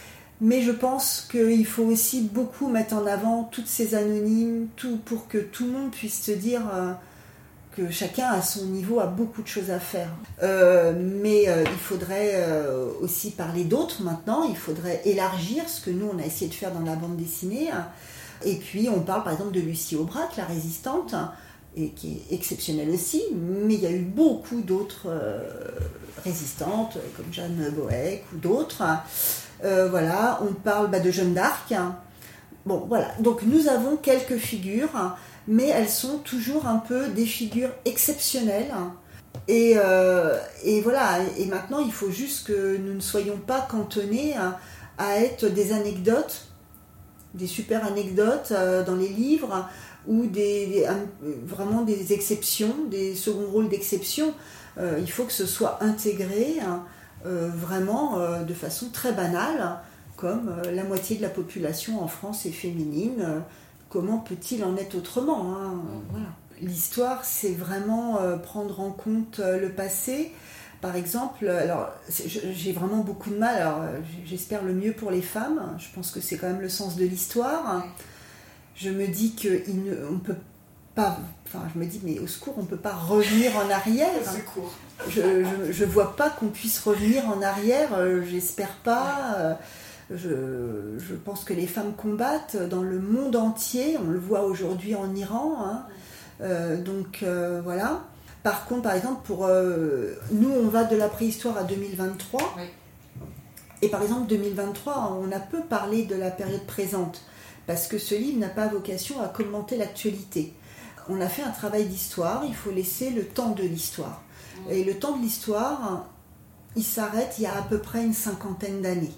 mais 0.40 0.62
je 0.62 0.70
pense 0.70 1.26
qu'il 1.30 1.66
faut 1.66 1.84
aussi 1.84 2.20
beaucoup 2.20 2.68
mettre 2.68 2.94
en 2.94 3.07
avant 3.07 3.44
toutes 3.44 3.68
ces 3.68 3.94
anonymes, 3.94 4.68
tout 4.76 4.98
pour 4.98 5.28
que 5.28 5.38
tout 5.38 5.64
le 5.64 5.72
monde 5.72 5.90
puisse 5.90 6.22
se 6.22 6.32
dire 6.32 6.62
euh, 6.74 6.92
que 7.77 7.91
chacun 7.91 8.31
à 8.31 8.43
son 8.43 8.66
niveau 8.66 9.01
a 9.01 9.07
beaucoup 9.07 9.43
de 9.43 9.47
choses 9.47 9.70
à 9.70 9.79
faire. 9.79 10.09
Euh, 10.43 10.95
mais 10.97 11.49
euh, 11.49 11.62
il 11.64 11.79
faudrait 11.79 12.45
aussi 13.01 13.31
parler 13.31 13.64
d'autres 13.64 14.03
maintenant, 14.03 14.45
il 14.49 14.57
faudrait 14.57 15.03
élargir 15.05 15.68
ce 15.68 15.81
que 15.81 15.91
nous 15.91 16.11
on 16.14 16.18
a 16.18 16.24
essayé 16.24 16.49
de 16.49 16.55
faire 16.55 16.72
dans 16.72 16.81
la 16.81 16.97
bande 16.97 17.16
dessinée. 17.16 17.70
Et 18.45 18.57
puis 18.57 18.89
on 18.89 19.01
parle 19.01 19.24
par 19.24 19.33
exemple 19.33 19.53
de 19.53 19.61
Lucie 19.61 19.97
Aubrac, 19.97 20.37
la 20.37 20.45
résistante, 20.45 21.14
et 21.77 21.91
qui 21.91 22.22
est 22.31 22.35
exceptionnelle 22.35 22.91
aussi, 22.91 23.22
mais 23.35 23.74
il 23.74 23.81
y 23.81 23.87
a 23.87 23.91
eu 23.91 24.01
beaucoup 24.01 24.62
d'autres 24.62 25.09
résistantes, 26.24 26.99
comme 27.16 27.33
Jeanne 27.33 27.70
Boek 27.70 28.22
ou 28.35 28.39
d'autres. 28.39 28.83
Euh, 29.64 29.89
voilà, 29.89 30.41
on 30.43 30.53
parle 30.53 30.91
bah, 30.91 31.01
de 31.01 31.11
Jeanne 31.11 31.35
d'Arc. 31.35 31.72
Bon, 32.64 32.85
voilà. 32.89 33.09
Donc 33.20 33.43
nous 33.43 33.68
avons 33.68 33.97
quelques 33.97 34.37
figures, 34.37 35.16
mais 35.49 35.68
elles 35.68 35.88
sont 35.88 36.18
toujours 36.18 36.66
un 36.66 36.78
peu 36.78 37.09
des 37.09 37.26
figures 37.26 37.70
exceptionnelles. 37.84 38.72
Et, 39.49 39.74
euh, 39.76 40.38
voilà. 40.82 41.20
Et 41.38 41.47
maintenant, 41.47 41.80
il 41.80 41.92
faut 41.92 42.11
juste 42.11 42.47
que 42.47 42.76
nous 42.76 42.94
ne 42.94 43.01
soyons 43.01 43.36
pas 43.36 43.61
cantonnés 43.61 44.34
à, 44.99 45.20
être 45.20 45.47
des 45.47 45.72
anecdotes, 45.72 46.47
des 47.34 47.47
super 47.47 47.84
anecdotes 47.84 48.53
euh, 48.53 48.82
dans 48.82 48.97
les 48.97 49.09
livres 49.09 49.68
ou 50.07 50.26
des, 50.26 50.86
vraiment 51.44 51.82
des 51.82 52.12
exceptions, 52.12 52.74
des 52.90 53.14
seconds 53.14 53.51
rôles 53.51 53.68
d'exception. 53.68 54.32
il 54.78 55.11
faut 55.11 55.24
que 55.24 55.32
ce 55.32 55.47
soit 55.47 55.82
intégré. 55.82 56.61
Hein. 56.61 56.84
Euh, 57.26 57.49
vraiment 57.53 58.18
euh, 58.18 58.44
de 58.44 58.55
façon 58.55 58.90
très 58.90 59.11
banale, 59.11 59.80
comme 60.16 60.49
euh, 60.49 60.70
la 60.70 60.84
moitié 60.84 61.16
de 61.16 61.22
la 61.22 61.28
population 61.28 62.01
en 62.01 62.07
France 62.07 62.47
est 62.47 62.53
féminine. 62.53 63.42
Comment 63.97 64.18
peut-il 64.18 64.62
en 64.62 64.76
être 64.76 64.94
autrement 64.97 65.55
hein, 65.57 65.82
L'histoire, 66.61 67.24
c'est 67.24 67.53
vraiment 67.53 68.18
prendre 68.42 68.80
en 68.80 68.90
compte 68.90 69.40
le 69.40 69.70
passé. 69.70 70.32
Par 70.80 70.97
exemple, 70.97 71.49
alors 71.49 71.90
j'ai 72.09 72.72
vraiment 72.72 72.99
beaucoup 72.99 73.30
de 73.30 73.36
mal, 73.36 73.57
alors 73.57 73.80
j'espère 74.26 74.62
le 74.62 74.74
mieux 74.74 74.92
pour 74.92 75.11
les 75.11 75.22
femmes, 75.22 75.76
je 75.78 75.86
pense 75.94 76.11
que 76.11 76.20
c'est 76.20 76.36
quand 76.36 76.47
même 76.47 76.61
le 76.61 76.68
sens 76.68 76.97
de 76.97 77.05
l'histoire. 77.05 77.84
Je 78.74 78.90
me 78.90 79.07
dis 79.07 79.34
qu'on 79.34 79.72
ne 79.72 80.18
peut 80.18 80.36
pas 80.94 81.18
Enfin, 81.47 81.62
je 81.72 81.78
me 81.78 81.86
dis, 81.86 82.01
mais 82.03 82.18
au 82.18 82.26
secours, 82.26 82.55
on 82.57 82.62
ne 82.62 82.66
peut 82.66 82.76
pas 82.76 82.94
revenir 82.94 83.57
en 83.57 83.70
arrière. 83.70 84.11
Je 85.09 85.20
ne 85.20 85.86
vois 85.86 86.16
pas 86.16 86.28
qu'on 86.28 86.49
puisse 86.49 86.80
revenir 86.80 87.28
en 87.28 87.40
arrière, 87.40 87.94
euh, 87.94 88.22
j'espère 88.28 88.74
pas. 88.82 89.36
Euh, 89.36 89.55
je, 90.11 91.14
pense 91.24 91.44
que 91.44 91.52
les 91.52 91.66
femmes 91.66 91.94
combattent 91.96 92.57
dans 92.57 92.82
le 92.82 93.00
monde 93.00 93.36
entier, 93.36 93.96
on 93.98 94.09
le 94.09 94.18
voit 94.18 94.42
aujourd'hui 94.42 94.94
en 94.94 95.14
Iran. 95.14 95.57
Hein. 95.61 95.86
Euh, 96.40 96.80
donc 96.80 97.24
voilà. 97.64 98.04
Par 98.42 98.66
contre, 98.66 98.82
par 98.82 98.94
exemple, 98.94 99.22
pour 99.24 99.48
nous, 100.30 100.50
on 100.50 100.68
va 100.68 100.84
de 100.84 100.94
la 100.96 101.09
préhistoire 101.09 101.57
à 101.59 101.64
2023. 101.64 102.40
Et 103.82 103.88
par 103.88 104.02
exemple, 104.02 104.28
2023, 104.28 105.18
on 105.20 105.32
a 105.32 105.40
peu 105.40 105.61
parlé 105.62 106.04
de 106.04 106.14
la 106.14 106.30
période 106.30 106.64
présente, 106.66 107.22
parce 107.66 107.88
que 107.88 107.98
ce 107.98 108.14
livre 108.14 108.38
n'a 108.38 108.48
pas 108.48 108.68
vocation 108.68 109.20
à 109.20 109.28
commenter 109.28 109.76
l'actualité 109.76 110.54
on 111.09 111.20
a 111.20 111.28
fait 111.28 111.42
un 111.42 111.50
travail 111.50 111.84
d'histoire, 111.84 112.44
il 112.46 112.54
faut 112.54 112.70
laisser 112.70 113.11
le 113.11 113.24
temps 113.24 113.50
de 113.50 113.62
l'histoire. 113.62 114.22
Et 114.70 114.84
le 114.84 114.98
temps 114.98 115.16
de 115.16 115.22
l'histoire, 115.22 116.07
il 116.74 116.84
s'arrête 116.84 117.34
il 117.38 117.42
y 117.42 117.46
a 117.46 117.57
à 117.57 117.62
peu 117.62 117.78
près 117.78 118.02
une 118.02 118.14
cinquantaine 118.14 118.82
d'années. 118.82 119.12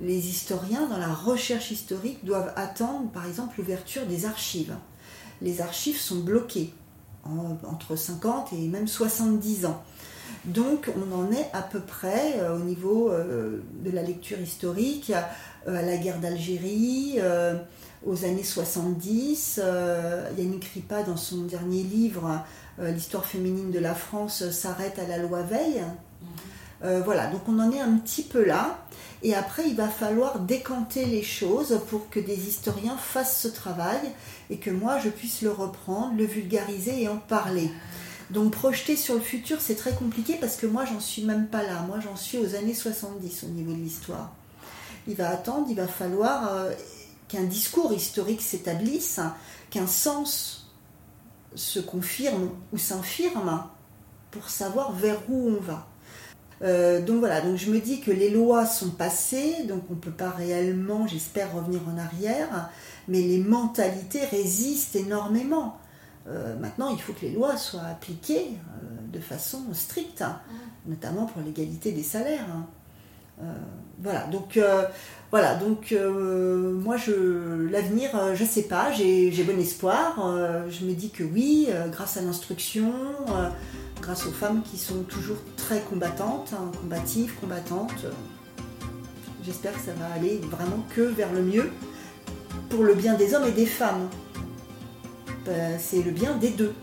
Les 0.00 0.28
historiens, 0.28 0.86
dans 0.88 0.98
la 0.98 1.12
recherche 1.12 1.70
historique, 1.70 2.24
doivent 2.24 2.52
attendre, 2.56 3.10
par 3.10 3.26
exemple, 3.26 3.54
l'ouverture 3.58 4.06
des 4.06 4.26
archives. 4.26 4.74
Les 5.40 5.60
archives 5.60 5.98
sont 5.98 6.20
bloquées 6.20 6.72
entre 7.24 7.96
50 7.96 8.52
et 8.52 8.68
même 8.68 8.86
70 8.86 9.66
ans. 9.66 9.82
Donc 10.44 10.90
on 10.96 11.14
en 11.14 11.32
est 11.32 11.48
à 11.52 11.62
peu 11.62 11.80
près 11.80 12.34
euh, 12.38 12.56
au 12.56 12.58
niveau 12.58 13.10
euh, 13.10 13.62
de 13.82 13.90
la 13.90 14.02
lecture 14.02 14.38
historique 14.38 15.12
euh, 15.66 15.78
à 15.78 15.82
la 15.82 15.96
guerre 15.96 16.18
d'Algérie, 16.18 17.18
aux 18.04 18.24
années 18.24 18.44
70. 18.44 19.60
Euh, 19.62 20.28
Yannick 20.36 20.64
Ripa, 20.66 21.02
dans 21.02 21.16
son 21.16 21.42
dernier 21.42 21.82
livre, 21.82 22.44
L'histoire 22.80 23.24
féminine 23.24 23.70
de 23.70 23.78
la 23.78 23.94
France, 23.94 24.50
s'arrête 24.50 24.98
à 24.98 25.06
la 25.06 25.18
loi 25.18 25.42
Veil. 25.42 25.80
Euh, 26.84 27.00
voilà, 27.04 27.28
donc 27.28 27.42
on 27.48 27.58
en 27.58 27.70
est 27.70 27.80
un 27.80 27.96
petit 27.96 28.22
peu 28.22 28.44
là. 28.44 28.78
Et 29.24 29.34
après, 29.34 29.66
il 29.66 29.74
va 29.74 29.88
falloir 29.88 30.38
décanter 30.38 31.06
les 31.06 31.22
choses 31.22 31.80
pour 31.88 32.10
que 32.10 32.20
des 32.20 32.46
historiens 32.46 32.98
fassent 32.98 33.40
ce 33.40 33.48
travail 33.48 33.98
et 34.50 34.58
que 34.58 34.70
moi, 34.70 34.98
je 34.98 35.08
puisse 35.08 35.40
le 35.40 35.50
reprendre, 35.50 36.14
le 36.14 36.26
vulgariser 36.26 37.02
et 37.02 37.08
en 37.08 37.16
parler. 37.16 37.70
Donc 38.30 38.52
projeter 38.52 38.96
sur 38.96 39.14
le 39.14 39.20
futur, 39.20 39.62
c'est 39.62 39.76
très 39.76 39.94
compliqué 39.94 40.36
parce 40.38 40.56
que 40.56 40.66
moi, 40.66 40.84
j'en 40.84 41.00
suis 41.00 41.24
même 41.24 41.46
pas 41.46 41.62
là. 41.62 41.80
Moi, 41.88 42.00
j'en 42.00 42.16
suis 42.16 42.36
aux 42.36 42.54
années 42.54 42.74
70 42.74 43.44
au 43.44 43.48
niveau 43.48 43.72
de 43.72 43.78
l'histoire. 43.78 44.30
Il 45.08 45.16
va 45.16 45.30
attendre, 45.30 45.68
il 45.70 45.76
va 45.76 45.88
falloir 45.88 46.68
qu'un 47.28 47.44
discours 47.44 47.94
historique 47.94 48.42
s'établisse, 48.42 49.20
qu'un 49.70 49.86
sens 49.86 50.70
se 51.54 51.80
confirme 51.80 52.50
ou 52.74 52.78
s'infirme 52.78 53.64
pour 54.30 54.50
savoir 54.50 54.92
vers 54.92 55.18
où 55.30 55.48
on 55.48 55.60
va. 55.62 55.86
Euh, 56.62 57.00
donc 57.00 57.18
voilà, 57.18 57.40
donc 57.40 57.56
je 57.56 57.70
me 57.70 57.78
dis 57.78 58.00
que 58.00 58.10
les 58.10 58.30
lois 58.30 58.66
sont 58.66 58.90
passées, 58.90 59.64
donc 59.68 59.82
on 59.90 59.94
ne 59.94 59.98
peut 59.98 60.10
pas 60.10 60.30
réellement, 60.30 61.06
j'espère, 61.06 61.54
revenir 61.54 61.80
en 61.92 61.98
arrière, 61.98 62.70
mais 63.08 63.20
les 63.20 63.38
mentalités 63.38 64.24
résistent 64.24 64.96
énormément. 64.96 65.78
Euh, 66.28 66.56
maintenant, 66.58 66.90
il 66.90 67.00
faut 67.00 67.12
que 67.12 67.22
les 67.22 67.32
lois 67.32 67.56
soient 67.56 67.82
appliquées 67.82 68.46
euh, 68.52 69.12
de 69.12 69.18
façon 69.20 69.62
stricte, 69.72 70.24
notamment 70.86 71.26
pour 71.26 71.42
l'égalité 71.42 71.92
des 71.92 72.02
salaires. 72.02 72.46
voilà, 74.00 74.26
donc 74.28 74.58
voilà, 75.30 75.56
donc 75.56 75.92
moi, 75.92 76.96
je, 76.96 77.68
l'avenir, 77.68 78.10
je 78.34 78.42
ne 78.42 78.48
sais 78.48 78.62
pas, 78.62 78.92
j'ai, 78.92 79.30
bon 79.44 79.58
espoir. 79.58 80.16
Je 80.68 80.84
me 80.84 80.94
dis 80.94 81.10
que 81.10 81.24
oui, 81.24 81.68
grâce 81.90 82.16
à 82.16 82.22
l'instruction, 82.22 82.92
grâce 84.04 84.26
aux 84.26 84.32
femmes 84.32 84.62
qui 84.62 84.76
sont 84.76 85.02
toujours 85.04 85.38
très 85.56 85.80
combattantes, 85.80 86.52
hein, 86.52 86.70
combatives, 86.82 87.32
combattantes, 87.40 88.04
j'espère 89.42 89.72
que 89.72 89.80
ça 89.80 89.94
va 89.94 90.12
aller 90.14 90.40
vraiment 90.50 90.84
que 90.94 91.00
vers 91.00 91.32
le 91.32 91.42
mieux, 91.42 91.70
pour 92.68 92.84
le 92.84 92.94
bien 92.94 93.14
des 93.14 93.34
hommes 93.34 93.46
et 93.46 93.52
des 93.52 93.66
femmes. 93.66 94.08
c'est 95.78 96.02
le 96.02 96.10
bien 96.10 96.36
des 96.36 96.50
deux. 96.50 96.74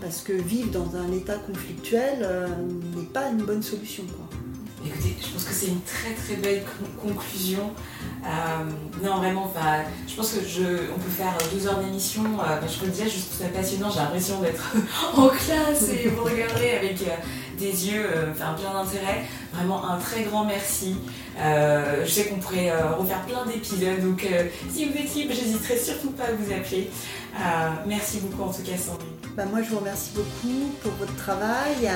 Parce 0.00 0.22
que 0.22 0.32
vivre 0.32 0.70
dans 0.70 0.96
un 0.96 1.12
état 1.12 1.36
conflictuel 1.36 2.28
n'est 2.96 3.06
pas 3.06 3.28
une 3.28 3.42
bonne 3.42 3.62
solution. 3.62 4.04
Écoutez, 4.84 5.14
je 5.20 5.28
pense 5.28 5.44
que 5.44 5.54
c'est 5.54 5.66
une 5.66 5.80
très 5.82 6.12
très 6.12 6.34
belle 6.36 6.64
conclusion. 7.00 7.72
Euh, 8.24 8.64
non, 9.02 9.18
vraiment, 9.18 9.52
je 10.08 10.14
pense 10.16 10.32
que 10.32 10.40
je, 10.44 10.90
on 10.92 10.98
peut 10.98 11.10
faire 11.10 11.36
deux 11.52 11.66
heures 11.66 11.78
d'émission. 11.78 12.24
Euh, 12.24 12.60
je 12.66 12.78
vous 12.80 12.86
le 12.86 12.90
disais, 12.90 13.04
je 13.04 13.20
trouve 13.20 13.38
ça 13.38 13.48
passionnant. 13.54 13.90
J'ai 13.90 14.00
l'impression 14.00 14.40
d'être 14.40 14.74
en 15.16 15.28
classe 15.28 15.88
et 15.88 16.08
vous 16.08 16.24
regarder 16.24 16.70
avec 16.70 17.00
euh, 17.02 17.14
des 17.58 17.88
yeux 17.88 18.06
enfin, 18.32 18.54
plein 18.54 18.72
d'intérêt. 18.82 19.24
Vraiment 19.52 19.84
un 19.88 19.98
très 19.98 20.22
grand 20.24 20.44
merci. 20.44 20.96
je 21.38 22.10
sais 22.10 22.24
qu'on 22.24 22.40
pourrait 22.40 22.72
refaire 22.98 23.22
plein 23.26 23.46
d'épisodes. 23.46 24.02
Donc, 24.02 24.26
si 24.72 24.86
vous 24.86 24.96
êtes 24.96 25.14
libre, 25.14 25.32
j'hésiterai 25.32 25.78
surtout 25.78 26.10
pas 26.10 26.24
à 26.24 26.32
vous 26.32 26.52
appeler. 26.52 26.90
merci 27.86 28.18
beaucoup 28.18 28.48
en 28.48 28.52
tout 28.52 28.62
cas, 28.62 28.76
Sandrine. 28.76 29.11
Bah, 29.36 29.44
moi, 29.46 29.62
je 29.62 29.70
vous 29.70 29.78
remercie 29.78 30.10
beaucoup 30.14 30.72
pour 30.82 30.92
votre 30.92 31.16
travail 31.16 31.90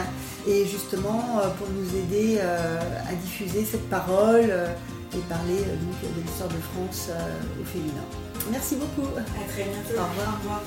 et 0.46 0.64
justement 0.64 1.38
euh, 1.38 1.48
pour 1.58 1.68
nous 1.68 1.96
aider 1.96 2.38
euh, 2.40 2.78
à 3.10 3.14
diffuser 3.14 3.64
cette 3.64 3.88
parole 3.90 4.46
euh, 4.48 4.72
et 5.14 5.18
parler 5.28 5.58
donc, 5.58 6.14
de 6.16 6.22
l'histoire 6.22 6.48
de 6.48 6.60
France 6.72 7.10
au 7.60 7.64
féminin. 7.64 8.04
Merci 8.50 8.76
beaucoup. 8.76 9.08
À 9.16 9.52
très 9.52 9.64
bientôt. 9.64 10.00
Au 10.00 10.08
revoir. 10.08 10.28
Au 10.28 10.38
revoir. 10.38 10.62